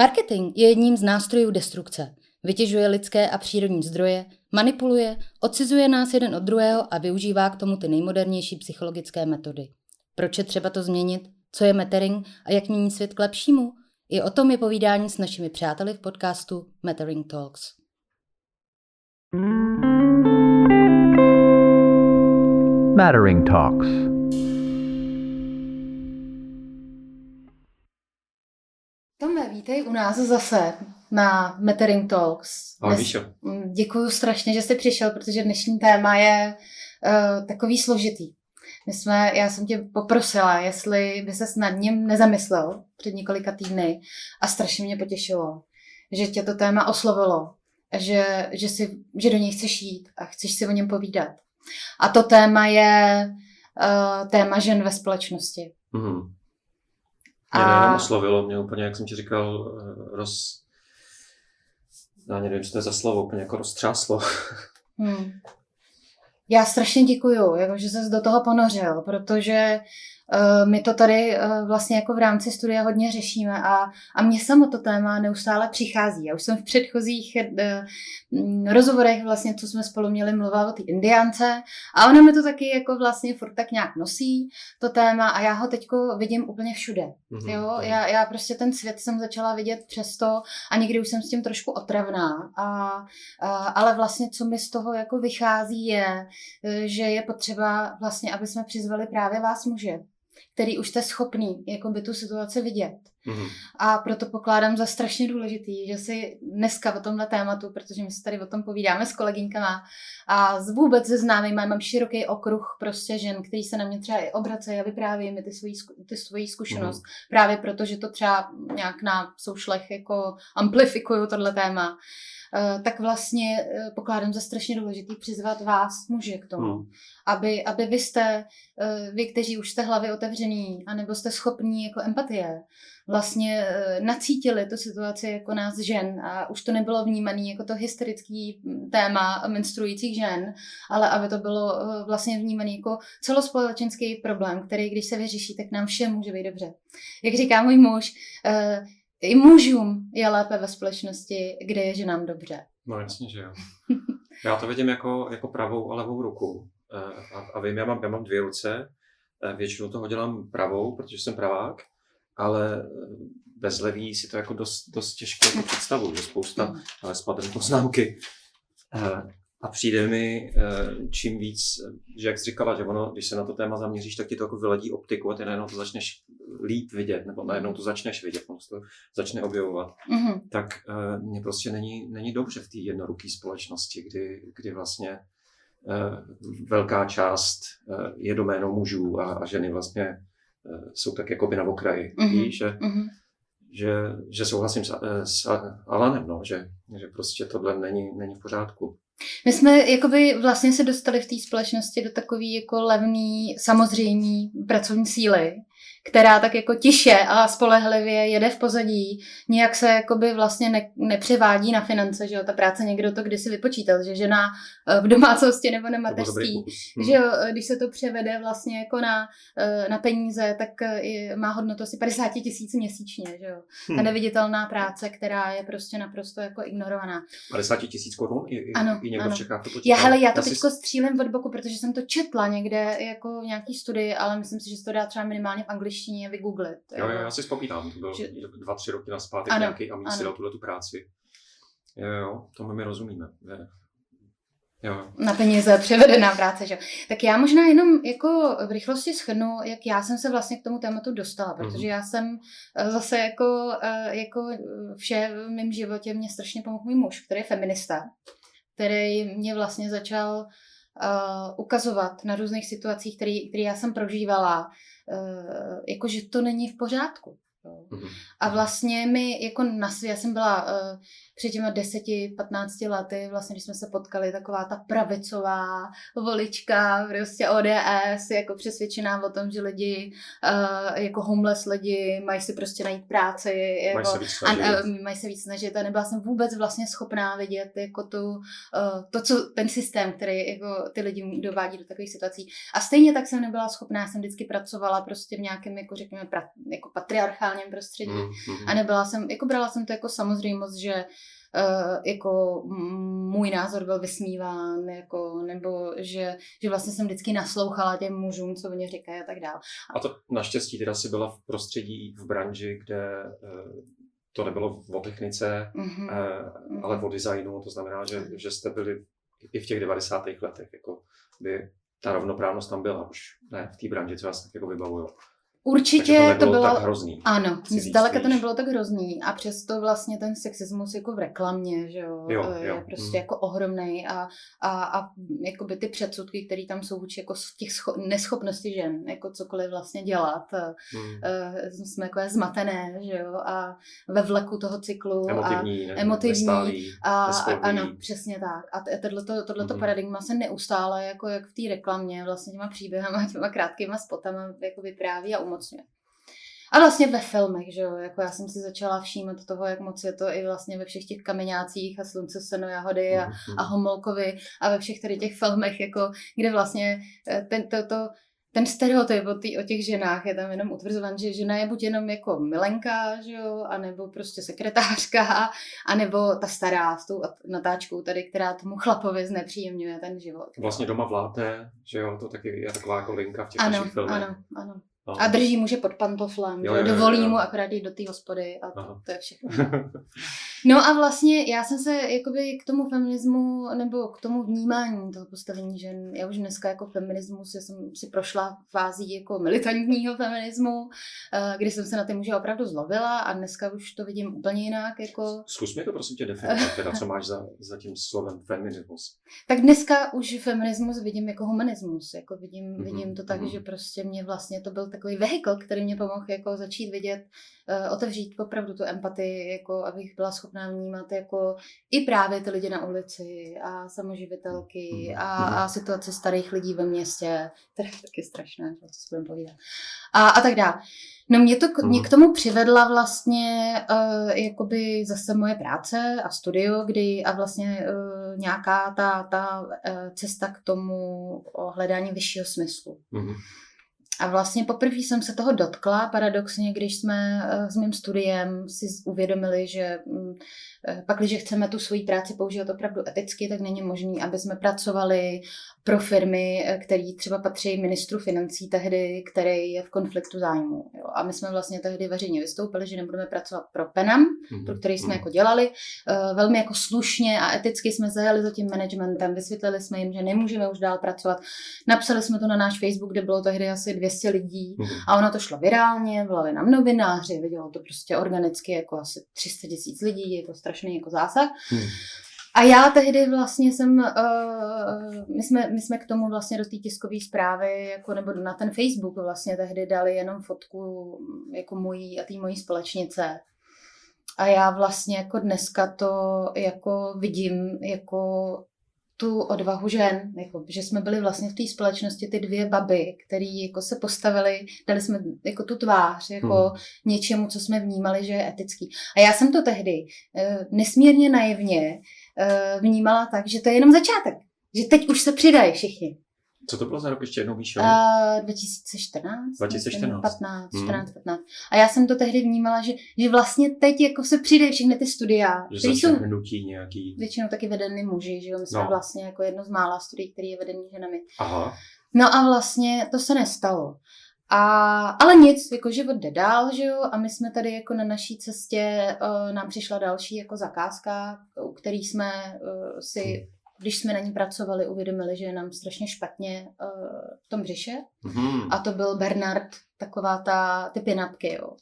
[0.00, 2.14] Marketing je jedním z nástrojů destrukce.
[2.42, 7.76] Vytěžuje lidské a přírodní zdroje, manipuluje, odcizuje nás jeden od druhého a využívá k tomu
[7.76, 9.68] ty nejmodernější psychologické metody.
[10.14, 11.30] Proč je třeba to změnit?
[11.52, 13.72] Co je Mattering a jak mění svět k lepšímu?
[14.08, 17.60] I o tom je povídání s našimi přáteli v podcastu Mattering Talks.
[22.96, 24.09] Mattering Talks.
[29.70, 30.72] Vítej u nás zase
[31.10, 32.76] na Mattering Talks.
[32.82, 33.20] Ahoj, Míšo.
[33.72, 36.54] Děkuji strašně, že jsi přišel, protože dnešní téma je
[37.06, 38.32] uh, takový složitý.
[38.86, 44.00] My jsme, já jsem tě poprosila, jestli by se nad ním nezamyslel před několika týdny
[44.42, 45.62] a strašně mě potěšilo,
[46.12, 47.54] že tě to téma oslovilo,
[47.98, 51.30] že, že, si, že do něj chceš jít a chceš si o něm povídat.
[52.00, 53.26] A to téma je
[53.82, 55.72] uh, téma žen ve společnosti.
[55.94, 56.39] Mm-hmm.
[57.54, 57.80] Mě a...
[57.80, 60.62] nejenom oslovilo, mě úplně, jak jsem ti říkal, eh, roz...
[62.28, 64.20] Já nevím, co to je za slovo, úplně jako roztřáslo.
[65.02, 65.32] Hmm.
[66.48, 69.84] Já strašně děkuju, jako, že ses do toho ponořil, protože uh,
[70.64, 74.66] my to tady uh, vlastně jako v rámci studia hodně řešíme a, a mě samo
[74.66, 76.24] to téma neustále přichází.
[76.24, 77.36] Já už jsem v předchozích
[78.32, 81.62] uh, rozhovorech vlastně, co jsme spolu měli, mluvila o té indiánce
[81.94, 85.52] a ona mi to taky jako vlastně furt tak nějak nosí, to téma a já
[85.52, 87.02] ho teďko vidím úplně všude.
[87.02, 87.50] Mm-hmm.
[87.50, 87.78] Jo?
[87.80, 91.42] Já, já prostě ten svět jsem začala vidět přesto a někdy už jsem s tím
[91.42, 92.64] trošku otravná, a,
[93.40, 96.28] a, ale vlastně co mi z toho jako vychází je,
[96.84, 99.98] že je potřeba vlastně, aby jsme přizvali právě vás muže,
[100.60, 103.09] který už jste schopný jako by tu situaci vidět.
[103.26, 103.48] Mm-hmm.
[103.78, 108.22] A proto pokládám za strašně důležitý, že si dneska o tomhle tématu, protože my se
[108.22, 109.82] tady o tom povídáme s kolegyňkama
[110.26, 114.18] a z vůbec se známým mám široký okruh prostě žen, který se na mě třeba
[114.18, 115.74] i obracejí a vyprávějí mi ty svoji,
[116.08, 117.02] ty svoji zkušenost.
[117.02, 117.28] Mm-hmm.
[117.30, 121.98] Právě proto, že to třeba nějak na soušlech jako amplifikuju tohle téma.
[122.56, 126.90] Uh, tak vlastně uh, pokládám za strašně důležitý přizvat vás, muže, k tomu, mm.
[127.26, 128.44] aby, aby vy jste,
[128.82, 132.62] uh, vy, kteří už jste hlavy otevřený, anebo jste schopní jako empatie,
[133.08, 137.74] vlastně eh, nacítili tu situaci jako nás žen a už to nebylo vnímané jako to
[137.74, 140.54] hysterický hm, téma menstruujících žen,
[140.90, 145.66] ale aby to bylo eh, vlastně vnímané jako celospolečenský problém, který když se vyřeší, tak
[145.72, 146.74] nám všem může být dobře.
[147.24, 148.12] Jak říká můj muž,
[148.44, 148.84] eh,
[149.20, 152.66] i mužům je lépe ve společnosti, kde je ženám dobře.
[152.86, 153.52] No jasně, že jo.
[154.44, 156.68] Já to vidím jako, jako pravou a levou ruku.
[157.34, 158.88] A, a vím, já mám, já mám dvě ruce,
[159.56, 161.76] většinou toho dělám pravou, protože jsem pravák,
[162.40, 162.90] ale
[163.56, 166.80] bez leví si to jako dost, dost těžko jako představu, že spousta, hmm.
[167.02, 168.18] ale spadly poznámky.
[168.94, 169.22] Eh,
[169.62, 171.60] a přijde mi eh, čím víc,
[172.18, 174.44] že jak jsi říkala, že ono, když se na to téma zaměříš, tak ti to
[174.44, 176.24] jako vyladí optiku a ty najednou to začneš
[176.64, 178.80] líp vidět, nebo najednou to začneš vidět, ono to
[179.16, 179.94] začne objevovat.
[180.10, 180.40] Mm-hmm.
[180.50, 180.74] Tak
[181.22, 185.18] mně prostě není, není dobře v té jednoruké společnosti, kdy, kdy vlastně
[186.68, 187.60] velká část
[188.16, 190.29] je doménou mužů a, a ženy vlastně Eh,
[190.94, 192.14] jsou tak jako by na okraji.
[192.18, 192.48] Mm-hmm.
[192.50, 193.08] že, mm-hmm.
[193.72, 193.92] že,
[194.30, 195.46] že souhlasím s, eh, s
[195.86, 196.68] Alanem, no, že,
[197.00, 198.98] že prostě tohle není, není v pořádku.
[199.46, 205.06] My jsme jakoby vlastně se dostali v té společnosti do takové jako levný, samozřejmé pracovní
[205.06, 205.56] síly,
[206.08, 211.72] která tak jako tiše a spolehlivě jede v pozadí, nějak se jakoby vlastně ne, nepřevádí
[211.72, 214.46] na finance, že jo, ta práce někdo to kdysi vypočítal, že žena
[214.88, 216.64] eh, v domácnosti nebo na mateřství,
[216.96, 217.06] hmm.
[217.06, 217.22] že jo,
[217.52, 219.28] když se to převede vlastně jako na,
[219.58, 223.62] eh, na peníze, tak eh, má hodnotu asi 50 tisíc měsíčně, že jo.
[223.88, 223.96] Hmm.
[223.96, 227.22] Ta neviditelná práce, která je prostě naprosto jako ignorovaná.
[227.50, 228.44] 50 tisíc korun?
[228.48, 229.34] I, i, ano, i někdo ano.
[229.34, 230.70] v Čechách to Já, hele, já to teď si...
[230.70, 234.76] střílím od boku, protože jsem to četla někde jako nějaký studii, ale myslím si, že
[234.76, 236.78] se to dá třeba minimálně v angličtině angličtině vygooglit.
[236.96, 238.28] Jo, jo, já si vzpomínám, to bylo že...
[238.56, 241.10] dva, tři roky na zpátek ano, nějaký a mi si dal tuhle tu práci.
[241.96, 243.28] Jo, jo, tomu my rozumíme.
[243.48, 243.68] Je.
[244.82, 245.12] Jo.
[245.18, 246.78] Na peníze převedená práce, že
[247.08, 250.78] Tak já možná jenom jako v rychlosti schrnu, jak já jsem se vlastně k tomu
[250.78, 251.88] tématu dostala, protože mm-hmm.
[251.88, 252.38] já jsem
[252.76, 254.40] eh, zase jako, eh, jako
[254.96, 258.00] vše v mém životě mě strašně pomohl můj muž, který je feminista,
[258.74, 260.46] který mě vlastně začal
[261.02, 264.70] uh, ukazovat na různých situacích, které já jsem prožívala,
[265.06, 267.38] uh, jako že to není v pořádku.
[267.64, 268.08] Mm-hmm.
[268.40, 271.00] A vlastně mi jako na já jsem byla uh,
[271.40, 275.66] před těma 10-15 lety, vlastně, když jsme se potkali, taková ta pravicová
[276.16, 280.12] volička, prostě ODS, jako přesvědčená o tom, že lidi,
[280.44, 284.62] uh, jako homeless lidi, mají si prostě najít práci, jako, Mají se víc a, snažit.
[284.62, 288.40] a, mají se víc snažit a nebyla jsem vůbec vlastně schopná vidět jako tu, uh,
[289.10, 292.48] to, co ten systém, který jako ty lidi dovádí do takových situací.
[292.74, 296.48] A stejně tak jsem nebyla schopná, jsem vždycky pracovala prostě v nějakém, jako řekněme, pra,
[296.72, 298.10] jako patriarchálním prostředí.
[298.10, 298.68] Mm, mm.
[298.68, 301.04] A nebyla jsem, jako brala jsem to jako samozřejmost, že
[302.06, 308.14] jako m- můj názor byl vysmíván, jako, nebo že, že vlastně jsem vždycky naslouchala těm
[308.14, 309.60] mužům, co oni říkají a tak dále.
[309.96, 313.82] A to naštěstí teda si byla v prostředí, v branži, kde eh,
[314.32, 316.08] to nebylo o technice, Mhm.
[316.10, 319.04] eh, ale o designu, to znamená, že, že jste byli
[319.52, 320.24] i v těch 90.
[320.42, 321.02] letech, jako
[321.40, 321.70] by
[322.02, 323.18] ta rovnoprávnost tam byla už,
[323.50, 325.06] ne v té branži, co já si tak jako vybavuju.
[325.64, 326.74] Určitě Takže to to, nebylo bylo...
[326.74, 327.22] tak hrozný.
[327.24, 331.98] Ano, zdaleka to nebylo tak hrozný a přesto vlastně ten sexismus jako v reklamě, že
[331.98, 333.22] jo, Jo, jo, je prostě mm.
[333.22, 334.28] jako ohromný a,
[334.60, 335.10] a, a
[335.44, 340.02] jakoby ty předsudky, které tam jsou vůči jako těch scho- neschopnosti žen, jako cokoliv vlastně
[340.02, 340.44] dělat,
[340.94, 341.20] Mm.
[341.70, 343.76] jsme jako zmatené, že jo, a
[344.08, 348.64] ve vleku toho cyklu a, Emotivní, ne, emotivní nestálý, a, a ano, přesně tak.
[348.72, 349.80] A tohleto, tohleto Mhm.
[349.80, 354.80] paradigma se neustále, jako jak v té reklamě, vlastně těma příběhama, těma krátkýma spotama jako
[354.82, 355.84] vypráví a umocňuje.
[356.72, 360.04] A vlastně ve filmech, že jo, jako já jsem si začala všímat toho, jak moc
[360.04, 363.62] je to i vlastně ve všech těch kameňácích a slunce, seno, jahody a, Mhm, a
[363.62, 367.00] Homolkovi a ve všech tady těch filmech, jako, kde vlastně
[367.30, 368.08] eh, ten, to, to,
[368.52, 371.82] ten stereotyp o, tý, o těch ženách je tam jenom utvrzovan, že žena je buď
[371.82, 375.50] jenom jako milenka, že jo, anebo prostě sekretářka,
[375.86, 380.48] anebo ta stará s tou natáčkou tady, která tomu chlapovi znepříjemňuje ten život.
[380.58, 383.92] Vlastně doma vládne, že jo, to taky je taková jako linka v těch Ano, našich
[383.92, 384.12] filmech.
[384.22, 384.80] ano, ano.
[385.18, 387.28] A drží muže pod pantoflem, Jo, jo, jo, dovolí jo.
[387.28, 389.02] mu akorát jít do té hospody a to, Aha.
[389.06, 389.48] to je všechno.
[390.66, 395.26] No a vlastně já jsem se jakoby k tomu feminismu nebo k tomu vnímání toho
[395.26, 400.88] postavení žen, já už dneska jako feminismus, já jsem si prošla fází jako militantního feminismu,
[401.34, 404.62] eh, kdy jsem se na ty muže opravdu zlobila a dneska už to vidím úplně
[404.62, 405.00] jinak.
[405.00, 405.42] Jako...
[405.46, 409.16] Zkus mi to prosím tě definovat, teda co máš za, za tím slovem feminismus.
[409.48, 413.50] Tak dneska už feminismus vidím jako humanismus, jako vidím, Mhm, vidím to tak, mhm.
[413.50, 417.24] že prostě mě vlastně to byl takový vehikl, který mě pomohl jako začít vidět,
[417.68, 421.56] uh, otevřít opravdu tu empatii, jako abych byla schopná vnímat jako
[421.90, 425.54] i právě ty lidi na ulici a samoživitelky Mhm, a, mhm.
[425.58, 429.56] a situace starých lidí ve městě, které je taky strašné, co si budeme povídat.
[430.12, 430.74] A, a tak dále.
[431.28, 432.06] No mě, to, mě Mhm.
[432.06, 438.38] k tomu přivedla vlastně uh, jakoby zase moje práce a studio, kdy a vlastně uh,
[438.38, 439.68] nějaká ta, ta uh,
[440.14, 440.96] cesta k tomu
[441.74, 443.00] hledání vyššího smyslu.
[443.10, 443.34] Mhm.
[444.20, 448.86] A vlastně poprvé jsem se toho dotkla, paradoxně, když jsme eh, s mým studiem si
[449.06, 450.34] uvědomili, že mm,
[450.88, 454.56] eh, pak, když chceme tu svoji práci používat opravdu eticky, tak není možné, aby jsme
[454.56, 455.40] pracovali
[455.84, 460.90] pro firmy, eh, který třeba patří ministru financí tehdy, který je v konfliktu zájmu.
[460.98, 461.04] Jo.
[461.14, 464.64] A my jsme vlastně tehdy veřejně vystoupili, že nebudeme pracovat pro Penam, Mhm.
[464.64, 465.18] pro který jsme Mhm.
[465.18, 465.70] jako dělali.
[466.34, 470.70] Velmi jako slušně a eticky jsme zajeli za tím managementem, vysvětlili jsme jim, že nemůžeme
[470.70, 471.38] už dál pracovat.
[471.88, 474.88] Napsali jsme to na náš Facebook, kde bylo tehdy asi 200 lidí Mhm.
[475.08, 479.68] a ono to šlo virálně, volali nám novináři, vidělo to prostě organicky jako asi 300
[479.68, 481.48] tisíc lidí, jako strašný jako zásah.
[481.72, 481.82] Mhm.
[482.54, 486.76] A já tehdy vlastně jsem, uh, my, jsme, my jsme k tomu vlastně do té
[486.76, 491.18] tiskové zprávy, jako, nebo na ten Facebook vlastně tehdy dali jenom fotku
[491.54, 493.40] jako mojí a té mojí společnice.
[494.38, 496.12] A já vlastně jako dneska to
[496.56, 498.64] jako vidím jako
[499.20, 503.44] tu odvahu žen, jako, že jsme byli vlastně v té společnosti ty dvě baby, které
[503.44, 506.78] jako se postavili, dali jsme jako tu tvář, jako Hmm.
[507.06, 508.88] něčemu, co jsme vnímali, že je etický.
[509.16, 509.92] A já jsem to tehdy
[510.36, 512.00] eh, nesmírně naivně
[512.40, 514.34] eh, vnímala tak, že to je jenom začátek.
[514.74, 516.16] Že teď už se přidají všichni.
[516.70, 517.80] Co to bylo za rok ještě jednou, Míšo?
[517.80, 519.56] A 2014?
[519.58, 520.02] 2014.
[520.04, 520.84] myslím, 15, Hmm.
[520.84, 521.40] 14, 15.
[521.70, 525.06] A já jsem to tehdy vnímala, že, že vlastně teď jako se přidají všechny ty
[525.06, 527.16] studia, že jsou hnutí nějaký...
[527.18, 528.58] většinou taky vedeny muži, že jo?
[528.58, 528.86] My jsme No.
[528.88, 531.16] vlastně jako jedno z mála studií, který je vedený ženami.
[531.38, 531.74] Aha.
[532.14, 533.96] No a vlastně to se nestalo.
[534.52, 538.04] A, ale nic, jako život jde dál, že jo, a my jsme tady jako na
[538.04, 542.30] naší cestě, uh, nám přišla další jako zakázka, u který jsme
[542.62, 543.48] uh, si,
[543.80, 546.88] když jsme na ní pracovali, uvědomili, že je nám strašně špatně uh,
[547.46, 547.92] v tom břiše.
[548.24, 548.72] Mhm.
[548.72, 549.68] A to byl Bernard,
[549.98, 551.76] taková ta, ty pinapky, jo.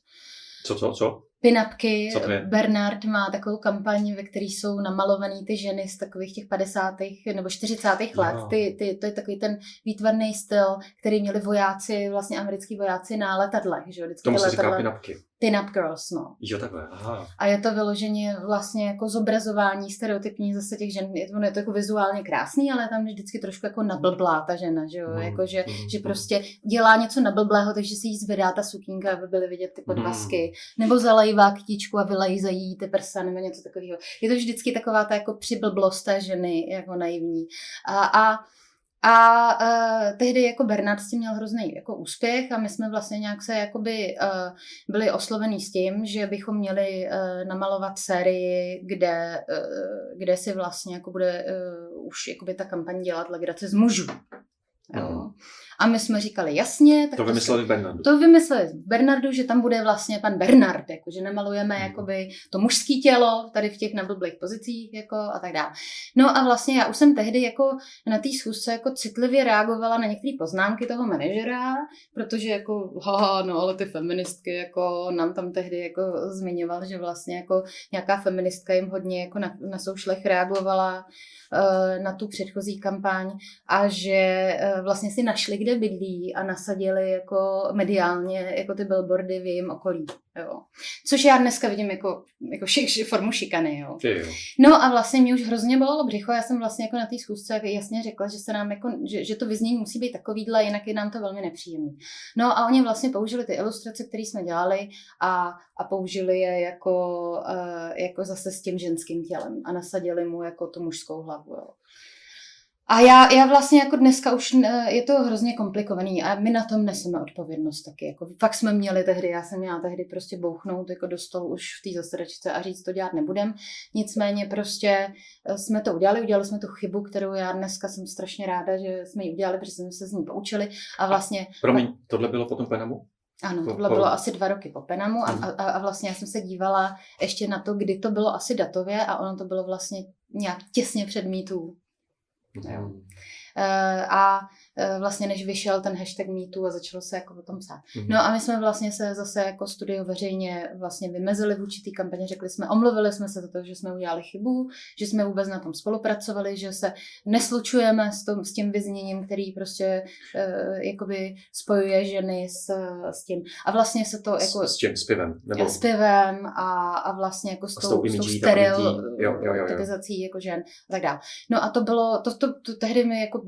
[0.64, 1.23] Co, co, co?
[1.40, 2.21] Pinapky, Co?
[2.45, 6.95] Bernard má takovou kampaň, ve které jsou namalované ty ženy z takových těch 50.
[7.35, 7.88] nebo 40.
[8.17, 8.35] let.
[8.35, 8.47] Jo.
[8.50, 13.38] Ty, ty, to je takový ten výtvarný styl, který měli vojáci, vlastně americký vojáci na
[13.38, 13.85] letadlech.
[13.87, 14.00] Že?
[14.00, 14.07] jo.
[14.07, 15.00] Vždycky Tomu se říká letadla-
[15.38, 15.73] pinapky.
[15.73, 16.37] pin-up girls, no.
[16.40, 17.28] Jo, takhle, aha.
[17.38, 21.16] A je to vyloženě vlastně jako zobrazování stereotypní zase těch žen.
[21.16, 24.87] Je to, je to jako vizuálně krásný, ale tam vždycky trošku jako nablblá ta žena,
[24.92, 25.09] že jo?
[25.11, 26.02] Mhm, Jako, že, mhm, že mhm.
[26.02, 30.52] prostě dělá něco nablblého, takže si jí zvedá ta sukínka, aby byly vidět ty podvazky.
[30.78, 33.99] Nebo zalejvá kytičku a vylejzají ty prsa, nebo něco takového.
[34.23, 37.47] Je to vždycky taková ta jako přiblblost té ženy, jako naivní.
[37.87, 38.38] A, a
[39.02, 43.19] a uh, tehdy jako Bernard s tím měl hrozný jako úspěch a my jsme vlastně
[43.19, 44.57] nějak se jakoby uh,
[44.88, 50.95] byli oslovený s tím, že bychom měli uh, namalovat sérii, kde, uh, kde si vlastně
[50.95, 54.07] jako bude uh, už jakoby ta kampaň dělat legraci z mužů.
[54.97, 55.09] Jo.
[55.09, 55.31] Mhm.
[55.80, 57.08] A my jsme říkali jasně.
[57.08, 58.02] Tak To vymysleli v Bernardu.
[58.02, 61.85] to vymysleli v Bernardu, že tam bude vlastně pan Bernard, jako, že nemalujeme Mhm.
[61.87, 65.70] jakoby to mužské tělo tady v těch nablblých pozicích jako, a tak dále.
[66.16, 67.64] No a vlastně já už jsem tehdy jako
[68.06, 71.75] na té schůzce jako citlivě reagovala na některé poznámky toho manažera,
[72.14, 76.02] protože jako, haha, no ale ty feministky, jako nám tam tehdy jako
[76.38, 81.04] zmiňoval, že vlastně jako nějaká feministka jim hodně jako na, na soušlech reagovala
[82.02, 83.31] na tu předchozí kampaň
[83.69, 89.40] a že eh, vlastně si našli, kde bydlí a nasadili jako mediálně jako ty billboardy
[89.40, 90.07] v jejím okolí.
[90.38, 90.61] Jo.
[91.07, 93.78] Což já dneska vidím jako, jako ši, ši, formu šikany.
[93.78, 93.99] Jo.
[94.00, 94.26] Ty jo.
[94.59, 97.61] No a vlastně mě už hrozně bolelo břicho, já jsem vlastně jako na té schůzce
[97.62, 100.95] jasně řekla, že se nám jako, že, že to vyznění musí být takovýhle, jinak je
[100.95, 101.99] nám to velmi nepříjemný.
[102.37, 104.88] No a oni vlastně použili ty ilustrace, které jsme dělali
[105.21, 110.42] a, a použili je jako, uh, jako zase s tím ženským tělem a nasadili mu
[110.42, 111.52] jako tu mužskou hlavu.
[111.52, 111.68] Jo.
[112.90, 116.64] A já, já vlastně jako dneska už eh, je to hrozně komplikovaný a my na
[116.64, 118.07] tom neseme odpovědnost taky.
[118.07, 121.62] Jako fakt jsme měli tehdy, já jsem měla tehdy prostě bouchnout jako do stolu už
[121.80, 123.54] v té zasedačce a říct, to dělat nebudem.
[123.95, 125.09] Nicméně prostě
[125.49, 129.02] eh, jsme to udělali, udělali jsme tu chybu, kterou já dneska jsem strašně ráda, že
[129.07, 130.68] jsme ji udělali, protože jsme se z ní poučili
[130.99, 133.07] a vlastně Promiň, tohle bylo potom Penamu?
[133.42, 135.45] ano, po- bylo asi dva roky po Penamu a, Mhm.
[135.45, 139.07] a, a vlastně já jsem se dívala ještě na to, kdy to bylo asi datově
[139.07, 139.99] a ono to bylo vlastně
[140.35, 141.76] nějak těsně před mýtů.
[142.64, 142.80] Jo.
[142.80, 143.02] Mhm.
[143.56, 143.60] Eh,
[144.08, 144.67] a eh,
[144.99, 147.80] vlastně než vyšel ten hashtag mýtu a začalo se jako o tom psát.
[147.97, 148.08] Mhm.
[148.08, 152.26] No a my jsme vlastně se zase jako studio veřejně vlastně vymezili v určitý kampaně,
[152.26, 154.68] řekli jsme, omluvili jsme se za to, že jsme udělali chybu,
[154.99, 156.92] že jsme vůbec na tom spolupracovali, že se
[157.26, 160.02] neslučujeme s, tom, s tím vyzněním, který prostě
[160.35, 162.75] uh, jakoby spojuje ženy s,
[163.11, 163.42] s tím.
[163.66, 164.97] A vlastně se to jako S, s čím?
[164.97, 165.40] S pivem?
[165.44, 165.68] Nebo...
[165.68, 168.80] s pivem a, a vlastně jako s A tou, s tou s tou steril
[169.18, 169.99] jo, jo, jo, jo.
[170.23, 171.18] jako žen a tak dále.
[171.50, 173.42] No a to bylo, to, to, to tehdy mi jako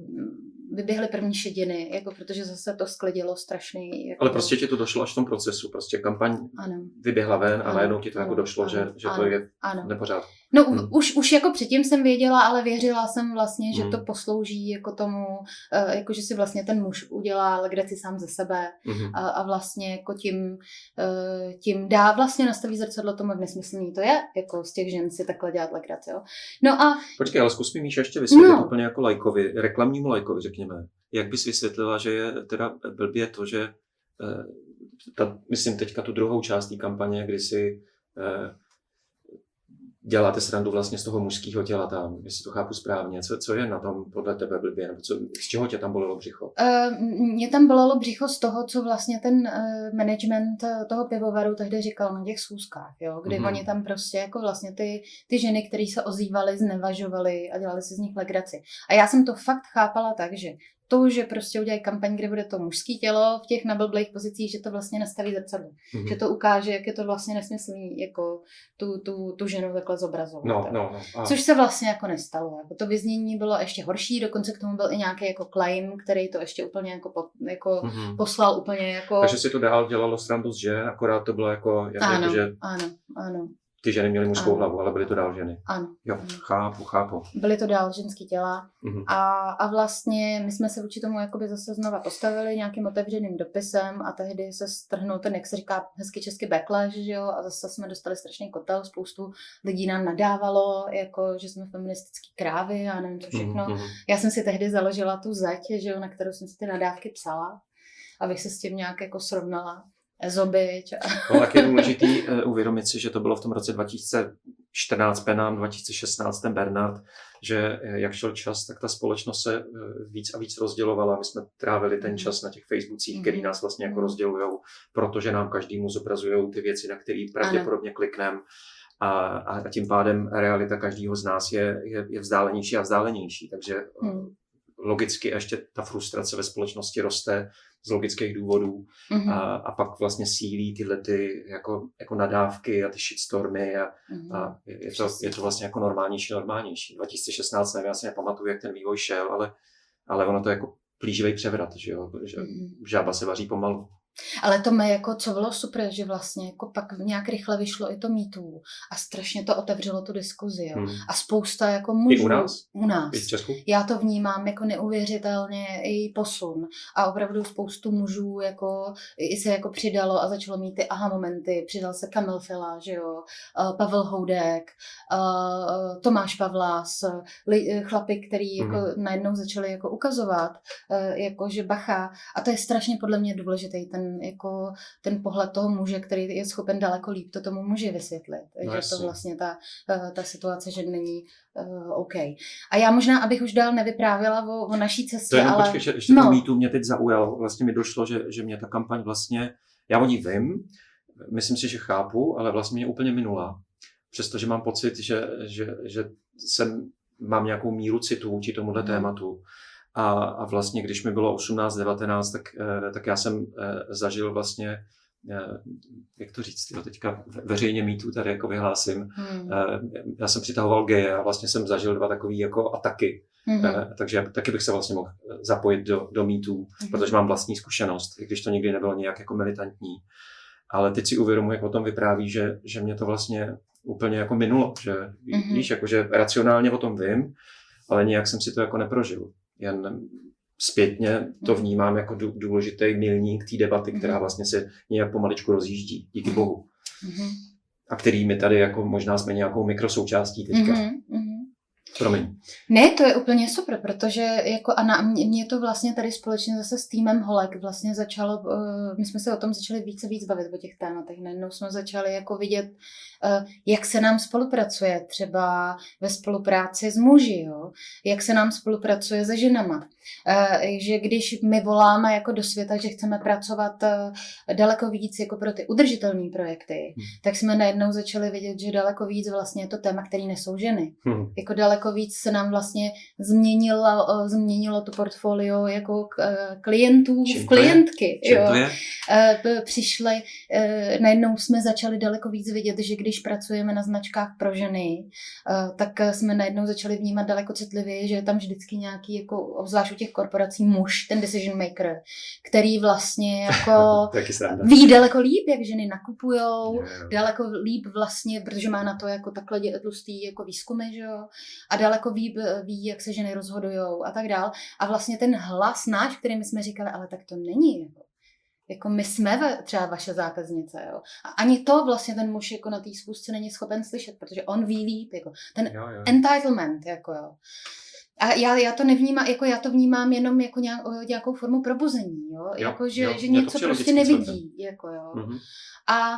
[0.70, 4.06] vyběhly první šediny, jako protože zase to sklidilo strašný.
[4.08, 5.70] Jako, Ale prostě ti to došlo až v tom procesu.
[5.70, 8.92] Prostě kampaň Ano, vyběhla ven a Ano, najednou ti to jako ano, došlo, ano, že,
[8.96, 9.24] že to ano.
[9.24, 9.82] je ano.
[9.82, 10.30] v nepořádku.
[10.52, 10.78] No Hmm.
[10.78, 10.88] hmm.
[10.92, 13.90] už, už jako předtím jsem věděla, ale věřila jsem vlastně, že Hmm.
[13.90, 18.28] to poslouží jako tomu, uh, jako že si vlastně ten muž udělá legraci sám ze
[18.28, 19.10] sebe Mhm.
[19.14, 24.00] a, a vlastně jako tím, uh, tím dá vlastně nastaví zrcadlo tomu, jak nesmyslný to
[24.00, 26.22] je, jako z těch žen si takhle dělat legraci, jo.
[26.62, 28.64] No a Počkej, ale zkus mi Míša ještě vysvětlit No.
[28.66, 30.86] úplně jako lajkovi, reklamnímu lajkovi, řekněme.
[31.12, 33.62] Jak bys vysvětlila, že je teda blbě to, že
[34.22, 34.44] eh,
[35.14, 37.82] ta, myslím teďka tu druhou část té kampaně, kdy si
[38.18, 38.54] eh,
[40.10, 43.22] děláte srandu vlastně z toho mužského těla tam, jestli to chápu správně.
[43.22, 46.16] Co, co je na tom podle tebe blbě, nebo co, z čeho tě tam bolelo
[46.16, 46.52] břicho?
[46.60, 47.00] Uh,
[47.34, 51.82] mě tam bolelo břicho z toho, co vlastně ten uh, management eh, toho pivovaru tehdy
[51.82, 53.20] říkal na těch schůzkách, jo?
[53.24, 53.44] kdy Mhm.
[53.44, 53.48] mm-hmm.
[53.48, 57.94] oni tam prostě jako vlastně ty, ty ženy, které se ozývaly, znevažovaly a dělali si
[57.94, 58.62] z nich legraci.
[58.90, 60.48] A já jsem to fakt chápala tak, že
[60.90, 64.58] to, že prostě udělají kampaň, kde bude to mužské tělo v těch nablblých pozicích, že
[64.58, 65.70] to vlastně nastaví zrcadlo.
[65.94, 66.08] Mhm.
[66.08, 68.42] Že to ukáže, jak je to vlastně nesmyslný, jako
[68.76, 70.44] tu, tu, tu ženu takhle zobrazovat.
[70.44, 71.00] No, no, no.
[71.16, 72.58] A, Což se vlastně jako nestalo.
[72.62, 76.30] Jako to vyznění bylo ještě horší, dokonce k tomu byl i nějaký jako claim, který
[76.30, 78.16] to ještě úplně jako, po, jako mhm.
[78.16, 79.20] poslal úplně jako...
[79.20, 82.34] Takže si to dál dělalo srandu z žen, akorát to bylo jako, jak, ano, jako
[82.34, 82.84] že ano,
[83.16, 83.48] ano,
[83.82, 84.56] ty ženy měly mužskou Ano.
[84.58, 85.62] hlavu, ale byly to dál ženy.
[85.66, 85.94] ano.
[86.04, 86.28] Jo, Ano.
[86.46, 87.22] chápu, chápu.
[87.34, 89.04] Byly to dál ženský těla Mhm.
[89.08, 94.02] a, a vlastně my jsme se vůči tomu jakoby zase znova postavili nějakým otevřeným dopisem
[94.02, 97.68] a tehdy se strhnul ten, jak se říká hezky česky backlash, že jo, a zase
[97.68, 99.30] jsme dostali strašný kotel, spoustu
[99.64, 103.64] lidí nám nadávalo, jako, že jsme feministický krávy a nevím co všechno.
[103.64, 103.84] Mhm, mhm.
[104.08, 107.08] Já jsem si tehdy založila tu zeď, že jo, na kterou jsem si ty nadávky
[107.14, 107.60] psala,
[108.20, 109.84] abych se s tím nějak jako srovnala.
[110.22, 110.92] Ezobič.
[110.92, 111.34] A...
[111.34, 115.56] No, tak je důležitý uh, uvědomit si, že to bylo v tom roce 2014 Penám,
[115.56, 117.02] 2016 ten Bernard,
[117.42, 119.64] že eh, jak šel čas, tak ta společnost se eh,
[120.10, 121.18] víc a víc rozdělovala.
[121.18, 123.44] My jsme trávili ten čas na těch Facebookích, který Mhm.
[123.46, 124.02] nás vlastně jako Mhm.
[124.02, 124.50] rozdělují,
[124.92, 128.38] protože nám každému zobrazují ty věci, na které pravděpodobně klikneme.
[129.02, 133.48] A, a tím pádem realita každého z nás je, je, je vzdálenější a vzdálenější.
[133.50, 134.28] Takže Hmm.
[134.84, 137.50] Logicky ještě ta frustrace ve společnosti roste
[137.86, 139.28] z logických důvodů Mhm.
[139.30, 144.32] a, a pak vlastně sílí tyhle ty jako, jako nadávky a ty shitstormy a, Mhm.
[144.32, 146.96] a je, to, je to vlastně jako normálnější, normálnější.
[146.96, 149.52] 2016, nevím, já si nepamatuju, jak ten vývoj šel, ale,
[150.08, 152.68] ale ono to je jako plíživý převrat, že jo, že Mhm.
[152.86, 153.88] žába se vaří pomalu.
[154.42, 157.96] Ale to mě jako, co bylo super, že vlastně jako pak nějak rychle vyšlo i
[157.96, 158.60] to mýtů
[158.92, 160.76] a strašně to otevřelo tu diskuzi, jo.
[160.76, 160.88] Hmm.
[161.08, 162.16] A spousta jako mužů.
[162.16, 162.64] I u nás?
[162.72, 163.10] U nás.
[163.14, 163.52] I v Česku?
[163.66, 166.66] Já to vnímám jako neuvěřitelně i posun.
[166.96, 171.64] A opravdu spoustu mužů jako, i se jako přidalo a začalo mít ty aha momenty.
[171.66, 173.22] Přidal se Kamil Fila, že jo,
[173.60, 174.70] eh, Pavel Houdek,
[175.12, 177.02] eh, Tomáš Pavlás,
[177.52, 179.04] eh, chlapi, který jako Mhm.
[179.04, 180.50] najednou začali jako ukazovat,
[181.14, 182.10] jako že bacha.
[182.36, 186.44] A to je strašně podle mě důležitý, ten, jako, ten pohled toho muže, který je
[186.44, 188.44] schopen daleko líp to tomu muži vysvětlit.
[188.64, 188.96] No že jasně.
[188.96, 189.58] to vlastně ta,
[189.90, 192.14] eh, ta situace, že není uh, OK.
[192.70, 195.70] A já možná, abych už dál nevyprávěla o, o naší cestě, To jenom ale...
[195.72, 196.30] počkej, ještě, no.
[196.30, 197.36] mýtu mě teď zaujalo.
[197.36, 199.54] Vlastně mi došlo, že, že mě ta kampaň vlastně,
[199.88, 200.64] já o ní vím,
[201.32, 203.60] myslím si, že chápu, ale vlastně mě úplně minula.
[204.10, 206.04] Přestože mám pocit, že, že, že
[206.38, 206.90] jsem,
[207.20, 208.86] mám nějakou míru citu vůči tomuhle Mhm.
[208.86, 209.42] tématu.
[209.94, 214.78] A, a vlastně, když mi bylo 18-19, tak, eh, tak já jsem eh, zažil vlastně,
[215.30, 215.38] eh,
[216.18, 219.08] jak to říct, jo, teďka ve- veřejně mýtu tady jako vyhlásím.
[219.12, 219.50] Hmm.
[220.18, 223.22] Já jsem přitahoval geje a vlastně jsem zažil dva takové jako ataky.
[223.64, 225.10] Eh, takže taky bych se vlastně mohl
[225.42, 226.90] zapojit do, do mýtů, Mhm.
[226.90, 229.96] protože mám vlastní zkušenost, i když to nikdy nebylo nějak jako militantní.
[230.70, 234.34] Ale teď si uvědomuji, jak o tom vypráví, že, že mě to vlastně úplně jako
[234.34, 234.94] minulo, že
[235.32, 235.54] Mhm.
[235.54, 237.34] víš, jako že racionálně o tom vím,
[237.90, 239.30] ale nějak jsem si to jako neprožil.
[239.60, 240.00] Jen
[240.58, 244.20] zpětně to vnímám jako dů- důležitý milník té debaty, která Mhm.
[244.20, 246.64] vlastně se nějak pomaličku rozjíždí, díky bohu.
[247.04, 247.28] Mhm.
[247.90, 250.72] A který my tady jako možná jsme nějakou mikrosoučástí teďka.
[250.72, 250.90] Mhm.
[251.98, 252.36] Promiň.
[252.68, 256.56] Ne, to je úplně super, protože jako a na, mě, mě to vlastně tady společně
[256.56, 260.24] zase s týmem Holek vlastně začalo, uh, my jsme se o tom začali více víc
[260.26, 261.18] bavit o těch tématech.
[261.22, 262.70] Najednou jsme začali jako vidět,
[263.66, 267.70] jak se nám spolupracuje třeba ve spolupráci s muži, jo?
[268.04, 269.88] jak se nám spolupracuje se ženama.
[270.28, 275.36] Uh, že když my voláme jako do světa, že chceme pracovat uh, daleko víc jako
[275.36, 277.06] pro ty udržitelné projekty, Hmm.
[277.24, 280.92] tak jsme najednou začali vidět, že daleko víc vlastně je to téma, který nesou ženy
[281.08, 281.26] Hm.
[281.38, 283.84] jako daleko víc se nám vlastně změnilo,
[284.24, 288.20] eh, změnilo to portfolio jako eh, klientů Čím v klientky.
[288.24, 288.40] Jo.
[289.10, 290.22] Eh, Přišli,
[290.54, 295.04] eh, najednou jsme začali daleko víc vidět, že když pracujeme na značkách pro ženy,
[295.50, 299.46] eh, tak eh, jsme najednou začali vnímat daleko citlivěji, že je tam vždycky nějaký, jako,
[299.46, 302.02] obzvlášť u těch korporací, muž, ten decision maker,
[302.48, 304.08] který vlastně jako
[304.62, 307.08] ví daleko líp, jak ženy nakupujou, Jo, jo.
[307.12, 311.26] daleko líp vlastně, protože má na to jako takhle tlustý jako výzkumy, že jo,
[311.70, 314.52] a daleko ví, ví, jak se ženy rozhodujou a tak dál.
[314.78, 318.09] A vlastně ten hlas náš, který my jsme říkali, ale tak to není, jako.
[318.70, 321.02] Jako my jsme ve, třeba vaše zákaznice, jo.
[321.24, 324.64] A ani to vlastně ten muž jako na té schůzce není schopen slyšet, protože on
[324.64, 325.32] ví líp, jako.
[325.54, 326.02] Ten Jo, jo.
[326.06, 327.34] entitlement, jako jo.
[328.20, 332.30] A já, já to nevnímám, jako já to vnímám jenom jako nějak, nějakou formu probuzení,
[332.32, 332.44] jo?
[332.44, 335.12] Jo, jako, že, jo, že něco prostě nevidí, jako jo.
[335.14, 335.38] Mhm.
[335.86, 336.14] A,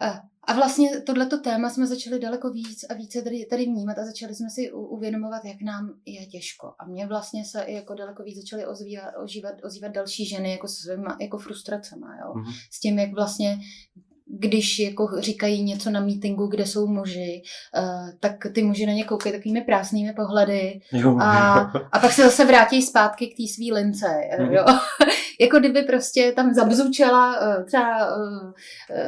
[0.00, 4.04] a, a vlastně tohleto téma jsme začali daleko víc a více tady, tady vnímat a
[4.04, 6.74] začali jsme si uvědomovat, jak nám je těžko.
[6.78, 10.68] A mě vlastně se i jako daleko víc začaly ozývat, ožívat, ozývat další ženy jako
[10.68, 12.34] s svýma jako frustracema, jo.
[12.34, 12.52] Mhm.
[12.70, 13.58] S tím, jak vlastně
[14.38, 17.42] když jako říkají něco na meetingu, kde jsou muži,
[17.78, 21.52] uh, tak ty muži na ně koukají takovými prásnými pohledy Jo, a,
[21.92, 24.06] a pak se zase vrátí zpátky k té svý lince,
[24.38, 24.52] Mhm.
[24.52, 24.64] jo.
[25.40, 28.52] jako kdyby prostě tam zabzučela eh, třeba uh,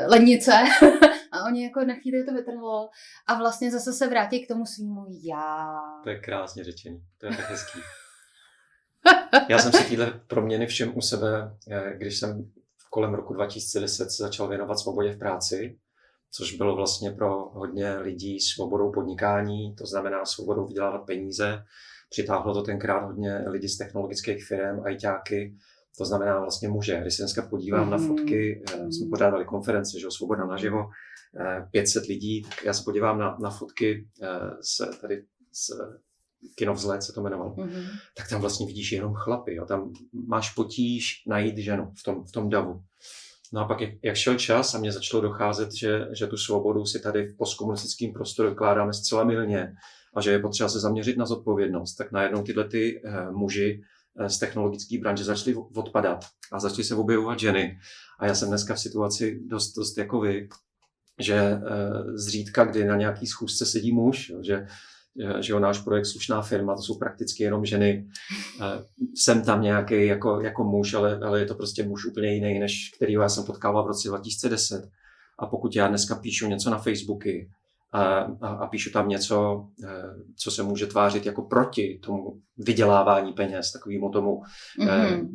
[0.06, 0.52] lednice
[1.32, 2.88] a oni jako na chvíli to vytrhlo
[3.26, 5.76] a vlastně zase se vrátí k tomu svýmu já.
[6.04, 7.78] To je krásně řečený, to je tak hezký.
[9.48, 11.50] Já jsem si tyhle proměny všem u sebe,
[11.96, 12.50] když jsem
[12.96, 15.78] kolem roku 2010 se začal věnovat svobodě v práci,
[16.30, 21.62] což bylo vlastně pro hodně lidí svobodou podnikání, to znamená svobodou vydělávat peníze.
[22.10, 25.54] Přitáhlo to tenkrát hodně lidí z technologických firm, ajťáky,
[25.98, 27.00] to znamená vlastně muže.
[27.00, 28.06] Když se dneska podívám na Mhm.
[28.06, 30.78] fotky, eh, jsme pořádali konference, že jo, Svoboda naživo,
[31.40, 34.28] eh, 500 lidí, tak já se podívám na, na fotky eh,
[34.60, 35.70] z, tady z
[36.54, 37.82] Kinovzlet se to jmenovalo, Mhm.
[38.16, 39.54] tak tam vlastně vidíš jenom chlapy.
[39.54, 39.64] Jo.
[39.64, 39.92] Tam
[40.28, 42.80] máš potíž najít ženu v tom, v tom davu.
[43.52, 46.86] No a pak, jak, jak šel čas a mě začalo docházet, že, že tu svobodu
[46.86, 49.72] si tady v postkomunistickém prostoru vykládáme zcela milně
[50.14, 53.82] a že je potřeba se zaměřit na zodpovědnost, tak najednou tyhle ty eh, muži
[54.18, 57.78] eh, z technologické branže začaly odpadat a začaly se objevovat ženy.
[58.18, 60.48] A já jsem dneska v situaci dost, dost jako vy,
[61.20, 61.60] že eh,
[62.14, 64.66] zřídka, kdy na nějaký schůzce sedí muž, jo, že
[65.40, 68.06] že jo, náš projekt Slušná firma, to jsou prakticky jenom ženy.
[68.60, 72.58] Eh, jsem tam nějaký jako, jako muž, ale, ale je to prostě muž úplně jiný,
[72.58, 74.88] než kterýho já jsem potkával v roce 2010.
[75.38, 77.50] A pokud já dneska píšu něco na Facebooky
[77.92, 78.02] a,
[78.40, 80.02] a, a píšu tam něco, eh,
[80.36, 84.42] co se může tvářit jako proti tomu vydělávání peněz, takovému tomu,
[84.80, 85.28] mm-hmm.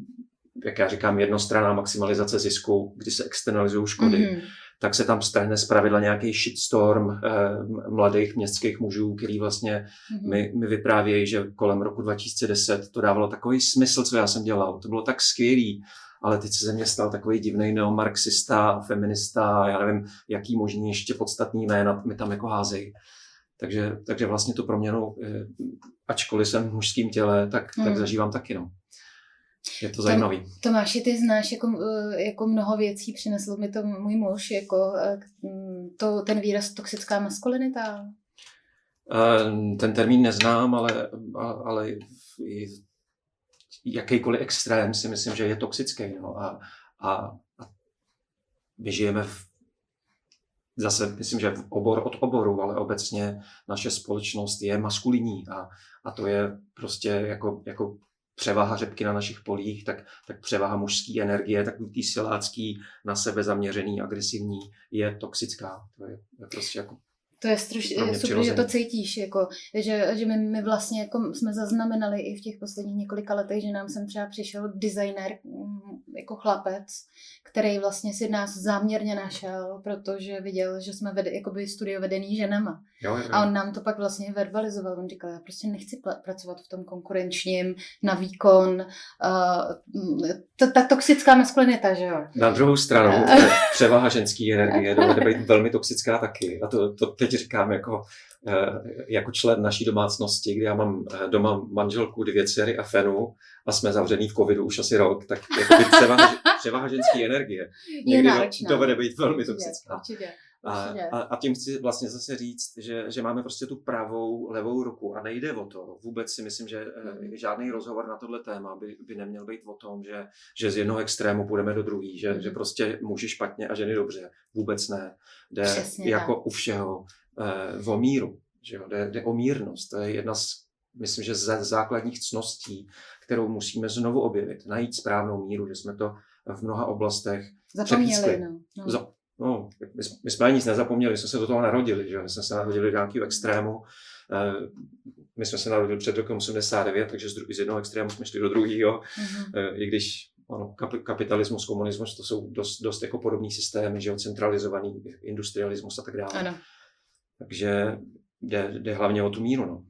[0.66, 5.58] jak já říkám, jednostranná maximalizace zisku, kdy se externalizují škody, mm-hmm tak se tam strhne
[5.58, 7.20] zpravidla nějaký shitstorm eh,
[7.90, 10.30] mladých městských mužů, který vlastně mm-hmm.
[10.30, 14.80] mi, mi vyprávějí, že kolem roku 2010 to dávalo takový smysl, co já jsem dělal.
[14.80, 15.84] To bylo tak skvělý,
[16.24, 21.14] ale teď se ze mě stal takový divný neomarxista, feminista, já nevím, jaký možný ještě
[21.14, 22.94] podstatný jména mi tam jako házejí.
[23.60, 25.46] Takže, takže vlastně tu proměnu, eh,
[26.08, 27.84] ačkoliv jsem v mužském těle, tak, mm.
[27.84, 28.00] tak mhm.
[28.00, 28.54] zažívám taky.
[28.54, 28.72] No.
[29.82, 30.44] Je to zajímavý.
[30.60, 35.20] Tomáši, ty znáš jako, eh, jako mnoho věcí, přinesl mi to můj muž, jako eh,
[35.98, 38.06] to, ten výraz toxická maskulinita.
[39.14, 41.10] Eh, ten termín neznám, ale,
[41.66, 41.96] ale
[43.86, 46.04] jakýkoliv extrém si myslím, že je toxický.
[46.22, 46.38] No.
[46.38, 46.60] A,
[47.00, 47.16] a,
[47.60, 47.70] a
[48.78, 49.46] my žijeme v,
[50.78, 55.70] zase myslím, že v obor od oboru, ale obecně naše společnost je maskulinní a,
[56.04, 57.98] a to je prostě jako, jako
[58.36, 63.44] převaha řepky na našich polích, tak, tak převaha mužské energie, tak tý silácký, na sebe
[63.44, 64.60] zaměřený, agresivní,
[64.92, 65.88] je toxická.
[65.98, 66.98] To je, je prostě jako
[67.42, 68.46] to je strašně super, přirozený.
[68.46, 72.58] že to cítíš, jako, že, že my, my vlastně jako jsme zaznamenali i v těch
[72.60, 75.80] posledních několika letech, že nám sem třeba přišel designer mm,
[76.18, 76.86] jako chlapec,
[77.44, 82.82] který vlastně si nás záměrně našel, protože viděl, že jsme vede, jakoby studio vedený ženama.
[83.04, 83.24] Jo, jo.
[83.32, 85.00] A on nám to pak vlastně verbalizoval.
[85.00, 88.86] On říkal, já prostě nechci pl- pracovat v tom konkurenčním, na výkon.
[89.26, 90.28] Uh,
[90.60, 92.18] ta, ta toxická maskulinita, že jo?
[92.36, 93.26] Na druhou stranu,
[93.74, 96.62] převaha ženský energie dovede být velmi toxická taky.
[96.62, 98.04] A to, to teď říkám jako,
[98.42, 98.54] uh,
[99.08, 103.72] jako člen naší domácnosti, kdy já mám uh, doma manželku, dvě dcery a fenu a
[103.72, 107.72] jsme zavřený v covidu už asi rok, tak jako převaha, převaha ženské energie
[108.06, 108.70] je náročná.
[108.70, 109.96] dovede být velmi toxická.
[109.96, 111.10] Určitě, určitě.
[111.12, 114.84] A, a, a tím chci vlastně zase říct, že, že máme prostě tu pravou, levou
[114.84, 115.98] ruku a nejde o to.
[116.04, 116.86] Vůbec si myslím, že
[117.22, 117.36] mm.
[117.38, 121.00] žádný rozhovor na tohle téma by, by neměl být o tom, že, že z jednoho
[121.00, 122.42] extrému půjdeme do druhý, že, mm.
[122.42, 124.30] že prostě muži špatně a ženy dobře.
[124.54, 125.16] Vůbec ne.
[125.52, 126.46] Jde Přesně jako tak.
[126.46, 127.21] u všeho eh,
[127.86, 128.40] o míru.
[128.62, 128.88] Že jo?
[128.88, 129.90] Jde, jde o mírnost.
[129.90, 130.48] To je jedna z,
[131.00, 132.88] myslím, že z základních cností,
[133.26, 134.66] kterou musíme znovu objevit.
[134.66, 136.16] Najít správnou míru, že jsme to
[136.56, 138.60] v mnoha oblastech Zapomněli, no.
[138.78, 142.22] no no, my, my jsme nic nezapomněli, jsme se do toho narodili, že?
[142.22, 143.82] my jsme se narodili do nějakého extrému,
[144.32, 144.54] eh,
[145.38, 148.50] my jsme se narodili před rokem 89, takže z, z jednoho extrému jsme šli do
[148.50, 149.74] druhého, mm-hmm.
[149.76, 155.04] i když ano, kapitalismus, komunismus, to jsou dost, dost jako podobný systémy, že jo, centralizovaný
[155.24, 156.32] industrialismus a tak dále.
[156.34, 156.58] Ano.
[157.42, 157.98] Takže
[158.42, 159.86] jde, jde hlavně o tu míru, no.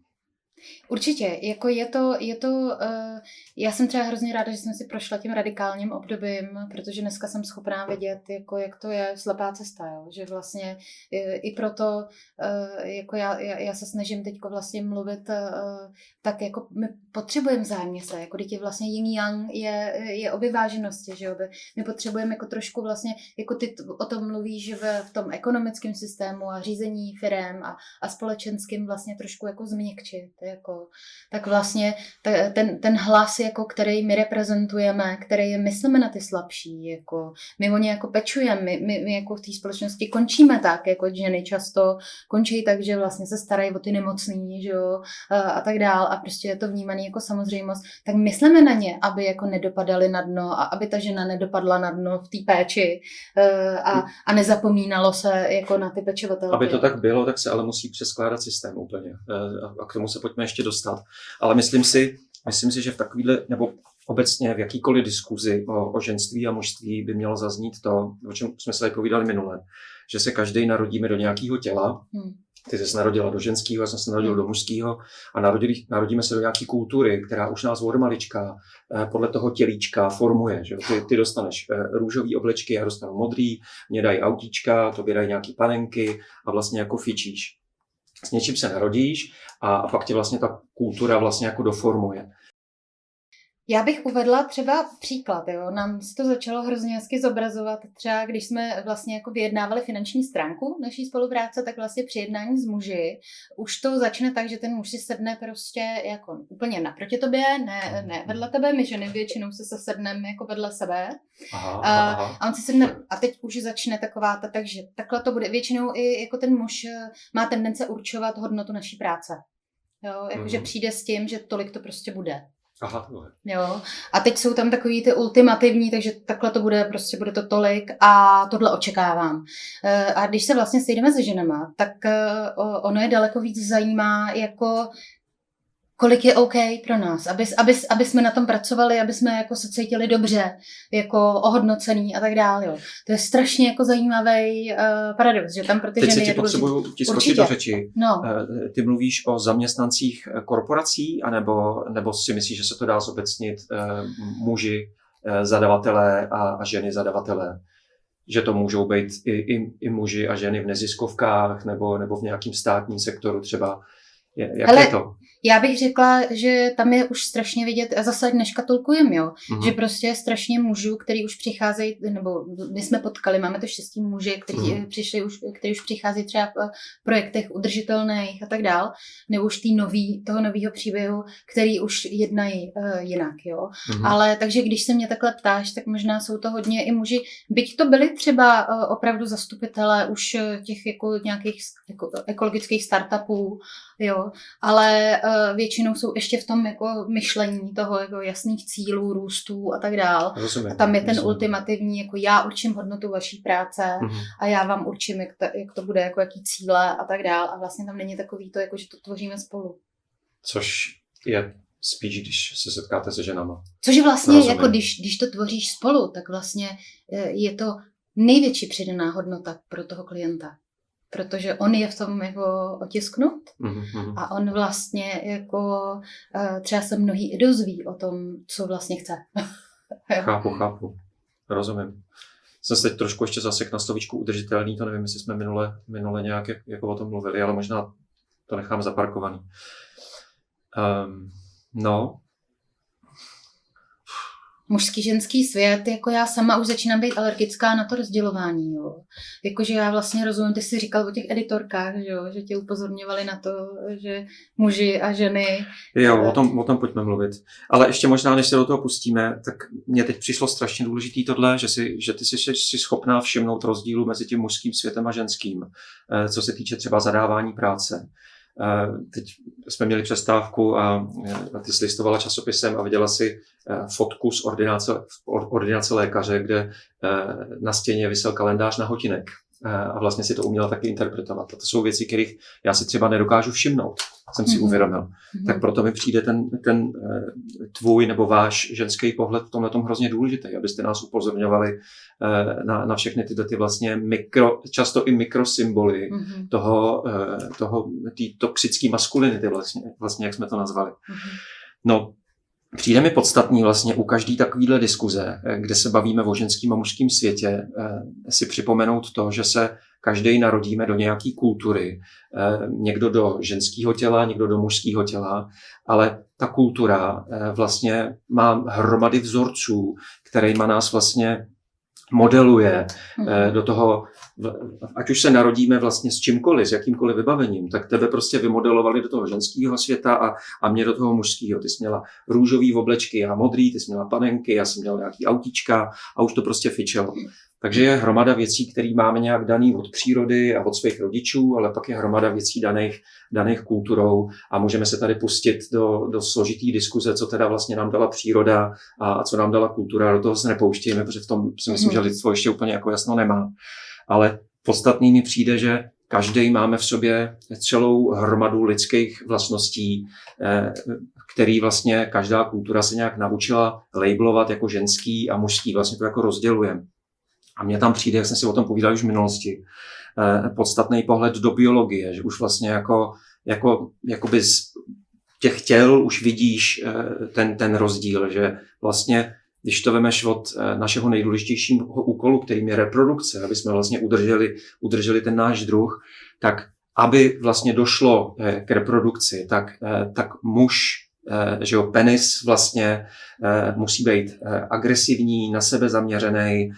[0.87, 3.19] Určitě, jako je to, je to uh,
[3.57, 7.43] já jsem třeba hrozně ráda, že jsem si prošla tím radikálním obdobím, protože dneska jsem
[7.43, 10.07] schopná vidět, jako jak to je slepá cesta, jo?
[10.11, 10.77] že vlastně
[11.11, 16.41] i, i proto, uh, jako já, já, já se snažím teď vlastně mluvit uh, tak,
[16.41, 21.25] jako my potřebujeme vzájemně se, jako teď vlastně yin yang je, je o vyváženosti, že
[21.25, 21.35] jo?
[21.77, 26.49] my potřebujeme jako trošku vlastně, jako ty o tom mluvíš v, v tom ekonomickém systému
[26.49, 30.87] a řízení firem a, a společenským vlastně trošku jako změkčit, jako,
[31.31, 31.93] tak vlastně
[32.53, 37.77] ten, ten hlas, jako, který my reprezentujeme, který myslíme na ty slabší, jako, my o
[37.77, 41.97] ně jako pečujeme, my, my, my jako v té společnosti končíme tak, jako ženy často
[42.27, 46.07] končí tak, že vlastně se starají o ty nemocný, že jo, a, a tak dál
[46.07, 50.21] a prostě je to vnímané jako samozřejmost, tak myslíme na ně, aby jako nedopadaly na
[50.21, 53.01] dno a aby ta žena nedopadla na dno v té péči
[53.37, 56.55] e, a, a nezapomínalo se jako na ty pečovatelky.
[56.55, 59.13] Aby to tak bylo, tak se ale musí přeskládat systém úplně e,
[59.81, 61.03] a k tomu se pojďme ještě dostat.
[61.41, 63.73] Ale myslím si, myslím si, že v takovýhle, nebo
[64.07, 68.53] obecně v jakýkoliv diskuzi o, o ženství a mužství by mělo zaznít to, o čem
[68.57, 69.59] jsme se tady povídali minule,
[70.11, 72.33] že se každý narodíme do nějakého těla, hmm.
[72.69, 74.97] Ty jsi se narodila do ženského, já jsem se narodil do mužského
[75.35, 78.55] a narodili, narodíme se do nějaké kultury, která už nás od malička
[78.95, 80.65] eh, podle toho tělíčka formuje.
[80.65, 80.75] Že?
[80.87, 85.53] Ty, ty dostaneš eh, růžový oblečky, já dostanu modrý, mě dají autíčka, to dají nějaký
[85.53, 87.61] panenky a vlastně jako fičíš
[88.25, 92.29] s něčím se narodíš a, a pak tě vlastně ta kultura vlastně jako doformuje.
[93.71, 95.71] Já bych uvedla třeba příklad, jo.
[95.71, 100.77] Nám se to začalo hrozně hezky zobrazovat, třeba když jsme vlastně jako vyjednávali finanční stránku
[100.81, 103.19] naší spolupráce, tak vlastně při jednání s muži
[103.57, 108.03] už to začne tak, že ten muž si sedne prostě jako úplně naproti tobě, ne,
[108.07, 111.09] ne vedle tebe, my ženy většinou se sedneme jako vedle sebe.
[111.53, 112.37] Aha, a, aha.
[112.39, 115.49] a on si sedne, a teď už začne taková ta, takže takhle to bude.
[115.49, 119.33] Většinou i jako ten muž eh, má tendence určovat hodnotu naší práce.
[120.03, 120.63] Jo, jakože Mhm.
[120.63, 122.41] přijde s tím, že tolik to prostě bude.
[122.81, 123.07] Aha.
[123.45, 123.81] Jo.
[124.13, 127.91] A teď jsou tam takový ty ultimativní, takže takhle to bude, prostě bude to tolik
[127.99, 129.45] a tohle očekávám.
[129.83, 134.31] Eh, A když se vlastně sejdeme se ženama, tak eh, ono je daleko víc zajímá,
[134.31, 134.89] jako
[136.01, 136.53] kolik je OK
[136.87, 140.51] pro nás, aby, aby, aby jsme na tom pracovali, aby jsme jako se cítili dobře,
[140.93, 142.65] jako ohodnocený a tak dále.
[142.65, 142.77] Jo.
[143.07, 144.77] To je strašně jako zajímavý uh,
[145.17, 146.61] paradox, že tam pro ty Teď se ženy ti je důležitý.
[146.61, 147.41] potřebuju ti skočit Určitě.
[147.41, 147.91] do řeči.
[147.95, 152.85] No, Eh, Ty mluvíš o zaměstnancích eh, korporací, anebo, nebo si myslíš, že se to
[152.85, 153.77] dá zobecnit eh,
[154.45, 154.89] muži,
[155.25, 157.59] eh, zadavatelé a, a ženy zadavatelé?
[158.27, 162.21] Že to můžou být i, i, i muži a ženy v neziskovkách nebo, nebo v
[162.23, 163.79] nějakém státním sektoru třeba.
[164.35, 165.15] Jak Hele, je to?
[165.43, 169.61] Já bych řekla, že tam je už strašně vidět, a zase neškatulkujem, jo, Mhm.
[169.63, 172.29] že prostě je strašně mužů, který už přicházejí, nebo
[172.73, 174.85] my jsme potkali, máme to štěstí muže, kteří Mhm.
[174.89, 176.69] přišli už, který už přichází třeba v eh,
[177.03, 178.91] projektech udržitelných a tak dál,
[179.29, 181.23] nebo už tý nový, toho nového příběhu,
[181.53, 183.69] který už jednají uh, jinak, jo.
[183.93, 184.05] Mhm.
[184.05, 187.75] Ale takže když se mě takhle ptáš, tak možná jsou to hodně i muži, byť
[187.77, 190.21] to byli třeba uh, opravdu zastupitelé už
[190.65, 193.59] těch jako nějakých jako, ekologických startupů,
[193.99, 199.73] jo, ale uh, většinou jsou ještě v tom jako myšlení toho jako jasných cílů, růstů
[199.73, 200.33] a tak dál.
[200.37, 200.71] Rozumím.
[200.71, 201.27] A tam je ten rozumím.
[201.27, 204.19] ultimativní, jako já určím hodnotu vaší práce Mhm.
[204.39, 207.49] a já vám určím, jak to, jak to bude, jako jaký cíle a tak dál.
[207.49, 209.79] A vlastně tam není takový to, jako že to tvoříme spolu.
[210.43, 210.83] Což
[211.25, 213.63] je spíš, když se setkáte se ženama.
[213.81, 214.57] Což vlastně, Rozumím.
[214.57, 216.69] jako když, když to tvoříš spolu, tak vlastně
[217.13, 217.65] eh, je to
[218.15, 220.57] největší přidaná hodnota pro toho klienta.
[221.15, 222.43] Protože on je v tom jako
[222.81, 224.17] otisknut Mhm, mhm.
[224.17, 225.81] a on vlastně jako
[226.35, 229.13] eh, třeba se mnohý i dozví o tom, co vlastně chce.
[230.21, 230.97] Chápu, chápu.
[231.49, 232.03] Rozumím.
[232.61, 236.23] Jsem se teď trošku ještě zasek na slovíčku udržitelný, to nevím, jestli jsme minule, minule
[236.23, 237.93] nějak jak- jako o tom mluvili, ale možná
[238.47, 239.39] to nechám zaparkovaný.
[240.77, 241.31] Um,
[241.73, 242.17] no,
[244.71, 248.95] mužský, ženský svět, jako já sama už začínám být alergická na to rozdělování, jo.
[249.45, 253.25] Jakože já vlastně rozumím, ty jsi říkal o těch editorkách, že jo, že tě upozorňovali
[253.25, 253.49] na to,
[254.01, 254.25] že
[254.57, 257.31] muži a ženy jo, o tom, o tom pojďme mluvit.
[257.69, 259.55] Ale ještě možná, než se do toho pustíme, tak
[259.87, 264.05] mně teď přišlo strašně důležitý tohle, že, si, že ty jsi, jsi schopná všimnout rozdílu
[264.05, 268.09] mezi tím mužským světem a ženským, eh, co se týče třeba zadávání práce.
[269.13, 269.23] Teď
[269.67, 271.07] jsme měli přestávku a
[271.65, 274.91] ty jsi listovala časopisem a viděla si eh, fotku z ordinace,
[275.25, 276.71] or- ordinace lékaře, kde
[277.03, 277.09] eh,
[277.61, 279.29] na stěně vysel kalendář na hotinek
[279.69, 281.53] a vlastně si to uměla taky interpretovat.
[281.53, 283.95] A to jsou věci, kterých já si třeba nedokážu všimnout,
[284.35, 284.63] jsem si Mhm.
[284.63, 285.01] uvědomil.
[285.35, 285.45] Mhm.
[285.45, 289.83] Tak proto mi přijde ten, ten eh, tvůj nebo váš ženský pohled v tomhle tom
[289.83, 295.11] hrozně důležitý, abyste nás upozorňovali eh, na, na všechny tyhle ty vlastně mikro, často i
[295.11, 300.91] mikrosymboly Mhm, toho, eh, toho té toxické maskulinity vlastně, vlastně, jak jsme to nazvali.
[301.09, 301.19] mhm.
[301.85, 302.13] No,
[302.75, 306.75] přijde mi podstatný vlastně u každé takovéhle diskuze, eh, kde se bavíme o ženském a
[306.75, 307.47] mužském světě,
[307.79, 311.99] eh, si připomenout to, že se každý narodíme do nějaké kultury,
[312.37, 315.49] eh, někdo do ženského těla, někdo do mužského těla,
[315.87, 319.95] ale ta kultura vlastně má hromady vzorců,
[320.29, 321.47] kterýma nás vlastně
[322.11, 322.87] modeluje
[323.27, 324.03] eh, do toho,
[324.95, 329.09] ať už se narodíme vlastně s čímkoliv, s jakýmkoliv vybavením, tak tebe prostě vymodelovali do
[329.09, 331.59] toho ženského světa a, a mě do toho mužského.
[331.59, 335.25] Ty jsi měla růžový oblečky, já modrý, ty jsi měla panenky, já jsem měl nějaký
[335.25, 337.13] autíčka a už to prostě fičelo.
[337.61, 341.73] Takže je hromada věcí, které máme nějak daný od přírody a od svých rodičů, ale
[341.73, 342.99] pak je hromada věcí daných,
[343.31, 347.91] daných kulturou a můžeme se tady pustit do, do složitý diskuze, co teda vlastně nám
[347.91, 348.71] dala příroda
[349.01, 350.13] a, a co nám dala kultura.
[350.13, 351.93] Do toho se nepouštějeme, protože v tom si myslím, Mhm.
[351.93, 353.49] že lidstvo ještě úplně jako jasno nemá.
[354.07, 357.37] Ale podstatný mi přijde, že každý máme v sobě
[357.69, 360.05] celou hromadu lidských vlastností,
[360.41, 360.73] eh,
[361.33, 366.21] který vlastně každá kultura se nějak naučila labelovat jako ženský a mužský, vlastně to jako
[366.21, 366.81] rozdělujeme.
[367.61, 369.63] A mně tam přijde, jak jsem si o tom povídal už v minulosti,
[370.17, 373.13] eh, podstatný pohled do biologie, že už vlastně jako,
[373.45, 374.61] jako, jakoby z
[375.41, 380.77] těch těl už vidíš eh, ten, ten rozdíl, že vlastně když to vemeš od eh,
[380.77, 386.01] našeho nejdůležitějšího úkolu, kterým je reprodukce, aby jsme vlastně udrželi, udrželi ten náš druh,
[386.39, 389.71] tak aby vlastně došlo k reprodukci, tak,
[390.15, 390.75] tak muž,
[391.61, 393.05] že jo, penis vlastně
[393.75, 394.31] musí být
[394.69, 396.69] agresivní, na sebe zaměřený,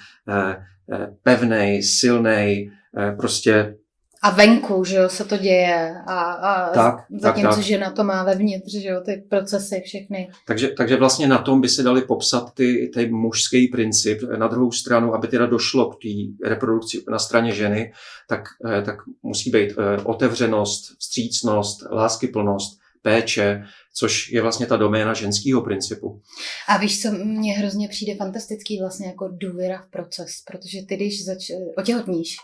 [1.24, 2.72] pevný, silný,
[3.18, 3.76] prostě
[4.22, 7.66] A venku, že jo, se to děje a, a Tak, zatímco tak, tak.
[7.66, 10.30] žena to má vevnitř, že jo, ty procesy všechny.
[10.48, 14.22] Takže, takže vlastně na tom by se dali popsat ty, ty mužský princip.
[14.38, 17.94] Na druhou stranu, aby teda došlo k té reprodukci na straně ženy,
[18.30, 23.64] tak, eh, tak musí být eh, otevřenost, vstřícnost, láskyplnost, péče,
[23.94, 26.22] což je vlastně ta doména ženského principu.
[26.68, 31.26] A víš, co mně hrozně přijde fantastický vlastně jako důvěra v proces, protože ty, když
[31.26, 32.36] zač- otěhotníš,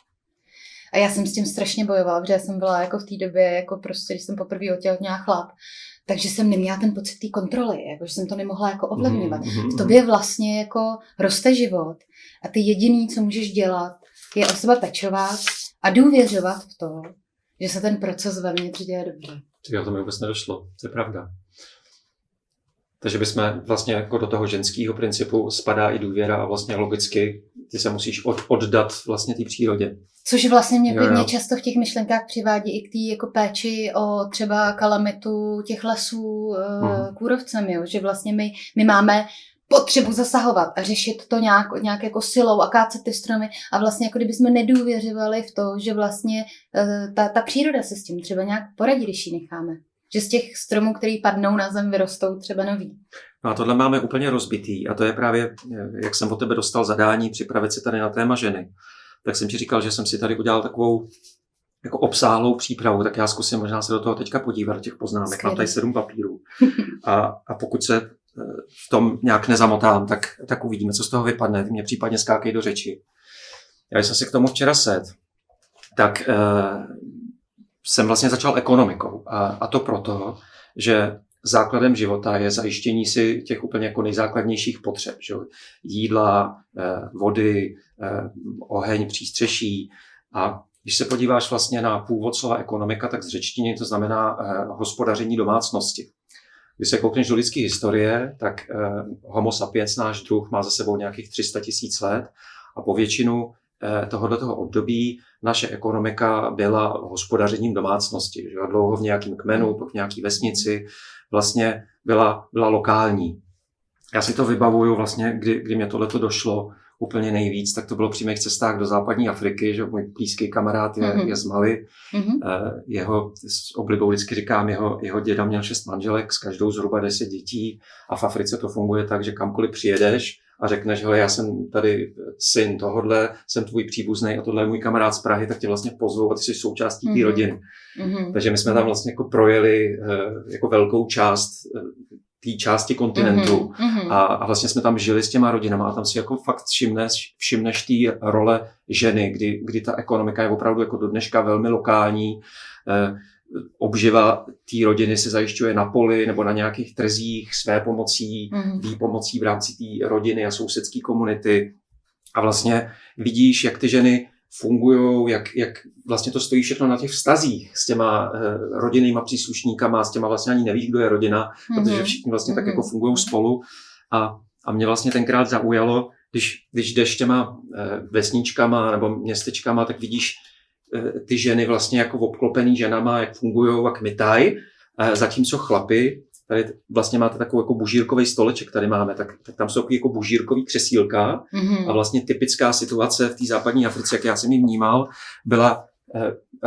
[0.94, 3.78] a já jsem s tím strašně bojovala, protože jsem byla jako v té době, jako
[3.78, 5.50] prostě, když jsem poprvé otěhotněla chlap,
[6.06, 9.42] takže jsem neměla ten pocit té kontroly, jako, že jsem to nemohla jako ovlivňovat.
[9.42, 9.74] Mm-hmm.
[9.74, 11.98] V tobě vlastně jako roste život
[12.44, 13.98] a ty jediný, co můžeš dělat,
[14.36, 15.40] je o sebe pečovat
[15.82, 17.02] a důvěřovat v to,
[17.60, 19.42] že se ten proces vevnitř děje dobře.
[19.70, 21.30] Jo, to mi vůbec nedošlo, to je pravda.
[23.02, 27.80] Takže bychom vlastně jako do toho ženského principu spadá i důvěra a vlastně logicky ty
[27.80, 29.98] se musíš od, oddat vlastně té přírodě.
[30.26, 34.26] Což vlastně mě, mě často v těch myšlenkách přivádí i k té jako péči o
[34.32, 36.92] třeba kalamitu těch lesů Mhm.
[36.92, 37.16] mm.
[37.16, 37.82] kůrovcem, jo?
[37.86, 39.26] že vlastně my, my máme
[39.68, 44.08] potřebu zasahovat a řešit to nějak, nějak jako silou a kácet ty stromy a vlastně
[44.08, 48.22] jako kdyby jsme nedůvěřovali v to, že vlastně eh, ta, ta příroda se s tím
[48.22, 49.74] třeba nějak poradí, když ji necháme.
[50.14, 53.00] Že z těch stromů, který padnou na zem, vyrostou třeba nový.
[53.44, 55.56] No a tohle máme úplně rozbitý a to je právě,
[56.04, 58.70] jak jsem od tebe dostal zadání připravit si tady na téma ženy,
[59.26, 61.08] tak jsem ti říkal, že jsem si tady udělal takovou
[61.84, 65.34] jako obsáhlou přípravu, tak já zkusím možná se do toho teďka podívat, těch poznámek.
[65.34, 65.52] Skvělý.
[65.52, 66.40] Mám tady sedm papírů.
[67.06, 68.42] A, a pokud se eh,
[68.86, 71.64] v tom nějak nezamotám, tak, tak uvidíme, co z toho vypadne.
[71.64, 73.02] Ty mě případně skákej do řeči.
[73.94, 75.04] Já jsem si k tomu včera set,
[75.98, 76.36] tak eh,
[77.86, 79.24] jsem vlastně začal ekonomikou.
[79.28, 80.38] A, a to proto,
[80.78, 85.18] že základem života je zajištění si těch úplně jako nejzákladnějších potřeb.
[85.28, 85.34] Že?
[85.84, 89.90] Jídla, eh, vody, eh, oheň, přístřeší.
[90.34, 94.66] A když se podíváš vlastně na původ slova ekonomika, tak z řečtiny to znamená eh,
[94.66, 96.10] hospodaření domácnosti.
[96.78, 98.62] Když se koukneš do lidské historie, tak
[99.24, 102.26] homo sapiens, náš druh, má za sebou nějakých 300 tisíc let
[102.78, 108.42] a po většinu eh, tohoto období naše ekonomika byla hospodařením domácnosti.
[108.50, 108.56] Že?
[108.56, 108.68] jo.
[108.68, 110.86] Dlouho v nějakém kmenu, pak v nějaké vesnici,
[111.32, 113.42] vlastně byla, byla lokální.
[114.14, 116.70] Já si to vybavuju vlastně, kdy, kdy mě tohleto došlo
[117.02, 120.98] úplně nejvíc, tak to bylo při mých cestách do západní Afriky, že můj blízký kamarád
[120.98, 121.28] je, Mhm.
[121.28, 122.40] je z Mali, Mhm.
[122.46, 127.00] Eh, jeho, s oblibou vždycky říkám, jeho, jeho děda měl šest manželek, s každou zhruba
[127.00, 131.30] deset dětí a v Africe to funguje tak, že kamkoliv přijedeš a řekneš, hele, já
[131.30, 135.58] jsem tady syn tohodle, jsem tvůj příbuzný a tohle je můj kamarád z Prahy, tak
[135.60, 137.24] tě vlastně pozvou a ty jsi součástí té Mhm.
[137.24, 137.60] rodiny.
[138.00, 138.34] Mhm.
[138.34, 141.80] Takže my jsme tam vlastně jako projeli eh, jako velkou část eh,
[142.44, 143.72] té části kontinentu.
[143.80, 143.90] Mhm.
[144.00, 144.12] Mhm.
[144.12, 147.36] A, a vlastně jsme tam žili s těma rodinama a tam si jako fakt všimneš,
[147.38, 152.40] všimneš té role ženy, kdy, kdy ta ekonomika je opravdu jako do dneška velmi lokální.
[153.80, 158.80] Obživa té rodiny se zajišťuje na poli nebo na nějakých trzích své pomocí, Mhm.
[158.82, 161.74] výpomocí v rámci té rodiny a sousedské komunity.
[162.36, 164.28] A vlastně vidíš, jak ty ženy
[164.60, 165.70] fungují, jak, jak
[166.08, 168.40] vlastně to stojí všechno na těch vztazích s těma eh,
[168.80, 172.04] rodinnýma příslušníkama, s těma vlastně ani nevíš, kdo je rodina, protože Mhm.
[172.06, 172.70] všichni vlastně tak Mhm.
[172.70, 173.62] jako fungují spolu.
[174.12, 180.00] A, a mě vlastně tenkrát zaujalo, když, když jdeš těma eh, vesničkama nebo městečkama, tak
[180.00, 180.34] vidíš
[181.28, 184.56] ty ženy vlastně jako obklopený ženama, jak fungují a kmitají,
[185.00, 189.70] eh, zatímco chlapy, tady vlastně máte takový jako bužírkový stoleček, tady máme, tak, tak tam
[189.70, 191.90] jsou jako bužírkový křesílka Mhm.
[191.90, 195.08] a vlastně typická situace v té západní Africe, jak já jsem ji vnímal,
[195.46, 195.86] byla eh,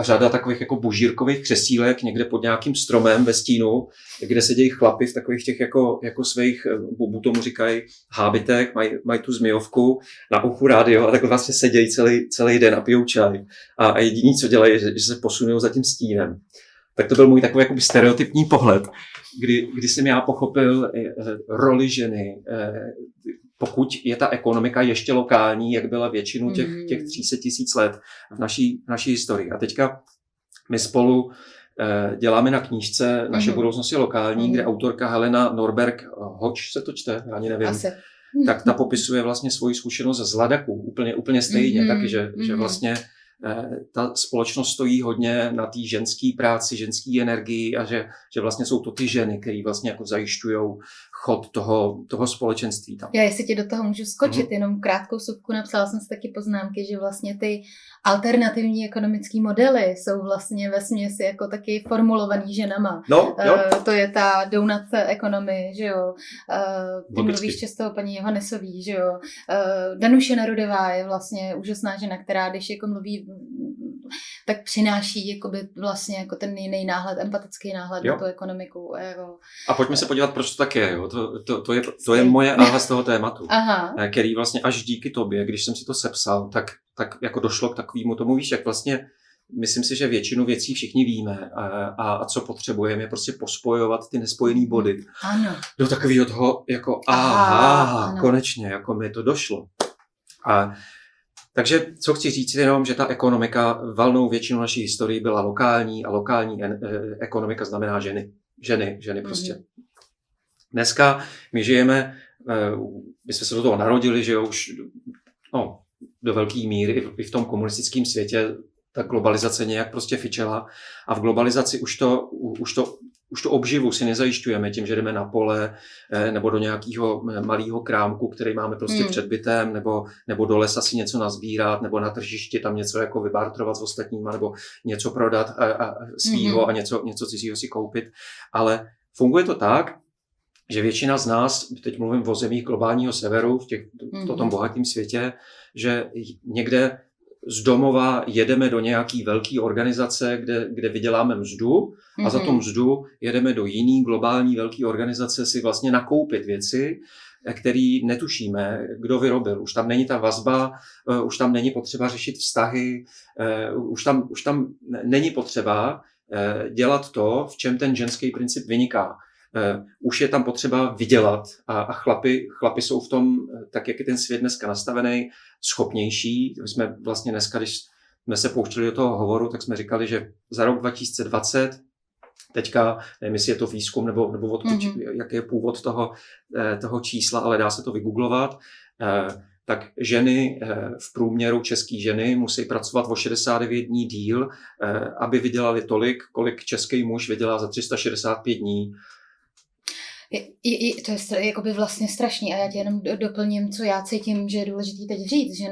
[0.00, 3.88] řada takových jako bužírkových křesílek někde pod nějakým stromem ve stínu,
[4.20, 8.90] kde sedějí chlapy v takových těch jako, jako svých, eh, bubu tomu říkají, hábitek, mají,
[9.04, 10.00] mají tu zmijovku,
[10.32, 13.44] na uchu rádio a tak vlastně sedějí celý, celý den a pijou čaj.
[13.78, 16.40] A, a jediný, co dělají, je, že, že se posunou za tím stínem.
[16.94, 18.82] Tak to byl můj takový jakoby stereotypní pohled,
[19.42, 22.92] kdy, kdy jsem já pochopil eh, eh, roli ženy, eh,
[23.66, 26.86] pokud je ta ekonomika ještě lokální, jak byla většinu těch, Mhm.
[26.86, 28.00] těch 300 tisíc let
[28.36, 29.50] v naší, v naší historii.
[29.50, 30.00] A teďka
[30.70, 31.30] my spolu
[31.80, 33.54] eh, děláme na knížce Naše Mhm.
[33.54, 34.52] budoucnost je lokální, Mhm.
[34.52, 37.88] kde autorka Helena Norberg Hoč se to čte, já ani nevím, Asi.
[38.46, 42.52] tak ta popisuje vlastně svoji zkušenost z Hladaku úplně, úplně stejně, Mhm, taky, že, že
[42.52, 42.60] mhm.
[42.60, 42.94] vlastně
[43.46, 48.66] eh, ta společnost stojí hodně na té ženské práci, ženské energii a že, že vlastně
[48.66, 50.56] jsou to ty ženy, které vlastně jako zajišťují
[51.24, 53.10] chod toho, toho společenství tam.
[53.14, 54.52] Já jestli ti do toho můžu skočit, Mhm.
[54.52, 57.62] jenom krátkou subku, napsala jsem si taky poznámky, že vlastně ty
[58.04, 63.02] alternativní ekonomické modely jsou vlastně ve směsi jako taky formulovaný ženama.
[63.10, 66.14] No, jo, Uh, to je ta donut economy, že jo.
[66.50, 69.10] Uh, ty mluvíš často o paní Johannesový, že jo.
[69.12, 73.91] Uh, Danuše Narudová je vlastně úžasná žena, která když jako mluví, mm,
[74.46, 78.12] tak přináší jakoby vlastně jako ten jiný náhled, empatický náhled Jo.
[78.12, 78.94] na tu ekonomiku.
[78.98, 79.38] Jako.
[79.68, 80.92] a pojďme se podívat, proč to tak je.
[80.92, 81.08] Jo?
[81.08, 83.46] To, to, to, je, to je moje aha z toho tématu.
[83.50, 83.94] Aha.
[83.98, 87.68] eh, který vlastně až díky tobě, když jsem si to sepsal, tak, tak jako došlo
[87.68, 89.06] k takovému tomu, víš, jak vlastně
[89.60, 94.00] myslím si, že většinu věcí všichni víme a, a, a co potřebujeme je prostě pospojovat
[94.10, 95.56] ty nespojené body Ano.
[95.78, 98.20] do takového toho, jako Aha, aha, ano.
[98.20, 99.66] konečně, jako mi to došlo.
[100.46, 100.72] A,
[101.52, 106.10] takže co chci říct jenom, že ta ekonomika valnou většinu naší historii byla lokální a
[106.10, 108.32] lokální en, eh, ekonomika znamená ženy.
[108.62, 109.26] Ženy, ženy Mhm.
[109.28, 109.62] prostě.
[110.72, 112.16] Dneska my žijeme,
[112.50, 112.70] eh,
[113.26, 114.70] my jsme se do toho narodili, že jo, už
[115.54, 115.78] no,
[116.22, 118.56] do velké míry i v- tom komunistickém světě
[118.92, 120.66] ta globalizace nějak prostě fičela
[121.08, 122.26] a v globalizaci už to,
[122.60, 122.98] už to,
[123.32, 125.76] už to obživu si nezajišťujeme tím, že jdeme na pole
[126.12, 129.08] eh, nebo do nějakého malého krámku, který máme prostě Hmm.
[129.10, 133.22] před bytem, nebo, nebo do lesa si něco nazbírat, nebo na tržišti tam něco jako
[133.22, 134.52] vybartrovat s ostatníma, nebo
[134.84, 136.68] něco prodat a, a svýho Mhm.
[136.68, 138.04] a něco, něco cizího si koupit.
[138.52, 139.96] Ale funguje to tak,
[140.70, 143.86] že většina z nás, teď mluvím o zemích globálního severu, v, těch,
[144.22, 144.48] v tom Mhm.
[144.48, 145.32] bohatém světě,
[145.74, 146.10] že
[146.44, 146.98] někde
[147.46, 151.94] z domova jedeme do nějaký velké organizace, kde, kde vyděláme mzdu
[152.26, 152.46] a za Mhm.
[152.46, 157.00] tu mzdu jedeme do jiný globální velké organizace si vlastně nakoupit věci,
[157.46, 159.62] eh, který netušíme, kdo vyrobil.
[159.62, 160.72] Už tam není ta vazba,
[161.10, 163.04] eh, už tam není potřeba řešit vztahy,
[163.40, 166.00] eh, už tam, už tam ne- není potřeba
[166.74, 169.16] dělat to, v čem ten ženský princip vyniká.
[169.56, 173.88] Eh, Už je tam potřeba vydělat a, a chlapy, chlapy jsou v tom, eh, tak
[173.88, 175.30] jak je ten svět dneska nastavený,
[175.60, 176.54] schopnější.
[176.62, 177.78] My jsme vlastně dneska, když
[178.24, 181.80] jsme se pouštěli do toho hovoru, tak jsme říkali, že za rok 2020
[182.54, 184.78] teďka, nevím, jestli je to výzkum nebo, nebo odkud, Mhm.
[184.80, 185.16] mm-hmm.
[185.18, 186.12] jaký je původ toho,
[186.56, 188.58] eh, toho čísla, ale dá se to vygooglovat,
[189.64, 190.60] tak ženy
[191.00, 194.48] v průměru české ženy musí pracovat o 69 dní díl,
[195.20, 198.92] aby vydělali tolik, kolik český muž vydělá za 365 dní.
[200.32, 204.02] Je, je, to je jakoby vlastně strašný a já tě jenom do- doplním, co já
[204.02, 205.64] cítím, že je důležitý teď říct, že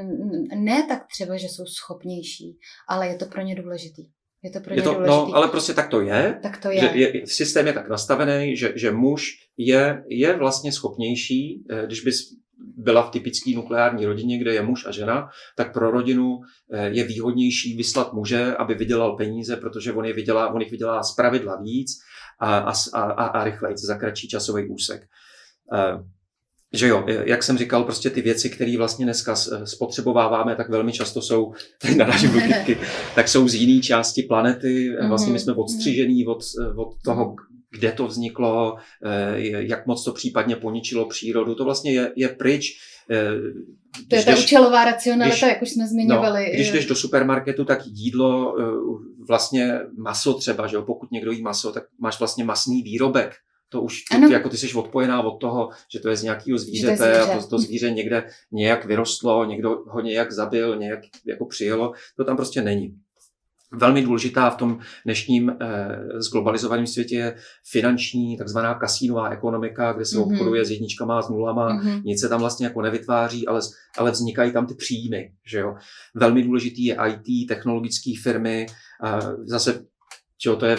[0.55, 2.57] ne tak třeba, že jsou schopnější,
[2.89, 4.03] ale je to pro ně důležitý.
[4.43, 5.09] Je to pro ně Je to, důležitý.
[5.09, 6.39] no, ale prostě tak to je.
[6.43, 6.81] Tak to je.
[6.81, 12.01] Že je, systém je tak nastavený, že, že muž je, je vlastně schopnější, eh, když
[12.01, 12.21] bys
[12.77, 16.39] byla v typické nukleární rodině, kde je muž a žena, tak pro rodinu
[16.73, 21.03] eh, je výhodnější vyslat muže, aby vydělal peníze, protože on, je vydělá, on jich vydělá
[21.03, 21.91] z pravidla víc
[22.39, 25.01] a, a, a, a, rychleji za kratší časový úsek.
[25.73, 26.03] Eh,
[26.73, 30.91] Že jo, eh, jak jsem říkal, prostě ty věci, které vlastně dneska spotřebováváme, tak velmi
[30.91, 32.39] často jsou, tady narážím do
[33.15, 34.95] tak jsou z jiné části planety.
[35.07, 36.39] Vlastně my jsme odstřižený od,
[36.75, 37.35] od toho,
[37.79, 41.55] kde to vzniklo, eh, jak moc to případně poničilo přírodu.
[41.55, 42.71] To vlastně je, je pryč.
[43.11, 43.31] Eh,
[44.09, 46.45] to je ta jdeš- účelová racionalita, když- jak už jsme zmiňovali.
[46.47, 48.63] No, když že- jdeš do supermarketu, tak jídlo, eh,
[49.27, 53.35] vlastně maso třeba, že jo, pokud někdo jí maso, tak máš vlastně masný výrobek.
[53.69, 56.57] To už, ty, ty, jako ty jsi odpojená od toho, že to je z nějakého
[56.57, 57.19] zvířete zvíře.
[57.19, 61.93] a to, to zvíře někde nějak vyrostlo, někdo ho nějak zabil, nějak jako přijelo.
[62.17, 62.95] To tam prostě není.
[63.73, 67.35] Velmi důležitá v tom dnešním eh, zglobalizovaném světě je
[67.71, 70.25] finanční, takzvaná kasínová ekonomika, kde se Mhm.
[70.31, 72.01] obchoduje s jedničkama a s nulama, Mhm.
[72.05, 73.61] nic se tam vlastně jako nevytváří, ale,
[73.97, 75.31] ale vznikají tam ty příjmy.
[75.45, 75.75] Že jo?
[76.15, 78.65] Velmi důležitý je IT, technologické firmy,
[79.03, 79.85] a zase
[80.45, 80.77] jo, to je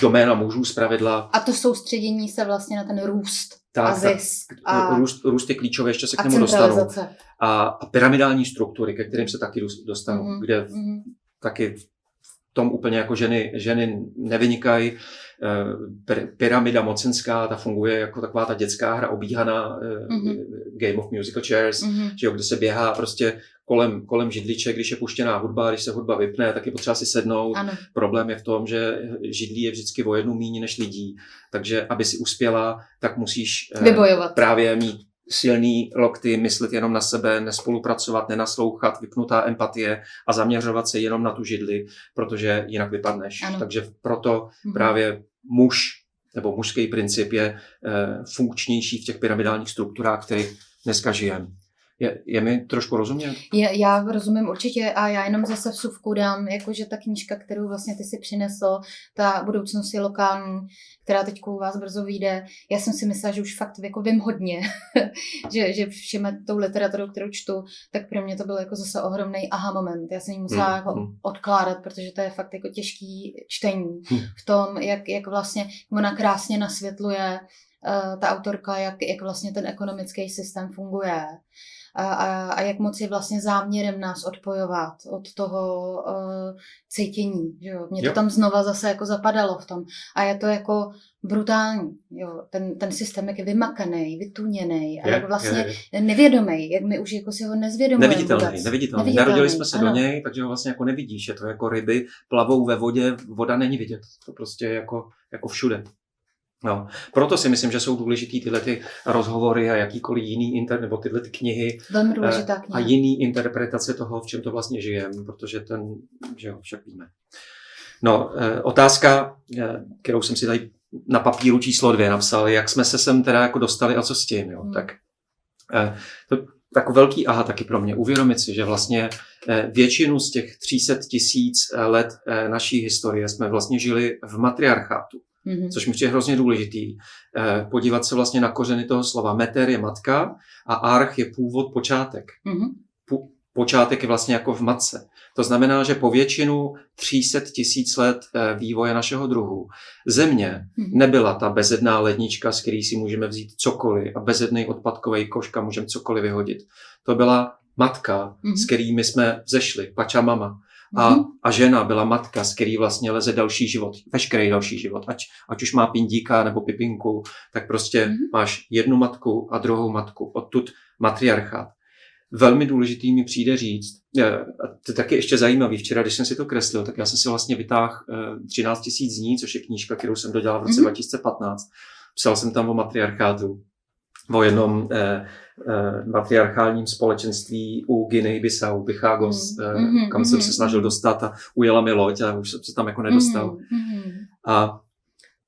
[0.00, 1.18] doména mužů z pravidla.
[1.32, 5.48] A to soustředění se vlastně na ten růst a Tak, tak, zisk a, růst, růst
[5.48, 6.76] je klíčové, ještě se k a němu dostanu.
[7.40, 11.02] A, a pyramidální struktury, ke kterým se taky dos- dostanu, Mhm, kde mhm.
[11.42, 11.74] taky
[12.52, 14.92] tom úplně jako ženy, ženy nevynikají.
[15.42, 15.64] Eh,
[16.04, 19.78] py- Pyramida mocenská, ta funguje jako taková ta dětská hra obíhaná
[20.08, 20.36] Mhm.
[20.76, 22.10] Game of Musical Chairs, Mhm.
[22.20, 25.90] že jo, kde se běhá prostě kolem, kolem židliček, když je puštěná hudba, když se
[25.90, 27.54] hudba vypne, tak je potřeba si sednout.
[27.56, 27.72] Ano.
[27.94, 28.98] Problém je v tom, že
[29.30, 31.16] židlí je vždycky o jednu míní než lidí,
[31.52, 34.34] takže aby si uspěla, tak musíš eh, Vybojovat.
[34.34, 35.00] právě mít
[35.30, 41.32] silný lokty, myslet jenom na sebe, nespolupracovat, nenaslouchat, vypnutá empatie a zaměřovat se jenom na
[41.32, 43.42] tu židli, protože jinak vypadneš.
[43.42, 43.58] Ano.
[43.58, 44.74] Takže proto Mhm.
[44.74, 45.76] právě muž
[46.34, 51.46] nebo mužský princip je eh, funkčnější v těch pyramidálních strukturách, kterých dneska žijeme.
[52.00, 53.34] Je, je mi trošku rozumět?
[53.52, 57.68] Je, já rozumím určitě a já jenom zase v suvku dám, jakože ta knížka, kterou
[57.68, 58.80] vlastně ty si přinesl,
[59.14, 60.60] ta budoucnost je lokální,
[61.04, 62.46] která teď u vás brzo vyjde.
[62.70, 64.60] Já jsem si myslela, že už fakt jako vím hodně,
[65.52, 69.50] že, že všem tou literaturou, kterou čtu, tak pro mě to byl jako zase ohromný
[69.50, 70.12] aha moment.
[70.12, 71.16] Já jsem ji musela Mm, jako mm.
[71.22, 74.18] odkládat, protože to je fakt jako těžký čtení Hm.
[74.42, 79.66] v tom, jak, jak vlastně ona krásně nasvětluje uh, ta autorka, jak, jak vlastně ten
[79.66, 81.26] ekonomický systém funguje
[81.94, 87.58] a, a, a jak moc je vlastně záměrem nás odpojovat od toho uh, cítění.
[87.62, 87.88] Že jo?
[87.90, 88.12] Mě to Jo.
[88.14, 89.84] tam znova zase jako zapadalo v tom.
[90.16, 90.90] A je to jako
[91.22, 91.98] brutální.
[92.10, 92.42] Jo?
[92.50, 96.00] Ten, ten systém jak je vymakaný, vytuněný a Je, jak vlastně je, je.
[96.00, 98.64] nevědomý, jak my už jako si ho nezvědomujeme Neviditelný, vůbec.
[98.64, 99.04] neviditelný.
[99.04, 99.88] Neviditelný, Narodili jsme se ano.
[99.88, 101.28] do něj, takže ho vlastně jako nevidíš.
[101.28, 104.00] Je to jako ryby plavou ve vodě, voda není vidět.
[104.26, 105.84] To prostě je jako, jako všude.
[106.64, 106.86] No.
[107.14, 111.20] Proto si myslím, že jsou důležitý tyhle ty rozhovory a jakýkoliv jiný inter, nebo tyhle
[111.20, 112.78] ty knihy Velmi důležitá a kniha.
[112.78, 115.94] jiný interpretace toho, v čem to vlastně žijeme, protože ten,
[116.36, 117.06] že jo, však víme.
[118.02, 120.70] No, eh, otázka, eh, kterou jsem si tady
[121.08, 124.26] na papíru číslo dvě napsal, jak jsme se sem teda jako dostali a co s
[124.26, 124.62] tím, jo.
[124.62, 124.72] Hmm.
[124.72, 124.92] Tak
[125.74, 125.96] eh,
[126.28, 126.36] to
[126.76, 129.10] jako velký aha taky pro mě, uvědomit si, že vlastně
[129.48, 134.38] eh, většinu z těch 300 tisíc eh, let eh, naší historie jsme vlastně žili v
[134.38, 135.68] matriarchátu Mhm.
[135.70, 136.96] což mi přijde hrozně důležitý.
[137.36, 139.34] Eh, Podívat se vlastně na kořeny toho slova.
[139.34, 140.34] Meter je matka
[140.66, 142.24] a arch je původ, počátek.
[142.44, 142.68] Mhm.
[143.10, 145.08] Pu- Počátek je vlastně jako v matce.
[145.36, 149.66] To znamená, že po většinu 300 tisíc let eh, vývoje našeho druhu
[150.06, 150.98] země Mhm.
[150.98, 155.86] nebyla ta bezedná lednička, z který si můžeme vzít cokoliv a bezedný odpadkový koška můžeme
[155.86, 156.58] cokoliv vyhodit.
[157.06, 158.56] To byla matka, Mhm.
[158.56, 160.60] s kterými jsme vzešli, Pačamama.
[160.96, 161.24] A, Mhm.
[161.42, 165.04] a žena byla matka, z který vlastně leze další život, veškerý další život.
[165.08, 167.22] Ať, ať už má pindíka nebo pipinku,
[167.52, 168.16] tak prostě Mhm.
[168.32, 170.24] máš jednu matku a druhou matku.
[170.34, 171.68] Odtud matriarchát.
[172.32, 176.36] Velmi důležitý mi přijde říct, a to je taky ještě zajímavý, včera, když jsem si
[176.36, 179.96] to kreslil, tak já jsem si vlastně vytáhl eh, 13 000 dní, což je knížka,
[179.96, 180.82] kterou jsem dodělal v roce Mhm.
[180.82, 181.62] 2015.
[182.16, 183.62] Psal jsem tam o matriarchátu,
[184.34, 185.26] o jednom eh, eh,
[186.12, 189.76] matriarchálním společenství u Guinea-Bissau, Bichagos, Mhm.
[189.76, 190.84] eh, Mhm, kam jsem mhm, se snažil mhm.
[190.84, 193.56] dostat a ujela mi loď a už jsem se tam jako nedostal.
[193.70, 193.80] Mhm.
[194.00, 194.12] Mhm.
[194.46, 194.80] A,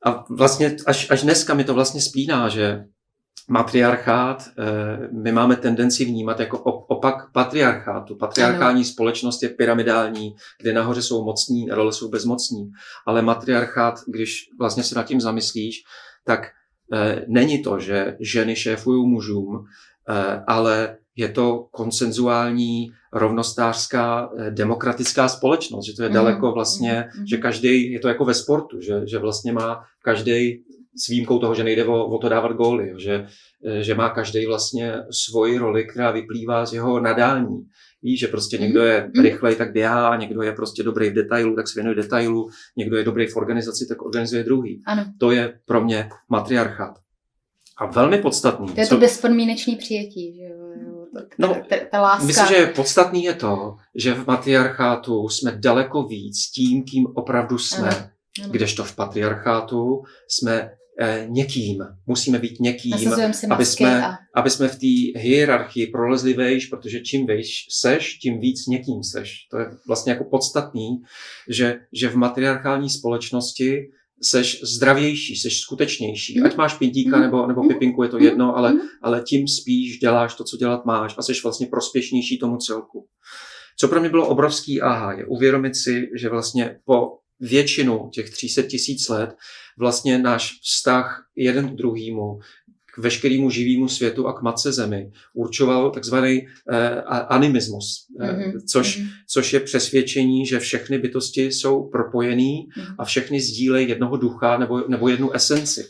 [0.06, 2.84] a vlastně až, až dneska mi to vlastně splíná, že
[3.48, 8.16] matriarchát eh, my máme tendenci vnímat jako op- opak patriarchátu.
[8.16, 12.70] Patriarchální společnost je pyramidální, kde nahoře jsou mocní, a dole jsou bezmocní.
[13.06, 15.82] Ale matriarchát, když vlastně se nad tím zamyslíš,
[16.24, 16.40] tak
[16.92, 19.68] eh, není to, že ženy šéfují mužům, eh,
[20.46, 27.26] ale je to konsenzuální, rovnostářská, eh, demokratická společnost, že to je Mhm, daleko vlastně, mhm,
[27.26, 27.42] že mhm.
[27.42, 30.62] každý, je to jako ve sportu, že, že vlastně má každý
[30.96, 33.26] s výjimkou toho, že nejde o, o to dávat góly, jo, že,
[33.66, 37.66] eh, že má každý vlastně svoji roli, která vyplývá z jeho nadání.
[38.02, 41.68] Víš, že prostě někdo je rychlej, tak běhá, někdo je prostě dobrý v detailu, tak
[41.68, 44.82] se věnuje detailu, někdo je dobrý v organizaci, tak organizuje druhý.
[44.86, 46.98] Ano, To je pro mě matriarchát.
[47.82, 48.68] A velmi podstatný.
[48.68, 50.58] to je co- to bezpodmínečné přijetí, že jo,
[51.38, 52.26] No, ta, ta, ta láska.
[52.26, 57.88] Myslím, že podstatný je to, že v matriarchátu jsme daleko víc tím, kým opravdu jsme,
[57.88, 58.06] Ano,
[58.42, 58.52] ano.
[58.52, 60.70] kdežto v patriarchátu jsme
[61.00, 61.78] eh, někým.
[62.06, 62.94] Musíme být někým,
[63.50, 68.40] aby jsme, a aby jsme v té hierarchii prolezli vejš, protože čím vejš seš, tím
[68.40, 69.34] víc někým seš.
[69.50, 71.02] To je vlastně jako podstatný,
[71.48, 73.82] že, že v matriarchální společnosti
[74.22, 76.38] seš zdravější, seš skutečnější.
[76.38, 76.46] Mhm.
[76.46, 77.20] Ať máš pindíka Mhm.
[77.26, 77.68] nebo, nebo Mhm.
[77.72, 78.24] pipinku, je to Mhm.
[78.24, 78.80] jedno, ale, Mhm.
[79.02, 83.06] ale tím spíš děláš to, co dělat máš a seš vlastně prospěšnější tomu celku.
[83.78, 88.62] Co pro mě bylo obrovský aha, je uvědomit si, že vlastně po většinu těch 300
[88.62, 89.30] tisíc let
[89.78, 92.38] vlastně náš vztah jeden k druhému,
[92.94, 98.98] k veškerému živému světu a k matce zemi určoval takzvaný eh, animismus, eh, Mhm, což,
[98.98, 99.08] mhm.
[99.28, 102.94] což je přesvědčení, že všechny bytosti jsou propojený Mhm.
[102.98, 105.84] a všechny sdílejí jednoho ducha nebo, nebo jednu esenci.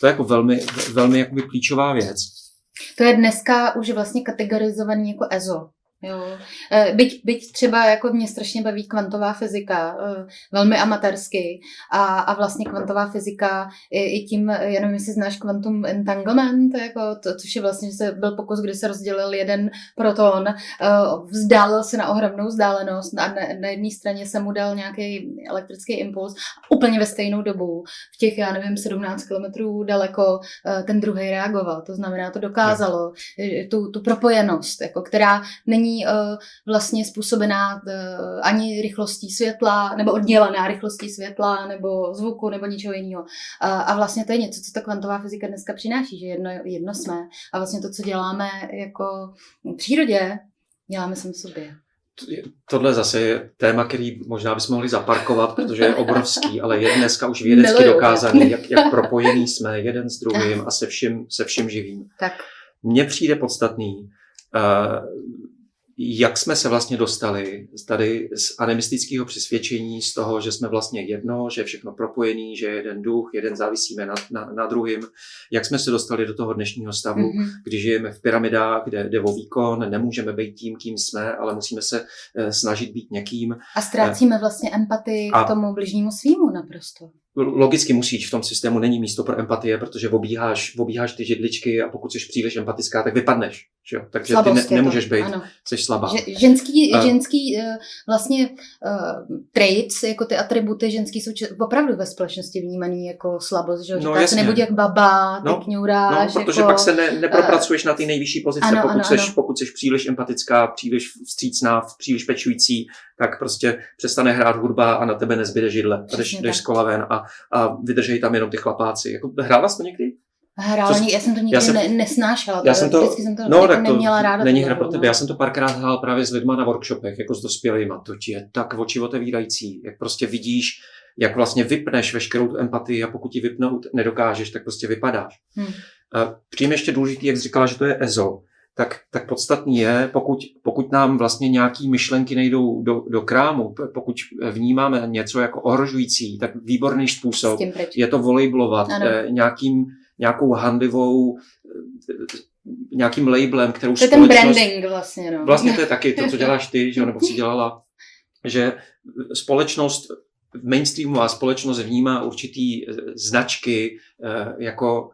[0.00, 0.60] To je jako velmi,
[0.92, 2.16] velmi jakoby klíčová věc.
[2.98, 5.68] To je dneska už vlastně kategorizovaný jako EZO.
[6.02, 6.38] Jo.
[6.72, 11.60] Eh, Byť, byť třeba jako mě strašně baví kvantová fyzika, eh, velmi amatérsky
[11.92, 17.34] a, a vlastně kvantová fyzika i, i tím, jenom jestli znáš quantum entanglement, jako to,
[17.34, 20.54] což je vlastně, že se byl pokus, kdy se rozdělil jeden proton, eh,
[21.30, 25.92] vzdálil se na ohromnou vzdálenost a na, na jedné straně se mu dal nějaký elektrický
[25.92, 26.34] impuls
[26.70, 27.84] úplně ve stejnou dobu,
[28.14, 30.40] v těch, já nevím, 17 kilometrů daleko,
[30.86, 31.82] ten druhý reagoval.
[31.82, 33.12] To znamená, to dokázalo
[33.70, 36.36] tu, tu propojenost, jako, která není uh,
[36.66, 37.80] vlastně způsobená uh,
[38.42, 43.24] ani rychlostí světla, nebo oddělená rychlostí světla, nebo zvuku, nebo ničeho jiného.
[43.60, 47.18] A, vlastně to je něco, co ta kvantová fyzika dneska přináší, že jedno, jedno jsme.
[47.52, 49.04] A vlastně to, co děláme jako
[49.64, 50.38] v přírodě,
[50.90, 51.74] děláme sami sobě.
[52.70, 57.28] Tohle zase je téma, který možná bychom mohli zaparkovat, protože je obrovský, ale je dneska
[57.28, 57.94] už vědecky Miluju.
[57.94, 62.04] dokázaný, jak, jak propojení jsme jeden s druhým a se vším, se vším živým.
[62.18, 62.32] Tak.
[62.82, 64.10] Mně přijde podstatný,
[64.56, 65.06] uh,
[66.02, 71.48] jak jsme se vlastně dostali tady z animistického přesvědčení, z toho, že jsme vlastně jedno,
[71.50, 75.00] že je všechno propojený, že je jeden duch, jeden závisíme na, na, na druhým,
[75.52, 77.48] jak jsme se dostali do toho dnešního stavu, mm-hmm.
[77.64, 81.82] kdy žijeme v pyramidách, kde jde o výkon, nemůžeme být tím, kým jsme, ale musíme
[81.82, 83.56] se uh, snažit být někým.
[83.76, 88.78] A ztrácíme vlastně empatii a, k tomu bližnímu svýmu naprosto logicky musíš, v tom systému
[88.78, 93.14] není místo pro empatie, protože obíháš, obíháš ty židličky a pokud jsi příliš empatická, tak
[93.14, 93.66] vypadneš.
[93.90, 94.02] Že jo?
[94.10, 95.42] Takže Slabost ty ne, nemůžeš být, ano.
[95.68, 96.10] jsi slabá.
[96.16, 97.62] Že, ženský, uh, ženský uh,
[98.08, 103.96] vlastně uh, traits, jako ty atributy ženský jsou opravdu ve společnosti vnímaný jako slabost, že
[104.00, 106.34] no, se nebuď jak baba, no, kňuráš.
[106.34, 109.04] No, protože jako, pak se ne, nepropracuješ uh, na ty nejvyšší pozice, ano, pokud, ano,
[109.04, 109.32] seš, ano.
[109.34, 112.86] pokud jsi příliš empatická, příliš vstřícná, příliš pečující,
[113.18, 116.06] tak prostě přestane hrát hudba a na tebe nezbyde židle.
[116.12, 117.19] A jdeš, jdeš z kola ven a,
[117.52, 119.12] a vydržejí tam jenom ty chlapáci.
[119.12, 120.04] Jako, hrála jsi to někdy?
[120.58, 122.62] Hrála, Co, já jsem to nikdy já jsem, ne, nesnášela.
[122.64, 124.44] Já jsem to, vždycky jsem to no, tak to neměla ráda.
[124.44, 125.06] Není hra pro tebe.
[125.06, 127.94] Já jsem to párkrát hrál právě s lidma na workshopech, jako s dospělými.
[128.06, 130.66] To ti je tak oči otevírající, jak prostě vidíš,
[131.18, 135.34] jak vlastně vypneš veškerou tu empatii a pokud ji vypnout nedokážeš, tak prostě vypadáš.
[135.56, 135.72] Hmm.
[136.48, 138.38] Přijím ještě důležitý, jak jsi říkala, že to je EZO
[138.80, 144.16] tak, tak podstatný je, pokud, pokud nám vlastně nějaký myšlenky nejdou do, do krámu, pokud
[144.50, 147.60] vnímáme něco jako ohrožující, tak výborný způsob
[147.96, 149.86] je to volejblovat eh, nějakým,
[150.18, 152.12] nějakou handivou eh,
[152.92, 155.30] nějakým labelem, kterou to je ten branding vlastně.
[155.30, 155.44] No.
[155.44, 157.82] Vlastně to je taky to, co děláš ty, že, nebo si dělala,
[158.44, 158.72] že
[159.34, 160.08] společnost
[160.62, 163.98] mainstreamová společnost vnímá určitý eh, značky
[164.58, 165.10] jako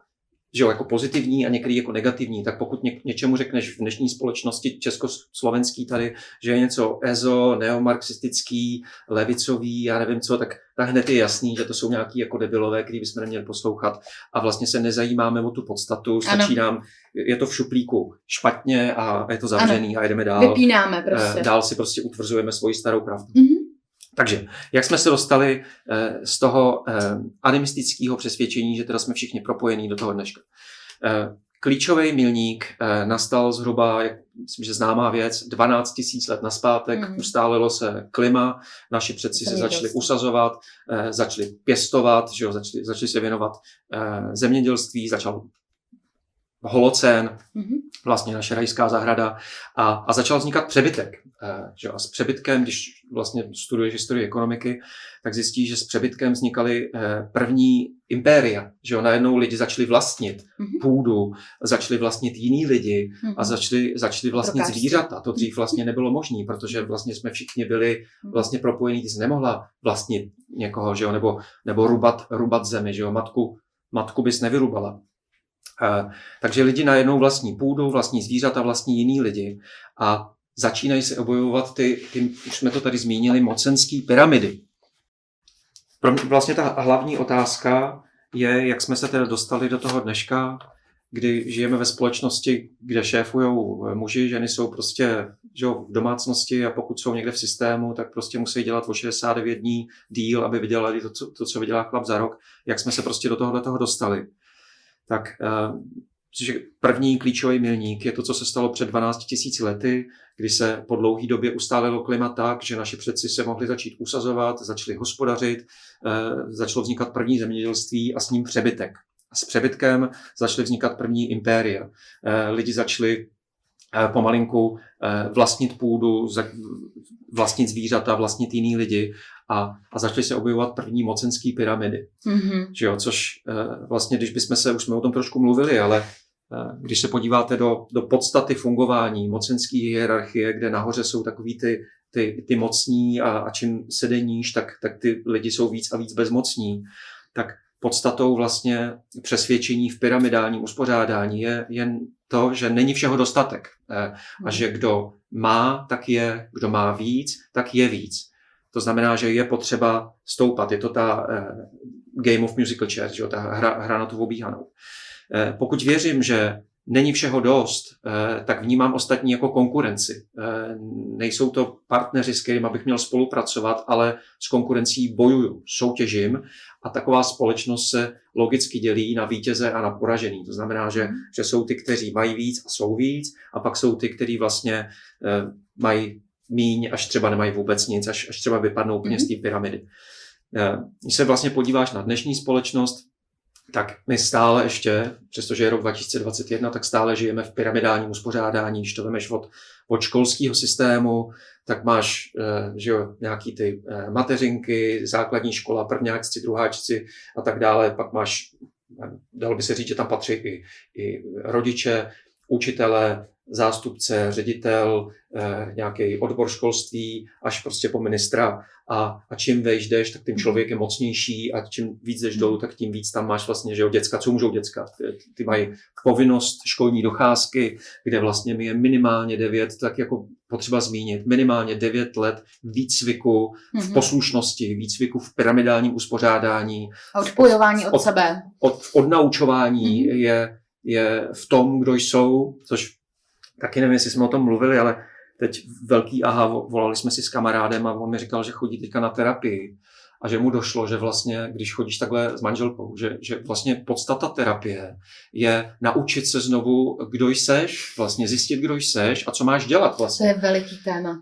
[0.53, 4.09] že jo, jako pozitivní a někdy jako negativní, tak pokud ně, něčemu řekneš v dnešní
[4.09, 11.09] společnosti československý tady, že je něco EZO, neomarxistický, levicový, já nevím co, tak, tak hned
[11.09, 13.99] je jasný, že to jsou nějaký jako debilové, který bychom neměli poslouchat
[14.33, 16.71] a vlastně se nezajímáme o tu podstatu, stačí ano.
[16.71, 16.81] nám,
[17.27, 20.05] je to v šuplíku špatně a je to zavřený ano.
[20.05, 20.49] a jdeme dál.
[20.49, 21.39] Vypínáme prostě.
[21.39, 23.33] Eh, dál si prostě utvrzujeme svoji starou pravdu.
[23.33, 23.56] Mm-hmm.
[24.17, 26.93] Takže, jak jsme se dostali eh, z toho eh,
[27.43, 30.41] animistického přesvědčení, že teda jsme všichni propojení do toho dneška.
[31.05, 32.65] Eh, klíčový milník
[33.05, 37.17] nastal zhruba, jak myslím, že známá věc, 12 tisíc let naspátek, mm.
[37.17, 38.59] ustálilo se klima,
[38.91, 40.53] naši předci se začali usazovat,
[41.09, 43.51] začali pěstovat, že jo, začali, začali se věnovat
[44.33, 45.41] zemědělství, začal
[46.67, 47.77] holocén, mm-hmm.
[48.05, 49.37] vlastně naše rajská zahrada
[49.75, 51.11] a, a začal vznikat přebytek.
[51.43, 51.89] Eh, že?
[51.89, 54.79] A s přebytkem, když vlastně studuješ historii ekonomiky,
[55.23, 60.37] tak zjistíš, že s přebytkem vznikaly eh, první impéria, že jo, najednou lidi začali vlastnit
[60.37, 60.81] mm-hmm.
[60.81, 61.31] půdu,
[61.63, 63.33] začali vlastnit jiný lidi mm-hmm.
[63.37, 64.79] a začali, začali vlastnit Prokážte.
[64.79, 65.21] zvířata.
[65.21, 68.33] To dřív vlastně nebylo možné, protože vlastně jsme všichni byli mhm.
[68.33, 73.01] vlastně propojení, ty jsi nemohla vlastnit někoho, že jo, nebo, nebo rubat, rubat zemi, že
[73.01, 73.57] jo, matku,
[73.91, 75.01] matku bys nevyrubala.
[75.81, 76.11] Uh,
[76.41, 79.59] takže lidi najednou vlastní půdu, vlastní zvířata, vlastní jiný lidi
[79.99, 84.61] a začínají se objevovat ty, ty, už jsme to tady zmínili, mocenský pyramidy.
[85.99, 88.03] Pro mě vlastně ta hlavní otázka
[88.35, 90.59] je, jak jsme se teda dostali do toho dneška,
[91.11, 93.57] kdy žijeme ve společnosti, kde šéfují
[93.93, 95.27] muži, ženy jsou prostě
[95.59, 99.55] že v domácnosti a pokud jsou někde v systému, tak prostě musí dělat o 69
[99.55, 102.37] dní díl, aby vydělali to, co, to, co vydělá chlap za rok.
[102.65, 104.27] Jak jsme se prostě do toho, do toho dostali.
[105.09, 105.81] Tak uh,
[106.39, 110.83] že první klíčový milník je to, co se stalo před 12 tisíci lety, kdy se
[110.87, 115.59] po dlouhé době ustálilo klima tak, že naši předci se mohli začít usazovat, začali hospodařit,
[115.59, 116.11] eh,
[116.47, 118.91] začalo vznikat první zemědělství a s ním přebytek.
[119.31, 121.89] A s přebytkem začaly vznikat první impéria.
[122.25, 123.27] Eh, lidi začali
[123.95, 124.77] eh, pomalinku
[125.35, 126.27] vlastnit půdu,
[127.33, 129.13] vlastnit zvířata, vlastnit jiný lidi
[129.49, 132.07] a, a začaly se objevovat první mocenské pyramidy.
[132.27, 132.67] Mm-hmm.
[132.79, 133.29] Že jo, což
[133.89, 136.03] vlastně, když bychom se, už jsme o tom trošku mluvili, ale
[136.53, 141.83] Eh, když se podíváte do, do podstaty fungování mocenské hierarchie, kde nahoře jsou takový ty,
[142.11, 146.13] ty, ty mocní a, a čím sedeníš, tak, tak ty lidi jsou víc a víc
[146.13, 146.83] bezmocní,
[147.33, 147.47] tak
[147.79, 154.13] podstatou vlastně přesvědčení v pyramidálním uspořádání je jen to, že není všeho dostatek eh,
[154.45, 158.15] a že kdo má, tak je, kdo má víc, tak je víc.
[158.77, 160.71] To znamená, že je potřeba stoupat.
[160.71, 161.35] Je to ta uh,
[162.21, 164.67] Game of Musical Chairs, že jo, ta hra, hra na tu obíhanou.
[165.33, 170.25] Eh, pokud věřím, že není všeho dost, eh, tak vnímám ostatní jako konkurenci.
[170.39, 170.75] Eh,
[171.17, 176.41] nejsou to partneři, s kterými bych měl spolupracovat, ale s konkurencí bojuju, soutěžím
[176.83, 180.45] a taková společnost se logicky dělí na vítěze a na poražený.
[180.45, 183.95] To znamená, že, že jsou ty, kteří mají víc a jsou víc a pak jsou
[183.95, 184.89] ty, kteří vlastně
[185.77, 189.85] mají míň, až třeba nemají vůbec nic, až, až třeba vypadnou úplně z té pyramidy.
[191.03, 193.07] Když se vlastně podíváš na dnešní společnost,
[193.73, 198.93] tak my stále ještě, přestože je rok 2021, tak stále žijeme v pyramidálním uspořádání, když
[198.93, 199.49] to vemeš od,
[199.87, 201.29] od školského systému,
[201.65, 207.05] tak máš eh, že jo, nějaký ty eh, mateřinky, základní škola, prvňáčci, druháčci
[207.37, 208.55] a tak dále, pak máš,
[209.33, 210.63] dalo by se říct, že tam patří i,
[210.97, 212.11] i rodiče,
[212.47, 218.61] učitele, zástupce, ředitel, eh, nějaký odbor školství, až prostě po ministra.
[218.89, 222.57] A, a čím vejš jdeš, tak tím člověk je mocnější a čím víc jdeš dolů,
[222.57, 224.85] tak tím víc tam máš vlastně, že jo, děcka, co můžou děcka.
[224.97, 225.67] Ty, ty mají
[226.03, 232.17] povinnost školní docházky, kde vlastně mi je minimálně devět, tak jako potřeba zmínit, minimálně devět
[232.17, 233.93] let výcviku v mhm.
[233.93, 236.89] poslušnosti, výcviku v pyramidálním uspořádání.
[237.15, 238.41] A odpojování od, od sebe.
[238.59, 240.15] Od, odnaučování mm-hmm.
[240.15, 242.96] je, je v tom, kdo jsou, což
[243.61, 245.05] taky nevím, jestli jsme o tom mluvili, ale
[245.39, 248.99] teď velký aha, volali jsme si s kamarádem a on mi říkal, že chodí teďka
[248.99, 249.77] na terapii
[250.21, 254.27] a že mu došlo, že vlastně, když chodíš takhle s manželkou, že, že vlastně podstata
[254.27, 254.97] terapie
[255.33, 260.33] je naučit se znovu, kdo jseš, vlastně zjistit, kdo jseš a co máš dělat vlastně.
[260.33, 261.21] To je veliký téma.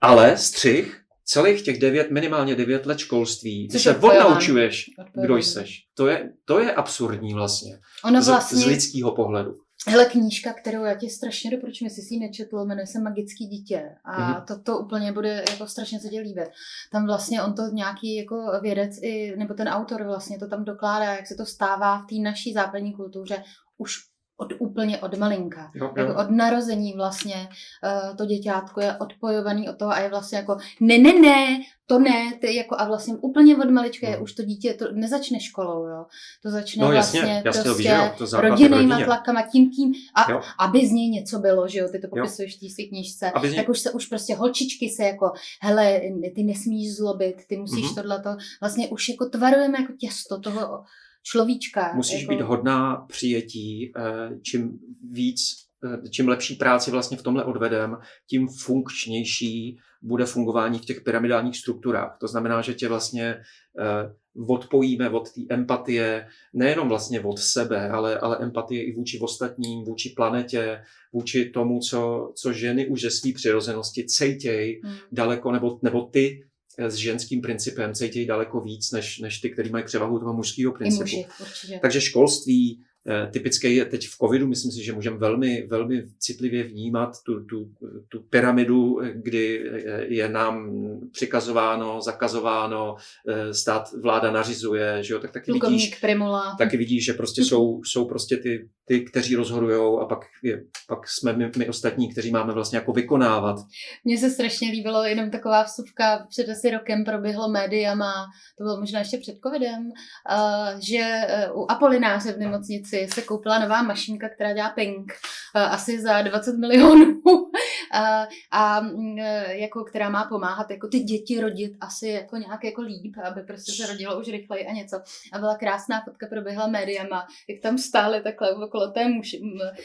[0.00, 4.90] Ale střih, celých těch devět, minimálně devět let školství, ty se odnaučuješ,
[5.22, 5.84] kdo jseš.
[5.94, 7.78] To je, to je absurdní vlastně.
[8.04, 8.58] Ono vlastně...
[8.58, 9.54] Z, z lidského pohledu.
[9.86, 13.96] Hele, knížka, kterou já ti strašně doporučuji, jestli jsi ji nečetl, jmenuje se Magický dítě
[14.04, 14.44] a mm-hmm.
[14.44, 16.48] to, to úplně bude jako strašně se tě líbit.
[16.92, 21.04] Tam vlastně on to nějaký jako vědec, i, nebo ten autor vlastně to tam dokládá,
[21.04, 23.44] jak se to stává v té naší západní kultuře
[23.78, 24.09] už
[24.40, 25.70] od úplně od malinka.
[25.74, 26.04] Jo, jo.
[26.06, 27.48] Jako od narození vlastně
[27.84, 31.98] uh, to děťátko je odpojovaný od toho a je vlastně jako ne, ne, ne, to
[31.98, 34.22] ne, ty jako a vlastně úplně od malička je no.
[34.22, 36.04] už to dítě, to nezačne školou, jo.
[36.42, 40.40] To začne no, jasně, jasně, prostě jasně, jo, to rodinnýma tlakama, tím, tím, a jo.
[40.58, 43.56] aby z něj něco bylo, že jo, ty to popisuješ v té své knížce, něj...
[43.56, 45.32] tak už se už prostě holčičky se jako,
[45.62, 46.00] hele,
[46.34, 47.94] ty nesmíš zlobit, ty musíš mm-hmm.
[47.94, 48.30] tohleto,
[48.60, 50.84] vlastně už jako tvarujeme jako těsto toho
[51.22, 51.92] človíčka.
[51.94, 52.34] Musíš jako...
[52.34, 54.78] být hodná přijetí, eh, čím
[55.10, 55.40] víc,
[55.84, 57.96] eh, čím lepší práci vlastně v tomhle odvedem,
[58.26, 62.16] tím funkčnější bude fungování v těch pyramidálních strukturách.
[62.20, 63.36] To znamená, že tě vlastně
[63.78, 64.14] eh,
[64.48, 70.12] odpojíme od té empatie, nejenom vlastně od sebe, ale, ale empatie i vůči ostatním, vůči
[70.16, 74.96] planetě, vůči tomu, co, co ženy už ze své přirozenosti cejtějí hmm.
[75.12, 76.42] daleko, nebo, nebo ty
[76.80, 81.02] s ženským principem cítí daleko víc, než, než ty, který mají převahu toho mužského principu.
[81.02, 81.26] Muži,
[81.82, 86.62] Takže školství, Eh, typické je teď v covidu, myslím si, že můžeme velmi, velmi citlivě
[86.64, 87.70] vnímat tu, tu,
[88.08, 90.70] tu pyramidu, kdy eh, je nám
[91.12, 92.96] přikazováno, zakazováno,
[93.28, 96.56] eh, stát, vláda nařizuje, že jo, tak taky vidíš, Primula.
[96.58, 100.98] taky vidíš, že prostě jsou, jsou prostě ty, ty, kteří rozhodují a pak, je, pak
[101.08, 103.56] jsme my, my ostatní, kteří máme vlastně jako vykonávat.
[104.04, 108.12] Mně se strašně líbilo, jenom taková vsuvka před asi rokem proběhlo médiama,
[108.58, 109.90] to bylo možná ještě před covidem,
[110.78, 111.20] že
[111.54, 115.12] u Apolináře v nemocnici se koupila nová mašinka, která dělá ping,
[115.56, 117.20] eh, asi za 20 milionů,
[117.92, 122.64] a, a mm, eh, jako, která má pomáhat jako ty děti rodit asi jako nějak
[122.64, 124.96] jako líp, aby prostě se rodilo už rychleji a něco.
[125.32, 129.36] A byla krásná fotka, proběhla médiama, jak tam stály takhle okolo té muž,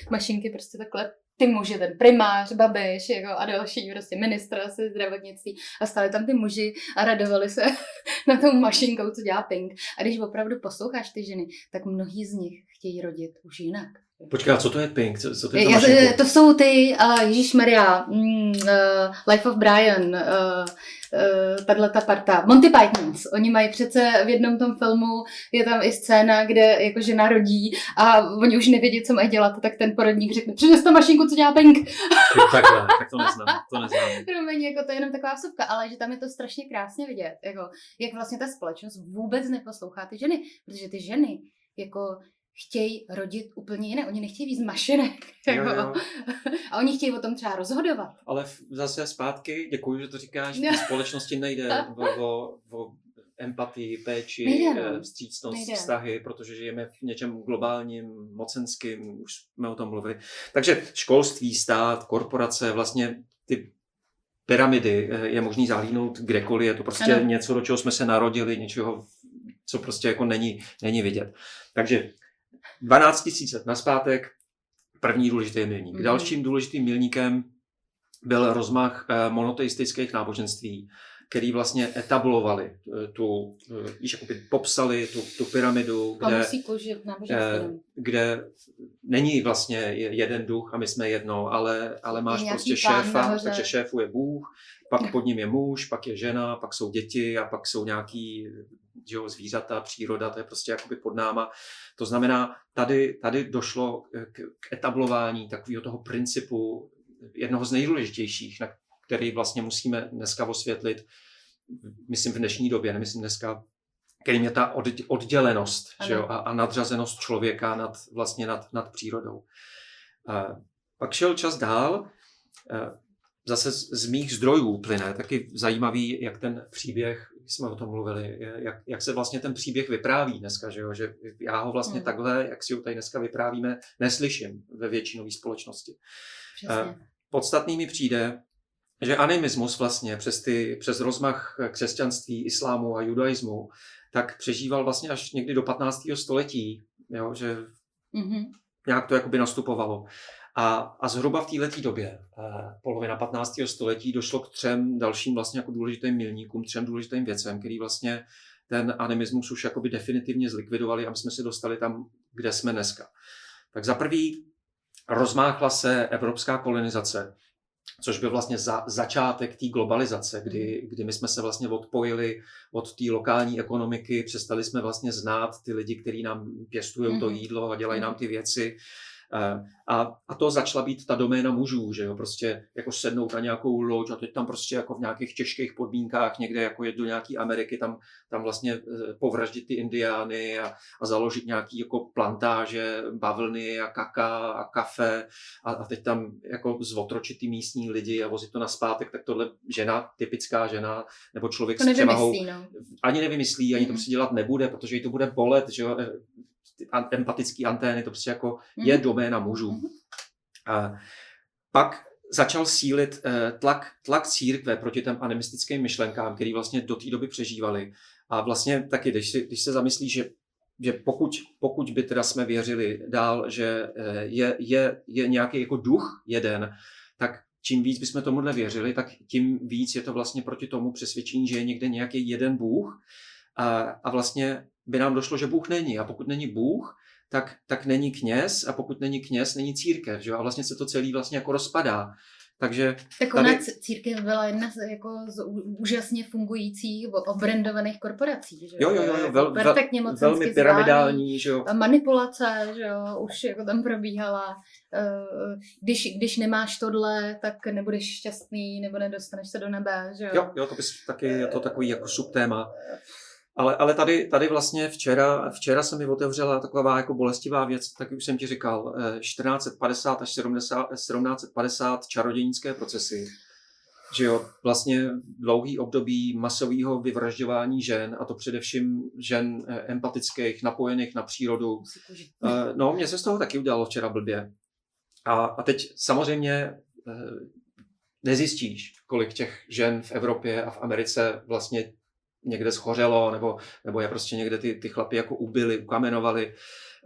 [0.10, 5.56] mašinky, prostě takhle ty muži, ten primář, babiš jako, a další prostě ministr asi zdravotnictví
[5.82, 7.62] a stáli tam ty muži a radovali se
[8.28, 9.74] na tou mašinkou, co dělá Pink.
[10.00, 13.88] A když opravdu posloucháš ty ženy, tak mnohí z nich chtějí rodit už jinak.
[14.32, 15.20] Počkej, co to je Pink?
[15.20, 19.58] Co, co to, je Já, to jsou ty, uh, Ježíš Maria, mm, uh, Life of
[19.58, 23.26] Brian, uh, uh, tahle ta parta, Monty Pythons.
[23.34, 27.78] Oni mají přece v jednom tom filmu, je tam i scéna, kde jako žena rodí
[27.98, 31.36] a oni už nevědí, co mají dělat, tak ten porodník řekne, přines to mašinku, co
[31.36, 31.90] dělá Pink.
[32.52, 34.10] Takhle, tak to neznám, to neznám.
[34.26, 37.36] Promiň, jako to je jenom taková vsuvka, ale že tam je to strašně krásně vidět,
[37.46, 37.62] jako,
[38.00, 41.40] jak vlastně ta společnost vůbec neposlouchá ty ženy, protože ty ženy
[41.78, 42.00] jako
[42.56, 44.08] chtějí rodit úplně jiné.
[44.08, 45.12] Oni nechtějí víc mašinek.
[45.48, 45.94] Jako, jo, jo.
[46.72, 48.16] A oni chtějí o tom třeba rozhodovat.
[48.26, 52.92] Ale zase zpátky, děkuji, že to říkáš, v společnosti nejde o, o, o
[53.38, 54.98] empatii, péči, nejde, no.
[54.98, 55.76] Eh, vstřícnost, nejde.
[55.76, 60.20] vztahy, protože žijeme v něčem globálním, mocenským, už jsme o tom mluvili.
[60.54, 63.72] Takže školství, stát, korporace, vlastně ty
[64.46, 67.26] pyramidy eh, je možný zahlínout kdekoliv, je to prostě ano.
[67.26, 69.06] něco, do čeho jsme se narodili, něčeho,
[69.66, 71.34] co prostě jako není, není vidět.
[71.74, 72.14] Takže
[72.82, 74.32] 12 tisíc let naspátek,
[75.00, 75.96] první důležitý milník.
[75.96, 76.04] Mm-hmm.
[76.04, 77.44] Dalším důležitým milníkem
[78.24, 80.88] byl rozmach eh, monoteistických náboženství,
[81.30, 82.66] který vlastně etablovali
[83.04, 83.58] eh, tu,
[83.88, 86.38] eh, víš, jakoby popsali tu, tu pyramidu, kde,
[87.36, 88.50] eh, kde
[89.04, 93.22] není vlastně je- jeden duch a my jsme jedno, ale, ale máš nějaký prostě šéfa,
[93.22, 93.44] nahoře.
[93.44, 94.48] takže šéfu je Bůh,
[94.90, 98.48] pak pod ním je muž, pak je žena, pak jsou děti a pak jsou nějaký
[99.10, 101.50] že jo, zvířata, příroda, to je prostě jakoby pod náma.
[101.98, 106.92] To znamená, tady, tady došlo k, k etablování takového toho principu,
[107.36, 108.68] jednoho z nejdůležitějších, na
[109.06, 111.06] který vlastně musíme dneska osvětlit,
[112.10, 113.64] myslím v dnešní době, nemyslím dneska,
[114.24, 118.92] kterým je ta od, oddělenost že jo, a, a nadřazenost člověka nad, vlastně nad, nad
[118.92, 119.44] přírodou.
[120.28, 120.46] A
[120.98, 122.10] pak šel čas dál,
[123.48, 128.40] zase z, z mých zdrojů plyne, taky zajímavý, jak ten příběh, jsme o tom mluvili,
[128.58, 130.94] jak, jak se vlastně ten příběh vypráví dneska, že, jo?
[130.94, 132.06] že já ho vlastně Hmm.
[132.06, 135.92] takhle, jak si ho tady dneska vyprávíme, neslyším ve většinové společnosti.
[136.56, 136.96] Přesně.
[137.30, 138.42] Podstatný mi přijde,
[139.06, 143.70] že animismus vlastně přes, ty, přes rozmach křesťanství, islámu a judaismu,
[144.14, 146.02] tak přežíval vlastně až někdy do 15.
[146.16, 147.58] století, jo, že
[148.14, 148.44] Mhm.
[148.88, 150.06] nějak to jakoby nastupovalo.
[150.58, 153.68] A, a zhruba v této době, eh, polovina 15.
[153.68, 158.26] století, došlo k třem dalším vlastně jako důležitým milníkům, třem důležitým věcem, který vlastně
[158.68, 163.08] ten animismus už jakoby definitivně zlikvidovali a my jsme se dostali tam, kde jsme dneska.
[163.74, 164.46] Tak za prvý
[165.10, 167.36] rozmáchla se evropská kolonizace,
[168.02, 172.96] což byl vlastně za, začátek té globalizace, kdy, kdy my jsme se vlastně odpojili od
[172.96, 177.36] té lokální ekonomiky, přestali jsme vlastně znát ty lidi, kteří nám pěstují to Mhm.
[177.36, 178.20] jídlo a dělají nám Mhm.
[178.20, 178.78] ty věci.
[179.34, 183.40] Eh, A, a to začala být ta doména mužů, že jo, prostě jako sednout na
[183.40, 187.06] nějakou loď a teď tam prostě jako v nějakých těžkých podmínkách někde jako jet do
[187.06, 187.98] nějaké Ameriky, tam,
[188.30, 194.48] tam vlastně eh, povraždit ty indiány a, a založit nějaký jako plantáže, bavlny a kaka
[194.52, 195.28] a kafe
[195.66, 199.24] a, a teď tam jako zotročit ty místní lidi a vozit to na zpátek, tak
[199.24, 201.04] tohle žena, typická žena,
[201.34, 202.68] nebo člověk To s převahou, no.
[203.04, 203.96] ani nevymyslí, ani to Mhm.
[203.96, 205.98] prostě dělat nebude, protože jí to bude bolet, že jo,
[207.12, 209.04] empatický antény, to prostě jako je Mhm.
[209.04, 209.72] doména mužů.
[209.72, 209.88] Mhm.
[210.68, 210.94] A
[211.72, 217.10] pak začal sílit eh, tlak, tlak církve proti těm animistickým myšlenkám, který vlastně do té
[217.10, 217.92] doby přežívali.
[218.30, 220.30] A vlastně taky, když, si, když se zamyslíš, že,
[220.80, 225.78] že pokud, pokud by teda jsme věřili dál, že eh, je, je, je nějaký jako
[225.78, 226.76] duch jeden,
[227.18, 231.48] tak čím víc bychom tomuhle věřili, tak tím víc je to vlastně proti tomu přesvědčení,
[231.48, 233.02] že je někde nějaký jeden Bůh
[233.58, 236.00] a, a vlastně by nám došlo, že Bůh není.
[236.00, 236.98] A pokud není Bůh,
[237.30, 240.22] tak, tak není kněz a pokud není kněz, není církev.
[240.22, 240.34] Že?
[240.34, 242.12] A vlastně se to celý vlastně jako rozpadá.
[242.60, 245.44] Takže Tak Tady- ona c- církev byla jedna z, jako z
[245.80, 248.68] úžasně fungujících, o- obrandovaných korporací.
[248.70, 248.78] Že?
[248.80, 251.66] jo, jo, jo, jo Jako vel, vel, perfektně mocensky velmi pyramidální, že jo.
[251.74, 254.56] Manipulace, že jo, už jako tam probíhala.
[254.94, 260.32] Eh, Když, když nemáš tohle, tak nebudeš šťastný, nebo nedostaneš se do nebe, že jo.
[260.34, 262.72] Jo, jo, to bys taky, je to takový jako subtéma.
[263.58, 268.12] Ale, ale tady, tady vlastně včera, včera se mi otevřela taková jako bolestivá věc, tak
[268.12, 273.28] už jsem ti říkal, eh, 1450 až 70, 1750 čarodějnické procesy,
[274.16, 281.16] že jo, vlastně dlouhý období masového vyvražďování žen, a to především žen eh, empatických, napojených
[281.16, 281.84] na přírodu.
[282.46, 284.52] Eh, No, mně se z toho taky udělalo včera blbě.
[285.26, 286.80] A, a teď samozřejmě eh,
[288.24, 291.94] nezjistíš, kolik těch žen v Evropě a v Americe vlastně
[292.46, 296.54] někde schořelo, nebo, nebo je prostě někde ty, ty chlapy jako ubili, ukamenovali.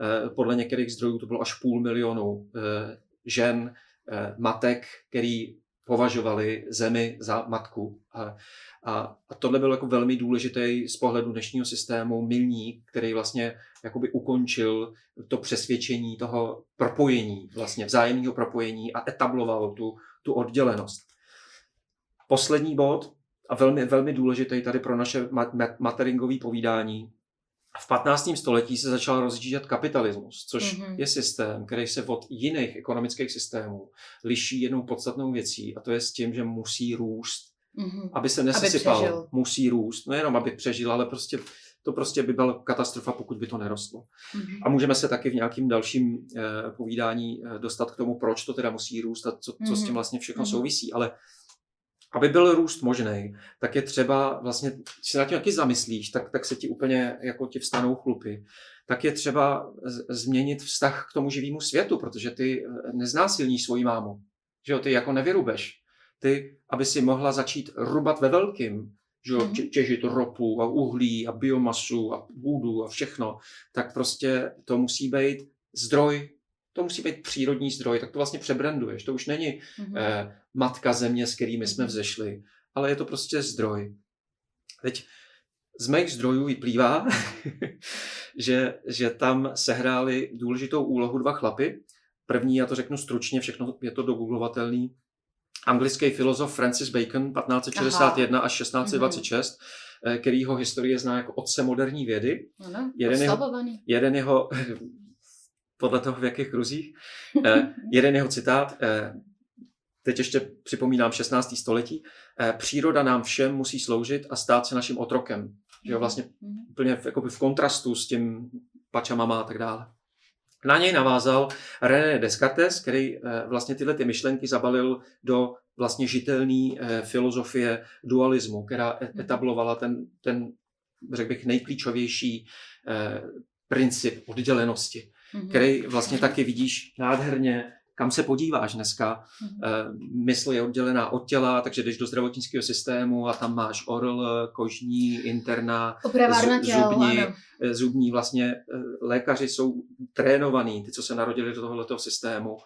[0.01, 3.73] Eh, Podle některých zdrojů to bylo až půl milionu eh, žen,
[4.11, 5.55] eh, matek, který
[5.89, 7.99] považovali zemi za matku.
[8.13, 8.35] A,
[8.83, 14.93] a, tohle byl jako velmi důležitý z pohledu dnešního systému milník, který vlastně jakoby ukončil
[15.27, 21.01] to přesvědčení toho propojení, vlastně vzájemného propojení a etabloval tu, tu oddělenost.
[22.27, 23.13] Poslední bod,
[23.49, 27.11] a velmi, velmi důležitý tady pro naše ma- ma- materingové povídání,
[27.79, 28.35] v 15.
[28.35, 30.83] století se začal rozjíždět kapitalismus, což Mhm.
[30.87, 30.99] mm-hmm.
[30.99, 33.89] je systém, který se od jiných ekonomických systémů
[34.23, 38.09] liší jednou podstatnou věcí, a to je s tím, že musí růst Mhm.
[38.13, 39.27] aby se nesesypal, přežil.
[39.31, 40.05] musí růst.
[40.07, 41.39] No jenom, aby přežil, ale prostě
[41.83, 44.03] to prostě by byla katastrofa, pokud by to nerostlo.
[44.35, 44.57] Mhm.
[44.63, 46.41] A můžeme se taky v nějakým dalším eh,
[46.77, 49.85] povídání eh, dostat k tomu, proč to teda musí růst a co, co s tím
[49.87, 49.93] Mhm.
[49.93, 50.51] vlastně všechno Mhm.
[50.51, 50.93] souvisí.
[50.93, 51.11] Ale
[52.11, 56.31] aby byl růst možný, tak je třeba vlastně, když se na tím taky zamyslíš, tak,
[56.31, 58.43] tak se ti úplně jako ti vstanou chlupy.
[58.87, 63.83] Tak je třeba z- změnit vztah k tomu živému světu, protože ty eh, neznásilníš svoji
[63.83, 64.21] mámu.
[64.67, 65.73] Že jo, ty jako nevyrubeš.
[66.19, 68.91] Ty, aby si mohla začít rubat ve velkým,
[69.27, 69.53] že jo, Mhm.
[69.53, 73.37] tě- těžit ropu a uhlí a biomasu a půdu a všechno,
[73.73, 75.37] tak prostě to musí být
[75.73, 76.29] zdroj,
[76.73, 79.03] to musí být přírodní zdroj, tak to vlastně přebranduješ.
[79.03, 79.97] To už není Mhm.
[79.97, 81.87] eh, matka země, s kterými jsme Mhm.
[81.89, 82.43] vzešli,
[82.75, 83.95] ale je to prostě zdroj.
[84.81, 85.05] Teď
[85.79, 87.07] z mých zdrojů vyplývá,
[88.39, 91.83] že, že tam sehráli důležitou úlohu dva chlapy.
[92.25, 94.95] První, já to řeknu stručně, všechno je to dogoogovatelný,
[95.67, 98.45] anglický filozof Francis Bacon 1561 Aha.
[98.45, 100.19] až 1626, mm-hmm.
[100.19, 102.49] kterýho historie zná jako otce moderní vědy.
[102.65, 103.51] Ano, jeden, jeho,
[103.87, 104.49] jeden jeho,
[105.77, 106.93] podle toho v jakých kruzích,
[107.45, 109.13] eh, jeden jeho citát, eh,
[110.09, 111.57] teď ještě připomínám 16.
[111.57, 112.03] století,
[112.57, 115.55] příroda nám všem musí sloužit a stát se naším otrokem.
[115.85, 115.99] Že jo, mhm.
[115.99, 116.71] vlastně mm-hmm.
[116.71, 118.49] úplně v, v kontrastu s tím
[118.91, 119.87] pačamama a tak dále.
[120.65, 121.47] Na něj navázal
[121.81, 128.63] René Descartes, který eh, vlastně tyhle ty myšlenky zabalil do vlastně žitelné eh, filozofie dualismu,
[128.65, 129.19] která e- mhm.
[129.19, 130.51] etablovala ten, ten
[131.13, 132.47] řekl bych, nejklíčovější
[132.87, 133.21] eh,
[133.67, 135.49] princip oddělenosti, mm-hmm.
[135.49, 139.23] který vlastně taky vidíš nádherně kam se podíváš dneska.
[139.43, 139.97] Mm-hmm.
[140.25, 145.15] Mysl je oddělená od těla, takže jdeš do zdravotnického systému a tam máš orl, kožní,
[145.15, 147.35] interna, z, zubní, ano.
[147.61, 148.11] Eh, zubní.
[148.11, 149.83] Vlastně eh, lékaři jsou
[150.13, 152.57] trénovaní, ty, co se narodili do tohoto systému,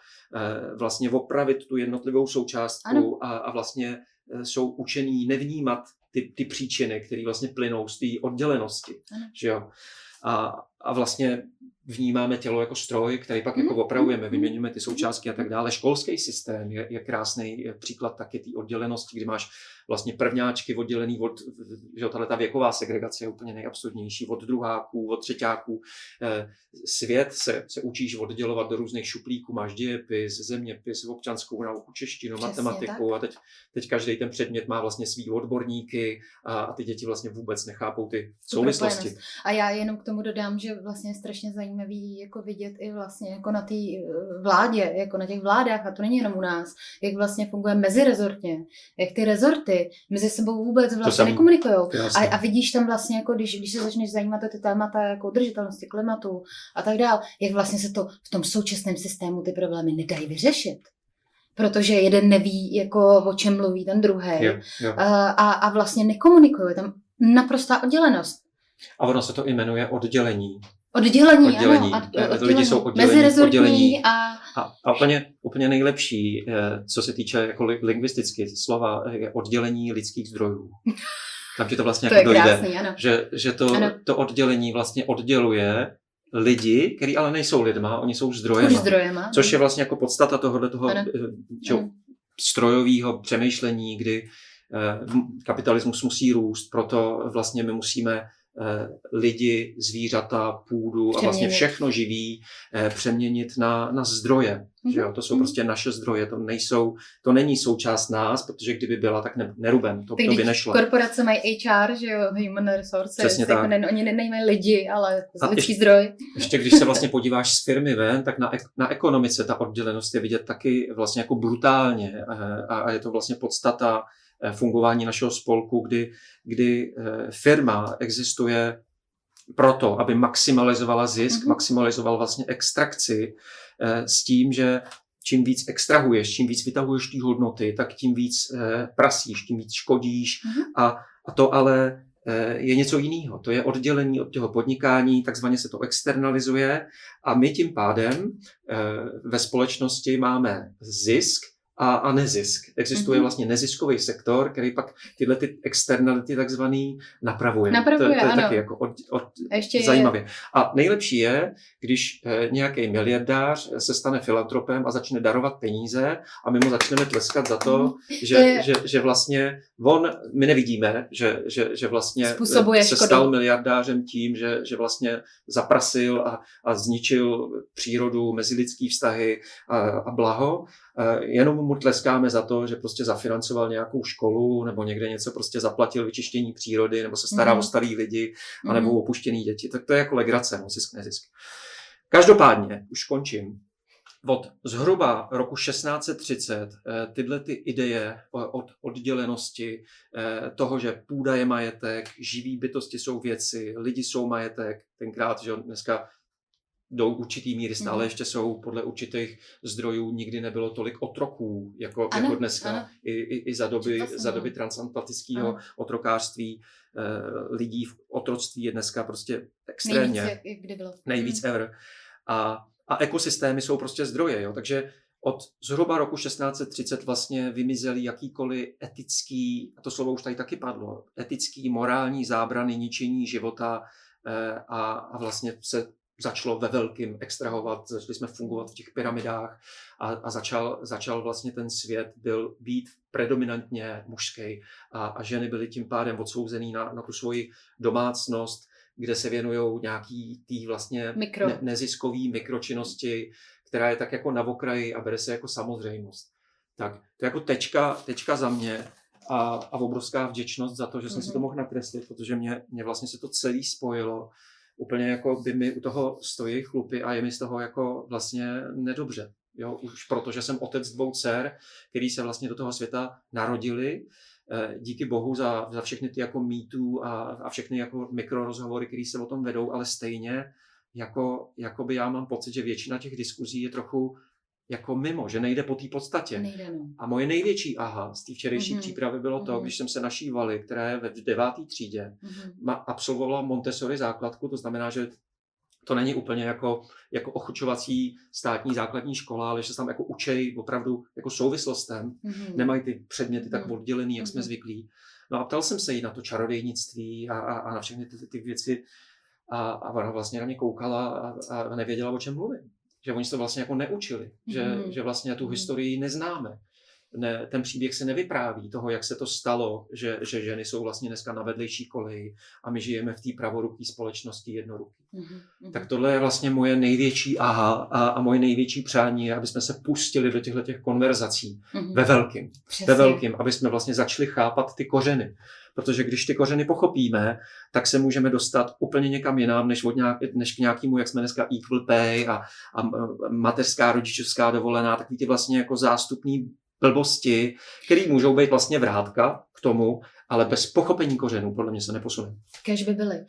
[0.79, 3.99] vlastně opravit tu jednotlivou součástku a, a vlastně
[4.43, 8.93] jsou učení nevnímat ty, ty příčiny, které vlastně plynou z té oddělenosti.
[9.34, 9.69] Že jo?
[10.24, 11.43] A, a vlastně
[11.86, 14.32] vnímáme tělo jako stroj, který pak jako mhm, opravujeme, mhm.
[14.32, 15.71] vyměňujeme ty součástky a tak dále.
[15.71, 19.49] Školský systém je, je krásný příklad taky té oddělenosti, kdy máš
[19.88, 21.39] vlastně prvňáčky oddělený od,
[21.97, 25.81] že tahle ta věková segregace je úplně nejabsurdnější, od druháků, od třetíáků.
[26.21, 26.49] Eh,
[26.86, 32.63] svět se, se učíš oddělovat do různých šuplíků, máš dějepis, zeměpis, občanskou nauku, češtinu, Přesně
[32.63, 33.17] matematiku tak.
[33.17, 33.36] a teď,
[33.73, 38.07] teď každý ten předmět má vlastně svý odborníky a, a ty děti vlastně vůbec nechápou
[38.07, 39.15] ty souvislosti.
[39.45, 43.31] A já jenom k tomu dodám, že vlastně je strašně zajímavý jako vidět i vlastně
[43.31, 46.73] jako na té eh, vládě, jako na těch vládách, a to není jenom u nás,
[47.01, 48.65] jak vlastně funguje mezirezortně,
[48.99, 51.76] jak ty rezorty ty mezi sebou vůbec vlastně nekomunikují.
[52.15, 55.28] A, a vidíš tam vlastně, jako když, když se začneš zajímat o ty témata jako
[55.28, 56.43] udržitelnosti klimatu
[56.76, 60.80] a tak dále, jak vlastně se to v tom současném systému ty problémy nedají vyřešit
[61.55, 64.49] protože jeden neví, jako o čem mluví ten druhý
[64.97, 68.43] a, a vlastně nekomunikuje, tam naprostá oddělenost.
[68.99, 70.59] A ono se to jmenuje oddělení.
[70.95, 71.91] Oddělení, oddělení.
[71.93, 71.97] ano.
[71.97, 72.47] Od, oddělení.
[72.47, 73.43] Lidi jsou oddělení.
[73.43, 74.03] oddělení.
[74.03, 74.09] A...
[74.55, 80.29] A, a úplně, úplně nejlepší, eh, co se týče jako lingvisticky slova, je oddělení lidských
[80.29, 80.69] zdrojů.
[81.57, 82.93] Tam ti to vlastně to jako dojde, krásný, ano.
[82.97, 83.91] že, že to, ano.
[84.05, 85.97] to oddělení vlastně odděluje
[86.33, 88.79] lidi, kteří ale nejsou lidma, oni jsou zdrojema.
[88.79, 89.29] zdrojema.
[89.33, 91.03] Což je vlastně jako podstata tohohle toho eh,
[92.39, 94.23] strojového přemýšlení, kdy
[94.73, 94.99] eh,
[95.45, 98.23] kapitalismus musí růst, proto vlastně my musíme Eh,
[99.14, 101.18] lidi, zvířata, půdu přeměnit.
[101.18, 102.41] a vlastně všechno živý
[102.74, 104.66] eh, přeměnit na, na zdroje.
[104.86, 104.93] Mm-hmm.
[104.93, 105.12] Že jo?
[105.16, 105.38] To jsou mm-hmm.
[105.38, 110.06] prostě naše zdroje, to nejsou, to není součást nás, protože kdyby byla, tak ne, nerubem,
[110.06, 110.74] to, to by nešlo.
[110.74, 113.70] Korporace mají HR, že jo, human resources, Přesně jako tak.
[113.70, 116.14] Ne, oni nemají lidi, ale lidský ještě, zdroj.
[116.36, 120.22] Ještě když se vlastně podíváš z firmy ven, tak na, na ekonomice ta oddělenost je
[120.22, 125.31] vidět taky vlastně jako brutálně eh, a, a je to vlastně podstata Eh, fungování našeho
[125.31, 126.11] spolku, kdy,
[126.43, 128.81] kdy eh, firma existuje
[129.55, 131.49] proto, aby maximalizovala zisk, mm-hmm.
[131.49, 133.35] maximalizoval vlastně extrakci
[133.81, 134.81] eh, s tím, že
[135.25, 138.35] čím víc extrahuješ, čím víc vytahuješ ty hodnoty, tak tím víc
[138.95, 140.83] prasíš, tím víc škodíš mm-hmm.
[140.83, 140.95] a,
[141.27, 142.03] a to ale
[142.57, 143.39] je něco jiného.
[143.39, 146.85] To je oddělení od toho podnikání, takzvaně se to externalizuje
[147.23, 148.31] a my tím pádem
[149.25, 151.41] ve společnosti máme zisk,
[151.84, 152.69] a, a nezisk.
[152.75, 153.21] Existuje mm-hmm.
[153.21, 157.71] vlastně neziskový sektor, který pak tyhle ty externality takzvaný napravuje.
[157.71, 158.41] Napravuje, to, to je ano.
[158.41, 160.21] taky jako od, od, Ještě zajímavě.
[160.21, 160.27] Je.
[160.53, 166.51] A nejlepší je, když eh, nějaký miliardář se stane filantropem a začne darovat peníze a
[166.51, 167.93] my mu začneme tleskat za to, mm.
[168.23, 168.63] že, je...
[168.63, 173.05] že, že vlastně on, my nevidíme, že, že, že vlastně Způsobuje se škodu.
[173.05, 180.11] stal miliardářem tím, že, že vlastně zaprasil a, a zničil přírodu, mezilidský vztahy a, a
[180.11, 185.31] blaho Eh, jenom mu tleskáme za to, že prostě zafinancoval nějakou školu nebo někde něco
[185.31, 187.59] prostě zaplatil vyčištění přírody nebo se stará mm.
[187.59, 188.33] o starý lidi
[188.65, 188.73] mm.
[188.73, 189.69] nebo o opuštěný děti.
[189.69, 191.23] Tak to je jako legrace, no, zisk, nezisk.
[192.09, 193.59] Každopádně, už končím.
[194.27, 199.83] Od zhruba roku 1630 eh, tyhle ty ideje od oddělenosti,
[200.17, 205.55] eh, toho, že půda je majetek, živý bytosti jsou věci, lidi jsou majetek, tenkrát, že
[205.55, 206.07] dneska
[206.93, 208.03] do určitý míry stále mm.
[208.03, 212.87] ještě jsou podle určitých zdrojů nikdy nebylo tolik otroků jako, ano, jako dneska ano.
[213.03, 219.03] I, i, i za doby, za doby transatlantického otrokářství eh, lidí v otroctví je dneska
[219.03, 220.93] prostě extrémně nejvíc, jak, kdy bylo.
[221.05, 221.49] nejvíc mm.
[221.49, 221.71] ever
[222.27, 224.53] a, a ekosystémy jsou prostě zdroje, jo?
[224.53, 224.93] takže
[225.25, 231.05] od zhruba roku 1630 vlastně vymizely jakýkoliv etický, a to slovo už tady taky padlo,
[231.19, 233.83] etický, morální zábrany ničení života
[234.27, 239.59] eh, a, a vlastně se začalo ve velkým extrahovat, začali jsme fungovat v těch pyramidách
[239.99, 244.61] a, a začal, začal vlastně ten svět byl být predominantně mužský
[244.91, 247.49] a, a ženy byly tím pádem odsouzený na, na tu svoji
[247.80, 251.47] domácnost, kde se věnují nějaký tý vlastně Mikro.
[251.47, 253.32] ne, neziskový mikročinnosti,
[253.68, 256.28] která je tak jako na okraji a bere se jako samozřejmost.
[256.76, 258.88] Tak to je jako tečka, tečka za mě
[259.30, 261.26] a, a obrovská vděčnost za to, že jsem mm-hmm.
[261.26, 261.41] si to Mhm.
[261.41, 264.30] mohl nakreslit, protože mě, mě vlastně se to celé spojilo.
[264.78, 268.61] Úplně jako by mi u toho stojí chlupy a je mi z toho jako vlastně
[268.76, 269.34] nedobře.
[269.55, 271.57] Jo, už protože jsem otec dvou dcer,
[271.89, 274.05] který se vlastně do toho světa narodili.
[274.51, 279.03] Eh, Díky bohu za, za všechny ty jako mýtů a, a všechny jako mikrorozhovory, které
[279.05, 280.45] se o tom vedou, ale stejně
[280.95, 284.17] jako, jako by já mám pocit, že většina těch diskuzí je trochu
[284.70, 286.39] jako mimo, že nejde po té podstatě.
[286.39, 286.88] Nejde, no.
[286.97, 288.80] A moje největší aha z té včerejší Mhm.
[288.80, 288.84] mm-hmm.
[288.84, 289.61] přípravy bylo to, Mhm.
[289.61, 292.51] když jsem se naší Vali, která je ve deváté třídě, Mhm.
[292.61, 295.07] ma, absolvovala Montessori základku, to znamená, že
[295.86, 300.55] to není úplně jako, jako ochučovací státní základní škola, ale že se tam jako učej
[300.59, 302.14] opravdu jako souvislostem.
[302.24, 302.57] Mhm.
[302.57, 303.72] Nemají ty předměty tak Mhm.
[303.72, 304.43] oddělený, jak jsme Mhm.
[304.45, 304.89] zvyklí.
[305.32, 308.28] No a ptal jsem se jí na to čarodějnictví a, a, a na všechny ty,
[308.28, 308.84] ty věci
[309.51, 312.72] a, a ona vlastně na mě koukala a, a nevěděla, o čem mluvím.
[313.06, 314.91] Že oni se to vlastně jako neučili, že, Mhm.
[314.91, 315.51] že vlastně tu Mhm.
[315.51, 316.60] historii neznáme.
[317.18, 321.09] Ne, ten příběh se nevypráví toho, jak se to stalo, že, že ženy jsou vlastně
[321.09, 325.03] dneska na vedlejší koleji a my žijeme v té pravoruký společnosti jednoruký.
[325.11, 325.41] Mhm.
[325.61, 325.72] Mhm.
[325.72, 329.74] Tak tohle je vlastně moje největší aha a, a moje největší přání, aby jsme se
[329.86, 331.93] pustili do těchto těch konverzací Mhm.
[331.93, 332.86] ve velkým Přesně.
[332.86, 335.36] ve velkým, aby jsme vlastně začali chápat ty kořeny.
[335.76, 337.39] Protože když ty kořeny pochopíme,
[337.72, 341.22] tak se můžeme dostat úplně někam jinam, než, od nějak, než k nějakému, jak jsme
[341.22, 342.41] dneska equal pay a,
[342.76, 342.82] a
[343.30, 346.51] mateřská, rodičovská dovolená, takový ty vlastně jako zástupní
[346.84, 347.55] blbosti,
[347.86, 352.36] které můžou být vlastně vrátka k tomu, ale bez pochopení kořenů podle mě se neposune.
[352.63, 353.26] Kež by byly.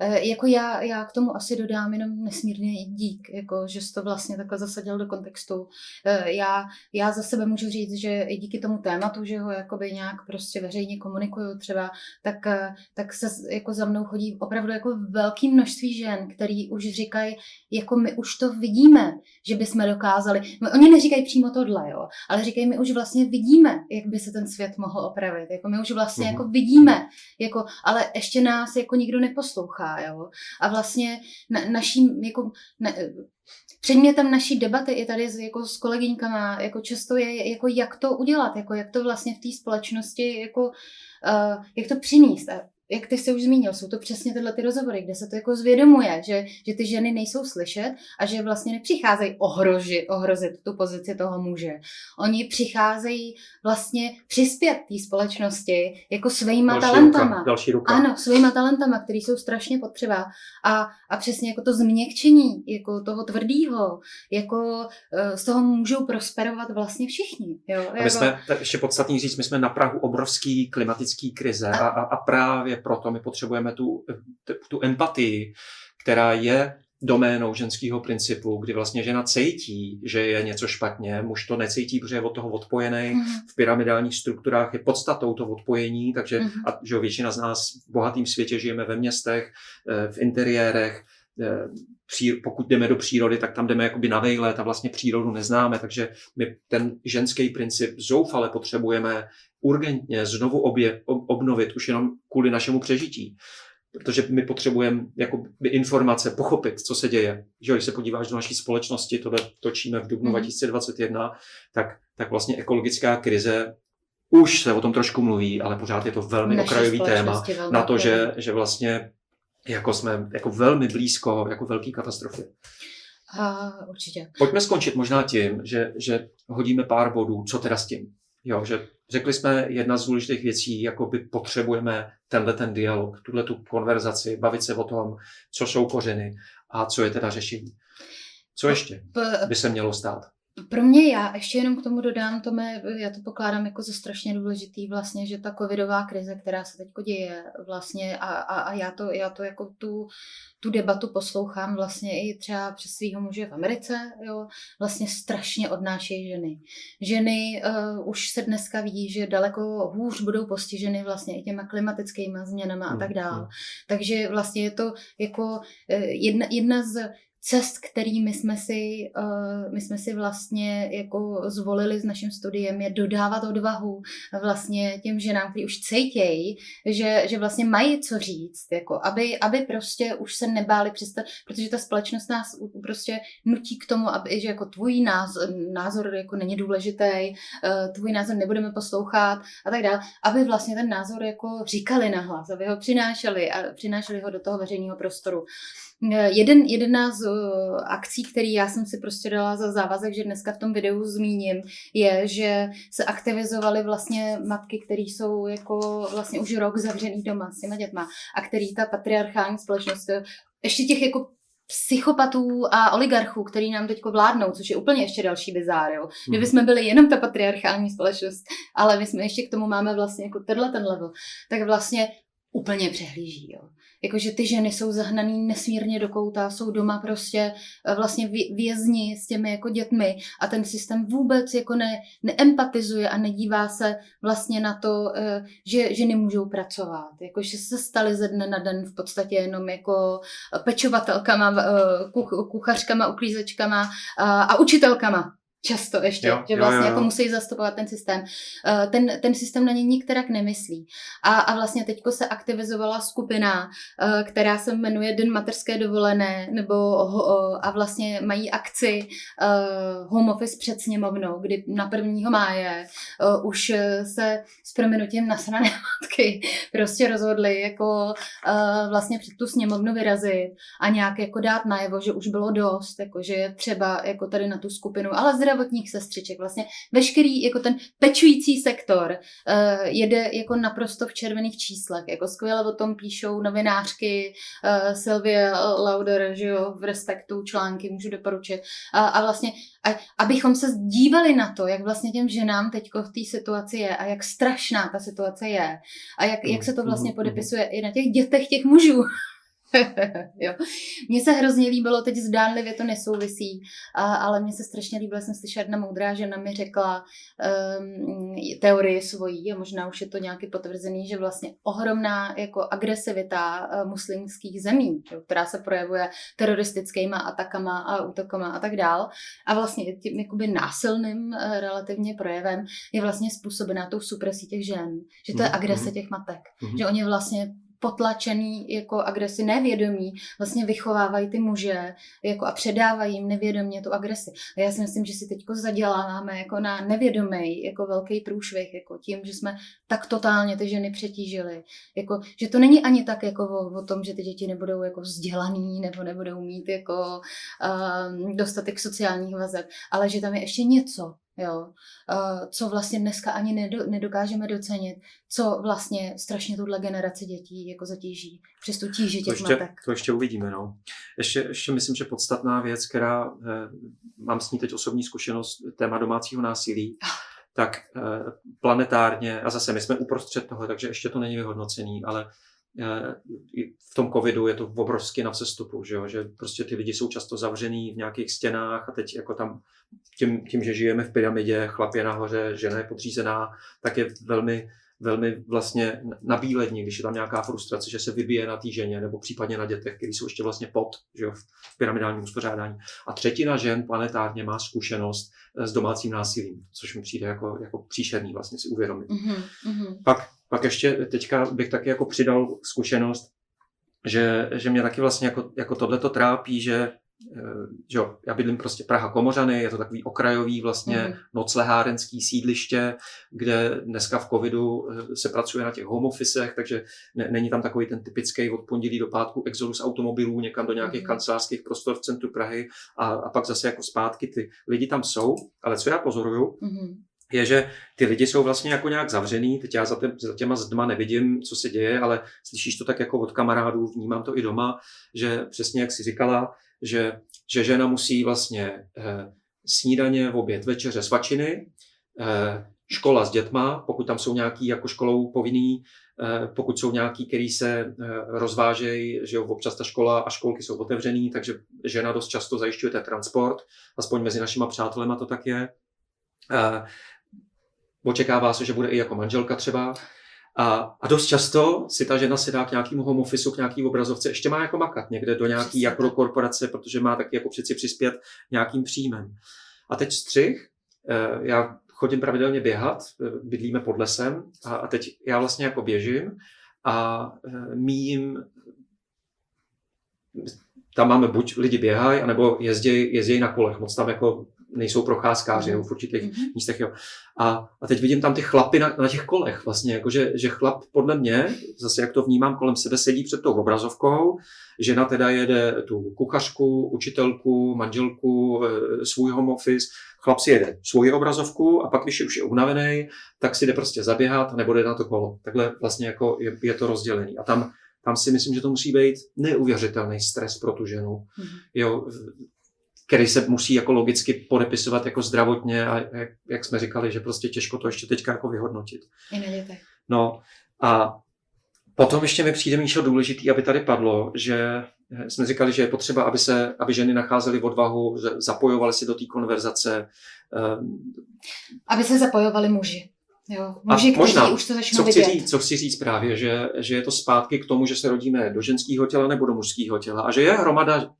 [0.00, 4.02] E, jako já, já k tomu asi dodám jenom nesmírně dík, jako, že jsi to
[4.02, 5.68] vlastně takhle zasadil do kontextu.
[6.04, 9.92] E, já, já za sebe můžu říct, že i díky tomu tématu, že ho jakoby
[9.92, 11.90] nějak prostě veřejně komunikuju třeba,
[12.22, 16.84] tak, e, tak se jako za mnou chodí opravdu jako velké množství žen, který už
[16.94, 17.36] říkají,
[17.70, 19.12] jako my už to vidíme,
[19.48, 20.40] že bychom dokázali.
[20.62, 24.30] No, Oni neříkají přímo tohle, jo, ale říkají, my už vlastně vidíme, jak by se
[24.32, 25.50] ten svět mohl opravit.
[25.50, 26.37] Jako my už vlastně Mhm.
[26.38, 27.08] Jako vidíme,
[27.38, 30.30] jako, ale ještě nás jako nikdo neposlouchá, jo.
[30.60, 31.20] A vlastně
[31.50, 32.92] na, naším, jako, na,
[33.80, 38.16] předmětem naší debaty i tady s, jako s kolegyňkama, jako často je, jako jak to
[38.16, 42.48] udělat, jako jak to vlastně v té společnosti, jako, uh, jak to přinést.
[42.48, 42.60] A
[42.90, 45.56] jak ty jsi už zmínil, jsou to přesně tyhle ty rozhovory, kde se to jako
[45.56, 51.14] zvědomuje, že, že ty ženy nejsou slyšet a že vlastně nepřicházejí ohrožit, ohrozit tu pozici
[51.14, 51.72] toho muže.
[52.18, 53.34] Oni přicházejí
[53.64, 57.24] vlastně přispět té společnosti jako svýma Další talentama.
[57.38, 57.94] ruka, další ruka.
[57.94, 60.24] Ano, svýma talentama, který jsou strašně potřeba.
[60.64, 64.00] A, a přesně jako to změkčení, jako toho tvrdýho,
[64.32, 67.58] jako eh, z toho můžou prosperovat vlastně všichni.
[67.68, 67.80] Jo?
[67.90, 71.68] A my Jako, jsme, je ještě podstatný říct, my jsme na Prahu obrovský klimatický krize
[71.68, 74.04] a, a, a právě proto my potřebujeme tu,
[74.68, 75.52] tu empatii,
[76.02, 81.56] která je doménou ženského principu, kdy vlastně žena cítí, že je něco špatně, muž to
[81.56, 83.10] necítí, protože je od toho odpojený.
[83.14, 86.50] Mhm, V pyramidálních strukturách je podstatou to odpojení, takže mhm.
[86.66, 89.52] a, že většina z nás v bohatém světě žijeme ve městech,
[89.88, 91.04] eh, v interiérech,
[92.44, 96.08] pokud jdeme do přírody, tak tam jdeme jakoby na vejlet a vlastně přírodu neznáme, takže
[96.36, 99.28] my ten ženský princip zoufale potřebujeme
[99.60, 103.36] urgentně znovu obje, ob, obnovit už jenom kvůli našemu přežití.
[103.92, 107.44] Protože my potřebujeme jako informace, pochopit, co se děje.
[107.60, 110.32] Že když se podíváš do naší společnosti, tohle točíme v dubnu Mhm.
[110.32, 111.30] 2021,
[111.74, 111.86] tak,
[112.16, 113.74] tak vlastně ekologická krize
[114.30, 117.72] už se o tom trošku mluví, ale pořád je to velmi Naší okrajový téma velmi
[117.72, 119.12] na to, že, že vlastně
[119.68, 122.44] jako jsme jako velmi blízko jako velký katastrofě.
[123.38, 124.30] A, určitě.
[124.38, 128.14] Pojďme skončit možná tím, že, že hodíme pár bodů, co teda s tím.
[128.44, 133.42] Jo, že řekli jsme jedna z důležitých věcí, jako by potřebujeme tenhle ten dialog, tuhle
[133.42, 135.16] tu konverzaci, bavit se o tom,
[135.50, 136.34] co jsou kořeny
[136.70, 137.70] a co je teda řešení.
[138.54, 139.02] Co ještě
[139.48, 140.37] by se mělo stát?
[140.70, 144.34] Pro mě já ještě jenom k tomu dodám, Tome, já to pokládám jako za strašně
[144.34, 148.90] důležitý vlastně, že ta covidová krize, která se teď děje vlastně a, a, a já,
[148.90, 150.08] to, já to jako tu,
[150.60, 154.48] tu debatu poslouchám vlastně i třeba přes svého muže v Americe, jo,
[154.78, 156.60] vlastně strašně odnášejí ženy.
[157.00, 157.62] Ženy
[157.98, 159.60] uh, už se dneska vidí, že daleko
[159.94, 163.38] hůř budou postiženy vlastně i těma klimatickými změnama a tak Hmm, dále.
[163.38, 163.48] hmm.
[163.88, 167.10] Takže vlastně je to jako eh, jedna, jedna z
[167.40, 172.90] cest, kterými jsme si, uh, my jsme si vlastně jako zvolili s naším studiem, je
[172.90, 174.02] dodávat odvahu
[174.42, 179.58] vlastně těm ženám, kteří už cejtějí, že, že vlastně mají co říct, jako aby, aby
[179.58, 182.46] prostě už se nebáli přestat, protože ta společnost nás
[182.82, 188.12] prostě nutí k tomu, aby, že jako tvůj názor, názor jako není důležitý, uh, tvůj
[188.12, 192.76] názor nebudeme poslouchat a tak dále, aby vlastně ten názor jako říkali nahlas, aby ho
[192.76, 195.44] přinášeli a přinášeli ho do toho veřejného prostoru.
[196.12, 200.24] Eh, jeden, jedna z uh, akcí, který já jsem si prostě dala za závazek, že
[200.24, 201.62] dneska v tom videu zmíním,
[201.94, 207.60] je, že se aktivizovaly vlastně matky, které jsou jako vlastně už rok zavřený doma s
[207.60, 210.22] těma dětma a který ta patriarchální společnost, eh,
[210.62, 211.26] ještě těch jako
[211.66, 215.92] psychopatů a oligarchů, který nám teď vládnou, což je úplně ještě další bizár.
[215.92, 216.08] Jo.
[216.28, 218.44] Kdyby jsme byli jenom ta patriarchální společnost,
[218.74, 221.12] ale my jsme ještě k tomu máme vlastně jako tenhle ten level,
[221.50, 222.08] tak vlastně
[222.52, 223.52] úplně přehlíží.
[223.52, 223.68] Jo.
[224.02, 227.54] Jakože ty ženy jsou zahnaný nesmírně do kouta, jsou doma prostě
[227.86, 233.16] eh, vlastně vězni s těmi jako dětmi a ten systém vůbec jako ne, neempatizuje a
[233.16, 237.10] nedívá se vlastně na to, eh, že ženy můžou pracovat.
[237.20, 240.20] Jakože se staly ze dne na den v podstatě jenom jako
[240.64, 245.37] pečovatelkama, eh, kuchařkama, uklízečkama a učitelkama.
[245.62, 246.88] Často ještě, jo, že vlastně jo, jo.
[246.88, 248.24] jako musí zastupovat ten systém.
[248.66, 250.86] Eh, ten, ten systém na ně nikterak nemyslí.
[251.22, 253.70] A, a vlastně teďko se aktivizovala skupina,
[254.02, 256.98] eh, která se jmenuje Den materské dovolené, nebo
[257.62, 259.08] a vlastně mají akci
[259.42, 259.46] eh,
[260.08, 262.30] Home Office před sněmovnou, kdy na 1.
[262.30, 262.86] máje
[263.44, 263.72] už
[264.14, 266.40] se s proměnutím nasrané matky
[266.72, 268.14] prostě rozhodli jako
[268.88, 273.22] vlastně před tu sněmovnu vyrazit a nějak jako dát najevo, že už bylo dost, jako
[273.22, 277.76] že je třeba jako tady na tu skupinu, ale zdravotních sestřiček, vlastně veškerý jako ten
[277.98, 282.04] pečující sektor uh, jede jako naprosto v červených číslech.
[282.08, 288.10] Jako skvěle o tom píšou novinářky uh, Sylvia Lauder, že jo, v Respektu články můžu
[288.10, 288.60] doporučit.
[288.94, 289.52] A, a vlastně,
[289.84, 293.96] a, abychom se dívali na to, jak vlastně těm ženám teď v té situaci je
[293.96, 295.78] a jak strašná ta situace je
[296.18, 297.14] a jak, jak se to vlastně mm-hmm.
[297.14, 299.02] podepisuje i na těch dětech těch mužů.
[300.40, 300.54] jo.
[301.08, 303.60] Mně se hrozně líbilo, teď zdánlivě to nesouvisí,
[303.94, 307.04] a, ale mně se strašně líbilo, jsem slyšela, jedna moudrá žena mi řekla
[307.80, 313.68] um, teorii svojí a možná už je to nějaký potvrzený, že vlastně ohromná jako agresivita
[313.68, 319.08] uh, muslimských zemí, jo, která se projevuje teroristickými atakama a útokama a tak dál
[319.46, 325.00] a vlastně tím jakoby násilným uh, relativně projevem je vlastně způsobená tou supresí těch žen,
[325.26, 325.94] že to je mhm, agrese mhm.
[325.94, 326.78] těch matek, mm-hmm.
[326.78, 331.94] že oni vlastně potlačený jako agresi nevědomí, vlastně vychovávají ty muže
[332.24, 334.30] jako a předávají jim nevědomě tu agresi.
[334.56, 338.98] A já si myslím, že si teď zaděláváme jako na nevědomý, jako velký průšvih, jako
[338.98, 339.56] tím, že jsme
[339.86, 341.62] tak totálně ty ženy přetížili.
[341.96, 345.00] Jako, že to není ani tak jako o, o tom, že ty děti nebudou jako
[345.00, 347.20] vzdělaný nebo nebudou mít jako
[348.20, 351.72] um, dostatek sociálních vazeb, ale že tam je ještě něco, jo,
[352.12, 354.96] uh, co vlastně dneska ani nedo, nedokážeme docenit,
[355.28, 359.80] co vlastně strašně tuhle generaci dětí jako zatíží, přes tu tíži těch to ještě, matek.
[359.84, 360.76] To ještě uvidíme, no.
[361.18, 363.68] Ještě, ještě myslím, že podstatná věc, která, eh,
[364.18, 367.08] mám s ní teď osobní zkušenost, téma domácího násilí, ah.
[367.54, 368.00] tak eh,
[368.60, 372.30] planetárně, a zase my jsme uprostřed toho, takže ještě to není vyhodnocený, ale Eh,
[373.92, 376.08] v tom covidu je to obrovsky na vzestupu, že, jo?
[376.08, 379.60] že prostě ty lidi jsou často zavřený v nějakých stěnách a teď jako tam
[380.18, 383.50] tím, tím, že žijeme v pyramidě, chlap je nahoře, žena je podřízená,
[383.82, 384.68] tak je velmi
[385.00, 389.18] velmi vlastně nabílední, když je tam nějaká frustrace, že se vybije na té ženě nebo
[389.18, 390.88] případně na dětech, kteří jsou ještě vlastně pod
[391.18, 391.32] že jo,
[391.74, 392.78] v pyramidálním uspořádání.
[393.06, 397.78] A třetina žen planetárně má zkušenost eh, s domácím násilím, což mi přijde jako, jako
[397.78, 399.08] příšerný vlastně si uvědomit.
[399.08, 400.02] Mm-hmm.
[400.04, 400.18] Pak,
[400.48, 403.32] pak ještě teďka bych taky jako přidal zkušenost,
[404.06, 406.92] že, že mě taky vlastně jako, jako tohle to trápí, že
[407.36, 411.14] Eh, že jo, já bydlím prostě Praha Komořany, je to takový okrajový vlastně mm.
[411.34, 412.96] noclehárenský sídliště,
[413.30, 416.84] kde dneska v covidu eh, se pracuje na těch home officech, takže
[417.14, 421.00] ne, není tam takový ten typický od pondělí do pátku exodus automobilů někam do nějakých
[421.00, 421.06] mm.
[421.06, 422.68] kancelářských prostor v centru Prahy
[422.98, 427.07] a, a pak zase jako zpátky ty lidi tam jsou, ale co já pozoruju, mm
[427.32, 430.56] je, že ty lidi jsou vlastně jako nějak zavřený, teď já za, tě, za těma
[430.56, 434.42] zdma nevidím, co se děje, ale slyšíš to tak jako od kamarádů, vnímám to i
[434.42, 434.78] doma,
[435.14, 437.12] že přesně jak si říkala, že,
[437.52, 439.32] že žena musí vlastně eh,
[439.66, 441.70] snídaně, oběd, večeře, svačiny,
[442.20, 445.82] eh, škola s dětma, pokud tam jsou nějaký jako školou povinný,
[446.22, 447.94] eh, pokud jsou nějaký, který se eh,
[448.26, 452.90] rozvážejí, že jo, občas ta škola a školky jsou otevřený, takže žena dost často zajišťuje
[452.90, 453.62] ten transport,
[453.98, 455.68] aspoň mezi našima přátelema to tak je.
[458.08, 459.94] Očekává se, že bude i jako manželka třeba.
[460.56, 463.84] A, a dost často si ta žena se dá k nějakému home officeu, k nějaký
[463.84, 467.74] obrazovce, ještě má jako makat někde do nějaký jako korporace, protože má taky jako přeci
[467.74, 468.14] přispět
[468.50, 469.34] nějakým příjmem.
[469.90, 470.68] A teď střih,
[471.08, 475.82] eh, já chodím pravidelně běhat, eh, bydlíme pod lesem a, a teď já vlastně jako
[475.82, 476.36] běžím
[476.84, 478.44] a eh, míjím
[480.94, 485.70] tam máme buď lidi běhají, anebo jezdí, jezdí na kolech, moc tam jako nejsou procházkáři
[485.70, 486.46] nebo v určitých Mhm.
[486.54, 486.80] místech.
[486.80, 486.92] Jo.
[487.40, 490.48] A, a teď vidím tam ty chlapy na, na těch kolech vlastně, jako že, že
[490.48, 494.36] chlap podle mě, zase jak to vnímám kolem sebe, sedí před tou obrazovkou,
[494.80, 499.86] žena teda jede tu kuchařku, učitelku, manželku, eh, svůj home office,
[500.24, 503.08] chlap si jede svoji obrazovku a pak, když je už je unavený,
[503.40, 505.38] tak si jde prostě zaběhat nebo jde na to kolo.
[505.44, 507.38] Takhle vlastně jako je, je to rozdělený.
[507.38, 507.70] A tam,
[508.04, 511.48] tam si myslím, že to musí být neuvěřitelný stres pro tu ženu, Mhm.
[511.74, 512.06] jo,
[513.06, 517.48] který se musí jako logicky podepisovat jako zdravotně a jak, jak jsme říkali, že prostě
[517.48, 519.00] těžko to ještě teďka jako vyhodnotit.
[519.32, 519.82] I na dětech.
[520.08, 520.40] No
[520.82, 521.18] a
[521.94, 524.84] potom ještě mi přijde, Míšo, důležitý, aby tady padlo, že
[525.28, 529.24] jsme říkali, že je potřeba, aby, se, aby ženy nacházely odvahu, zapojovaly se do té
[529.26, 530.08] konverzace.
[530.56, 531.12] ehm,
[531.86, 533.10] Aby se zapojovali muži.
[533.50, 535.32] Jo, muži, kteří možná, už to Co chci, vidět.
[535.32, 538.50] říct, co chci říct právě, že, že je to zpátky k tomu, že se rodíme
[538.50, 541.10] do ženského těla nebo do mužského těla a že je hromada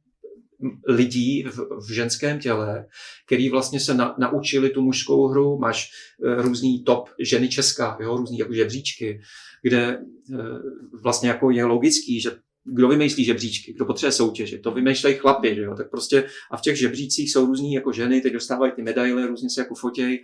[0.88, 2.86] lidí v, v ženském těle,
[3.26, 5.90] který vlastně se na, naučili tu mužskou hru, máš
[6.24, 9.20] e, různý top ženy česká, jo, různý jako žebříčky,
[9.62, 9.98] kde e,
[11.02, 12.30] vlastně jako je logický, že
[12.64, 16.60] kdo vymýšlí žebříčky, kdo potřebuje soutěže, to vymýšlejí chlapi, že jo, tak prostě a v
[16.60, 20.18] těch žebřících jsou různý jako ženy, teď dostávají ty medaile, různě se jako fotějí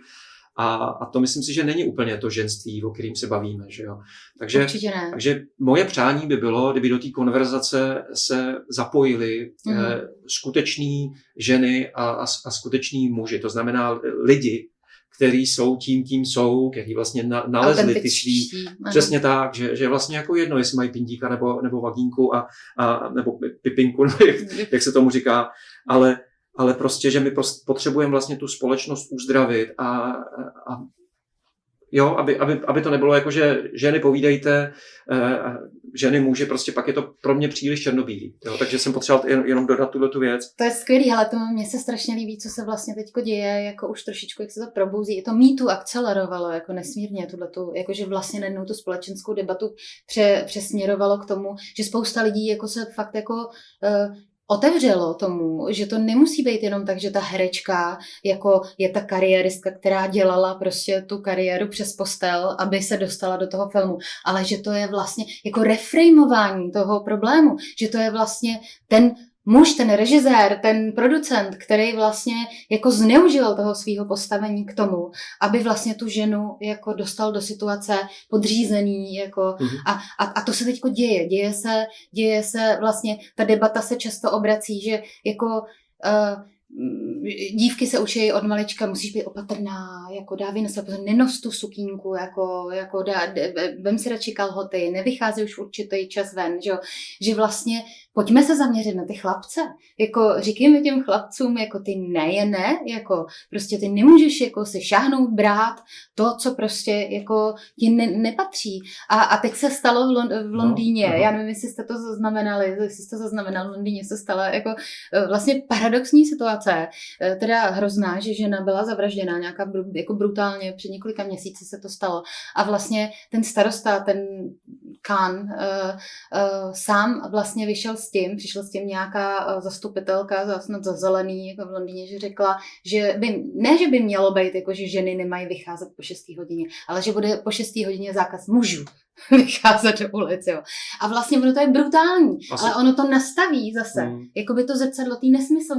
[0.57, 3.83] a, a to myslím si, že není úplně to ženství, o kterým se bavíme, že
[3.83, 3.97] jo.
[4.39, 5.07] Takže Určitě ne.
[5.11, 9.77] takže moje přání by bylo, kdyby do té konverzace se zapojili Mhm.
[9.77, 9.83] mm.
[10.27, 11.07] skuteční
[11.39, 13.39] ženy a, a, a skuteční muži.
[13.39, 14.69] To znamená lidi,
[15.15, 18.49] kteří jsou tím, tím jsou, kteří vlastně na, nalezli ty svý.
[18.89, 23.09] Přesně tak, že, že vlastně jako jedno, jestli mají pindíka nebo, nebo vagínku a, a,
[23.09, 25.49] nebo pipinku, nebo jak, jak se tomu říká,
[25.87, 26.19] ale,
[26.57, 27.31] ale prostě, že my
[27.65, 30.11] potřebujeme vlastně tu společnost uzdravit a,
[30.71, 30.81] a
[31.91, 34.73] jo, aby, aby, aby to nebylo jako, že ženy povídejte,
[35.11, 35.57] eh,
[35.95, 38.35] ženy muži, prostě pak je to pro mě příliš černobílý.
[38.45, 40.53] Jo, takže jsem potřeboval jen, jenom dodat tuhle tu věc.
[40.55, 43.89] To je skvělý, ale to mně se strašně líbí, co se vlastně teď děje, jako
[43.89, 45.17] už trošičku, jak se to probouzí.
[45.17, 49.73] I to mýtu akcelerovalo jako nesmírně, tuhletu, jakože vlastně najednou tu společenskou debatu
[50.07, 54.15] pře, přesměrovalo k tomu, že spousta lidí jako se fakt jako uh,
[54.47, 59.71] otevřelo tomu, že to nemusí být jenom tak, že ta herečka jako je ta kariéristka,
[59.71, 64.57] která dělala prostě tu kariéru přes postel, aby se dostala do toho filmu, ale že
[64.57, 69.15] to je vlastně jako reframování toho problému, že to je vlastně ten
[69.45, 72.33] muž, ten režisér, ten producent, který vlastně
[72.71, 75.11] jako zneužil toho svého postavení k tomu,
[75.41, 77.97] aby vlastně tu ženu jako dostal do situace
[78.29, 79.77] podřízený, jako Mhm.
[79.85, 81.27] a, a, a to se teďko děje.
[81.27, 86.43] Děje se, děje se vlastně, ta debata se často obrací, že jako uh,
[87.59, 92.15] dívky se učí od malička, musíš být opatrná, jako dávej na sebe nenos tu sukínku,
[92.15, 93.21] jako, jako dá,
[93.81, 96.71] vem si radši kalhoty, nevychází už určitý čas ven, že,
[97.21, 97.83] že vlastně
[98.15, 99.61] pojďme se zaměřit na ty chlapce,
[99.99, 104.81] jako říkejme těm chlapcům, jako ty ne je ne, jako prostě ty nemůžeš jako si
[104.81, 105.75] šáhnout, brát
[106.15, 108.79] to, co prostě jako ti ne, nepatří.
[109.09, 111.15] A, a teď se stalo v, Lon- v Londýně, aha.
[111.15, 114.69] já nevím, jestli jste to zaznamenali, jestli jste to zaznamenali, v Londýně se stala jako
[115.13, 116.87] eh, vlastně paradoxní situace,
[117.21, 121.89] eh, teda hrozná, že žena byla zavražděná nějaká jako brutálně, před několika měsíci se to
[121.89, 122.23] stalo.
[122.55, 124.17] A vlastně ten starosta, ten
[125.01, 130.59] Khan, uh, uh, sám vlastně vyšel s tím, přišel s tím nějaká uh, zastupitelka, za,
[130.59, 134.55] snad za zelený, jako v Londýně, že řekla, že by, ne, že by mělo být,
[134.55, 136.37] jako že ženy nemají vycházet po 6.
[136.37, 137.75] hodině, ale že bude po 6.
[137.75, 138.85] hodině zákaz mužů
[139.31, 140.61] vycházet do ulic, jo.
[141.01, 144.21] A vlastně ono to je brutální, Asi- ale ono to nastaví zase, Mm.
[144.35, 145.73] jako by to zrcadlo té nesmysl,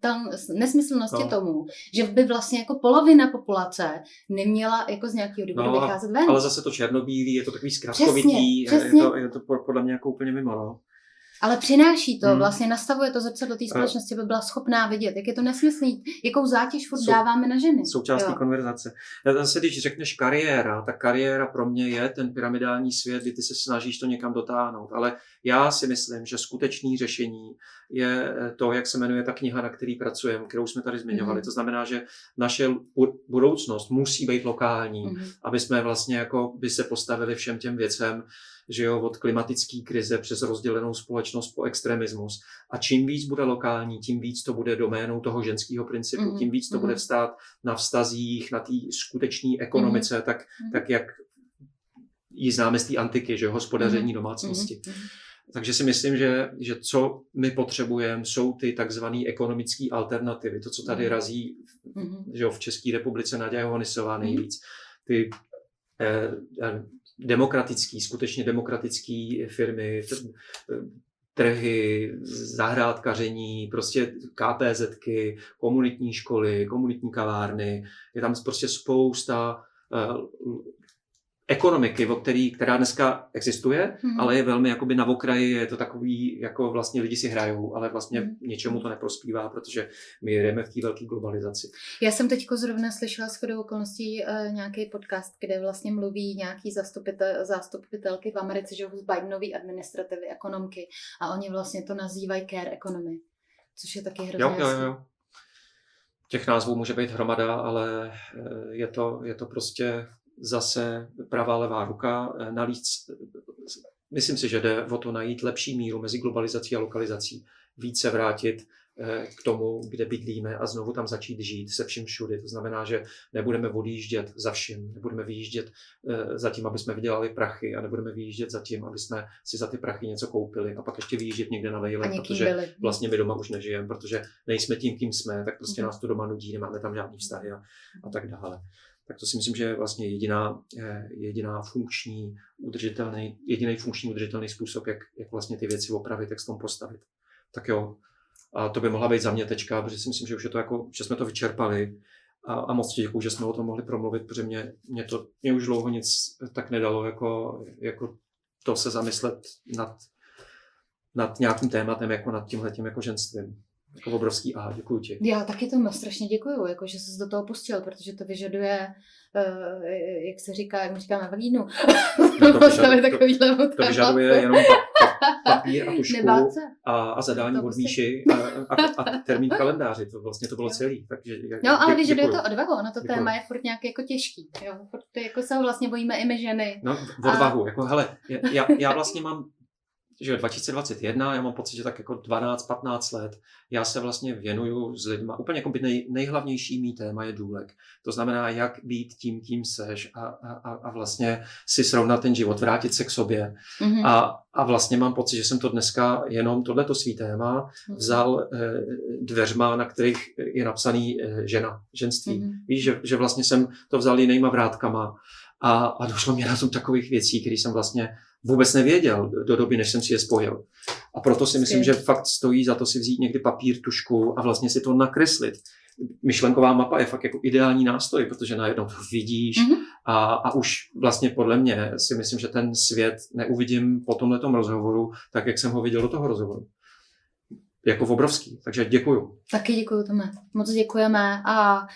[0.00, 1.28] tam, nesmyslnosti No.
[1.28, 6.24] tomu, že by vlastně jako polovina populace neměla jako z nějakého důvodu No, vycházet ven.
[6.30, 9.82] Ale zase to černobílý, je to takový zkratkovitý, Přesně, je, to, je to po- podle
[9.82, 10.50] mě jako úplně mimo.
[10.50, 10.80] No.
[11.42, 12.38] Ale přináší to, Hmm.
[12.38, 16.46] vlastně nastavuje to zrcadlo té společnosti, aby byla schopná vidět, jak je to nesmyslný, jakou
[16.46, 17.86] zátěž furt Sou- dáváme na ženy.
[17.86, 18.36] součástí Jo.
[18.38, 18.92] konverzace.
[19.26, 23.42] Já Zase, když řekneš kariéra, tak kariéra pro mě je ten pyramidální svět, kdy ty
[23.42, 24.90] se snažíš to někam dotáhnout.
[24.92, 27.50] Ale já si myslím, že skutečný řešení
[27.90, 31.36] je to, jak se jmenuje ta kniha, na který pracujeme, kterou jsme tady zmiňovali.
[31.38, 31.44] Mhm.
[31.44, 32.02] To znamená, že
[32.36, 35.24] naše bu- budoucnost musí být lokální, Mhm.
[35.44, 38.22] aby jsme vlastně jako by se postavili všem těm věcem,
[38.68, 42.40] že jo, od klimatické krize přes rozdělenou společnost po extremismus.
[42.70, 46.50] A čím víc bude lokální, tím víc to bude doménou toho ženského principu, Mhm, tím
[46.50, 46.80] víc to mhm.
[46.86, 47.30] bude vstát
[47.64, 48.72] na vztazích, na té
[49.06, 50.72] skutečné ekonomice, tak, Mhm.
[50.72, 51.02] tak jak
[52.30, 54.80] ji známe z té antiky, že hospodaření domácnosti.
[54.86, 54.94] Mhm.
[55.52, 60.60] Takže si myslím, že, že co my potřebujeme, jsou ty takzvané ekonomické alternativy.
[60.60, 61.10] To, co tady Mhm.
[61.12, 61.56] razí
[61.94, 62.24] Mhm.
[62.34, 64.26] že jo, v České republice Naděja Johannisová Mhm.
[64.26, 64.60] nejvíc.
[65.04, 65.30] Ty
[66.00, 66.30] eh,
[66.62, 66.84] eh,
[67.18, 70.02] demokratický, skutečně demokratický firmy,
[71.34, 72.12] trhy,
[72.56, 77.84] zahrádkaření, prostě KPZky, komunitní školy, komunitní kavárny.
[78.14, 79.62] Je tam prostě spousta
[79.94, 80.14] eh,
[81.50, 84.20] ekonomiky, o který, která dneska existuje, Mhm.
[84.20, 87.88] ale je velmi jakoby na okraji, je to takový, jako vlastně lidi si hrajou, ale
[87.88, 88.36] vlastně Mhm.
[88.40, 89.90] něčemu to neprospívá, protože
[90.22, 91.68] my jedeme v té velké globalizaci.
[92.02, 97.44] Já jsem teď zrovna slyšela shodou okolností uh, nějaký podcast, kde vlastně mluví nějaký zastupitel,
[97.46, 100.88] zastupitelky v Americe, že z Bidenové administrativy, ekonomky
[101.20, 103.18] a oni vlastně to nazývají care economy,
[103.76, 104.82] což je taky hrozně Jo, jo, hezký.
[104.82, 105.02] jo.
[106.30, 110.06] Těch názvů může být hromada, ale eh, je to, je to prostě
[110.40, 112.34] zase pravá levá ruka.
[112.40, 113.14] Eh, Navíc eh,
[114.10, 117.44] myslím si, že jde o to najít lepší míru mezi globalizací a lokalizací.
[117.76, 118.66] Více vrátit
[119.00, 122.40] eh, k tomu, kde bydlíme a znovu tam začít žít se vším všudy.
[122.42, 123.02] To znamená, že
[123.32, 125.70] nebudeme odjíždět za vším, nebudeme vyjíždět
[126.10, 129.56] eh, za tím, aby jsme vydělali prachy a nebudeme vyjíždět za tím, aby jsme si
[129.58, 132.74] za ty prachy něco koupili a pak ještě vyjíždět někde na vejlet, někým protože byli.
[132.80, 135.86] vlastně my doma už nežijeme, protože nejsme tím, kým jsme, tak prostě Mhm.
[135.86, 137.62] nás to doma nudí, nemáme tam žádný vztahy a,
[138.04, 138.60] a tak dále.
[139.08, 144.48] Tak to si myslím, že je vlastně jediná, eh, jediná funkční, udržitelný, jediný funkční udržitelný
[144.48, 147.00] způsob, jak, jak vlastně ty věci opravit, jak se tomu postavit.
[147.54, 147.96] Tak jo,
[148.54, 150.58] a to by mohla být za mě tečka, protože si myslím, že už je to
[150.58, 152.00] jako, že jsme to vyčerpali
[152.44, 155.28] a, a moc ti děkuju, že jsme o tom mohli promluvit, protože mě, mě to
[155.42, 158.18] mě už dlouho nic tak nedalo, jako, jako
[158.64, 159.40] to se zamyslet
[159.76, 159.96] nad,
[161.14, 163.62] nad nějakým tématem, jako nad tímhletím jako ženstvím.
[163.96, 165.18] Jako obrovský a děkuji ti.
[165.22, 168.86] Já taky tomu strašně děkuju, jako, že jsi do toho pustil, protože to vyžaduje,
[169.36, 169.84] uh,
[170.28, 171.66] jak se říká, jak my říkáme, vagínu.
[172.40, 173.88] No to vyžaduje- takovýhle To témat.
[173.88, 174.56] vyžaduje jenom
[175.00, 175.06] pa,
[175.44, 176.26] pa, papír a tušku
[176.84, 178.34] a, a zadání To od Míši a,
[178.74, 180.06] a, a termín v kalendáři.
[180.06, 181.06] To vlastně to bylo celý.
[181.06, 183.16] Takže, No, ale vyžaduje to odvahu, ono to Děkuju.
[183.18, 184.48] téma je furt nějak jako těžký.
[184.64, 184.74] Jo?
[184.90, 186.80] Furt jako se ho vlastně bojíme i my ženy.
[186.84, 187.66] No, odvahu.
[187.66, 188.16] Jako, hele,
[188.52, 189.44] já, já vlastně mám
[190.20, 193.40] že 2021, já mám pocit, že tak jako 12-15 let,
[193.70, 197.72] já se vlastně věnuju s lidma, úplně jako by nej, nejhlavnější mý téma je důlek.
[198.04, 202.60] To znamená, jak být tím, kým seš a, a, a- vlastně si srovnat ten život,
[202.60, 203.54] vrátit se k sobě.
[203.80, 204.06] Mhm.
[204.06, 208.58] A, a vlastně mám pocit, že jsem to dneska jenom tohleto svý téma vzal eh,
[209.20, 210.24] dveřma, na kterých
[210.54, 212.38] je napsaný eh, žena, ženství.
[212.38, 212.52] Mhm.
[212.68, 215.14] Víš, že, že vlastně jsem to vzal jinýma vrátkama
[215.60, 218.08] a, a došlo mě na tom takových věcí, které jsem vlastně
[218.44, 220.64] vůbec nevěděl do doby, než jsem si je spojil.
[221.14, 224.42] A proto si myslím, že fakt stojí za to si vzít někdy papír, tušku a
[224.42, 225.54] vlastně si to nakreslit.
[226.22, 229.76] Myšlenková mapa je fakt jako ideální nástroj, protože najednou to vidíš Mhm.
[230.06, 235.10] a, a už vlastně podle mě si myslím, že ten svět neuvidím po tomhletom rozhovoru
[235.32, 236.66] tak, jak jsem ho viděl do toho rozhovoru.
[237.86, 238.60] Jako v obrovský.
[238.64, 239.38] Takže děkuju.
[239.50, 240.30] Taky děkuji, Tome.
[240.54, 241.86] Moc děkujeme a uh,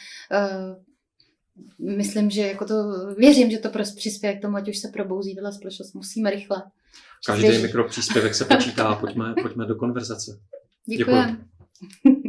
[1.78, 2.74] myslím, že jako to,
[3.18, 5.94] věřím, že to prostě přispěje k tomu, ať už se probouzí tahle společnost.
[5.94, 6.62] Musíme rychle.
[7.26, 8.94] Každý mikropříspěvek se počítá.
[8.94, 10.40] Pojďme, pojďme do konverzace.
[10.86, 11.38] Děkujeme.
[12.04, 12.21] Děkuju.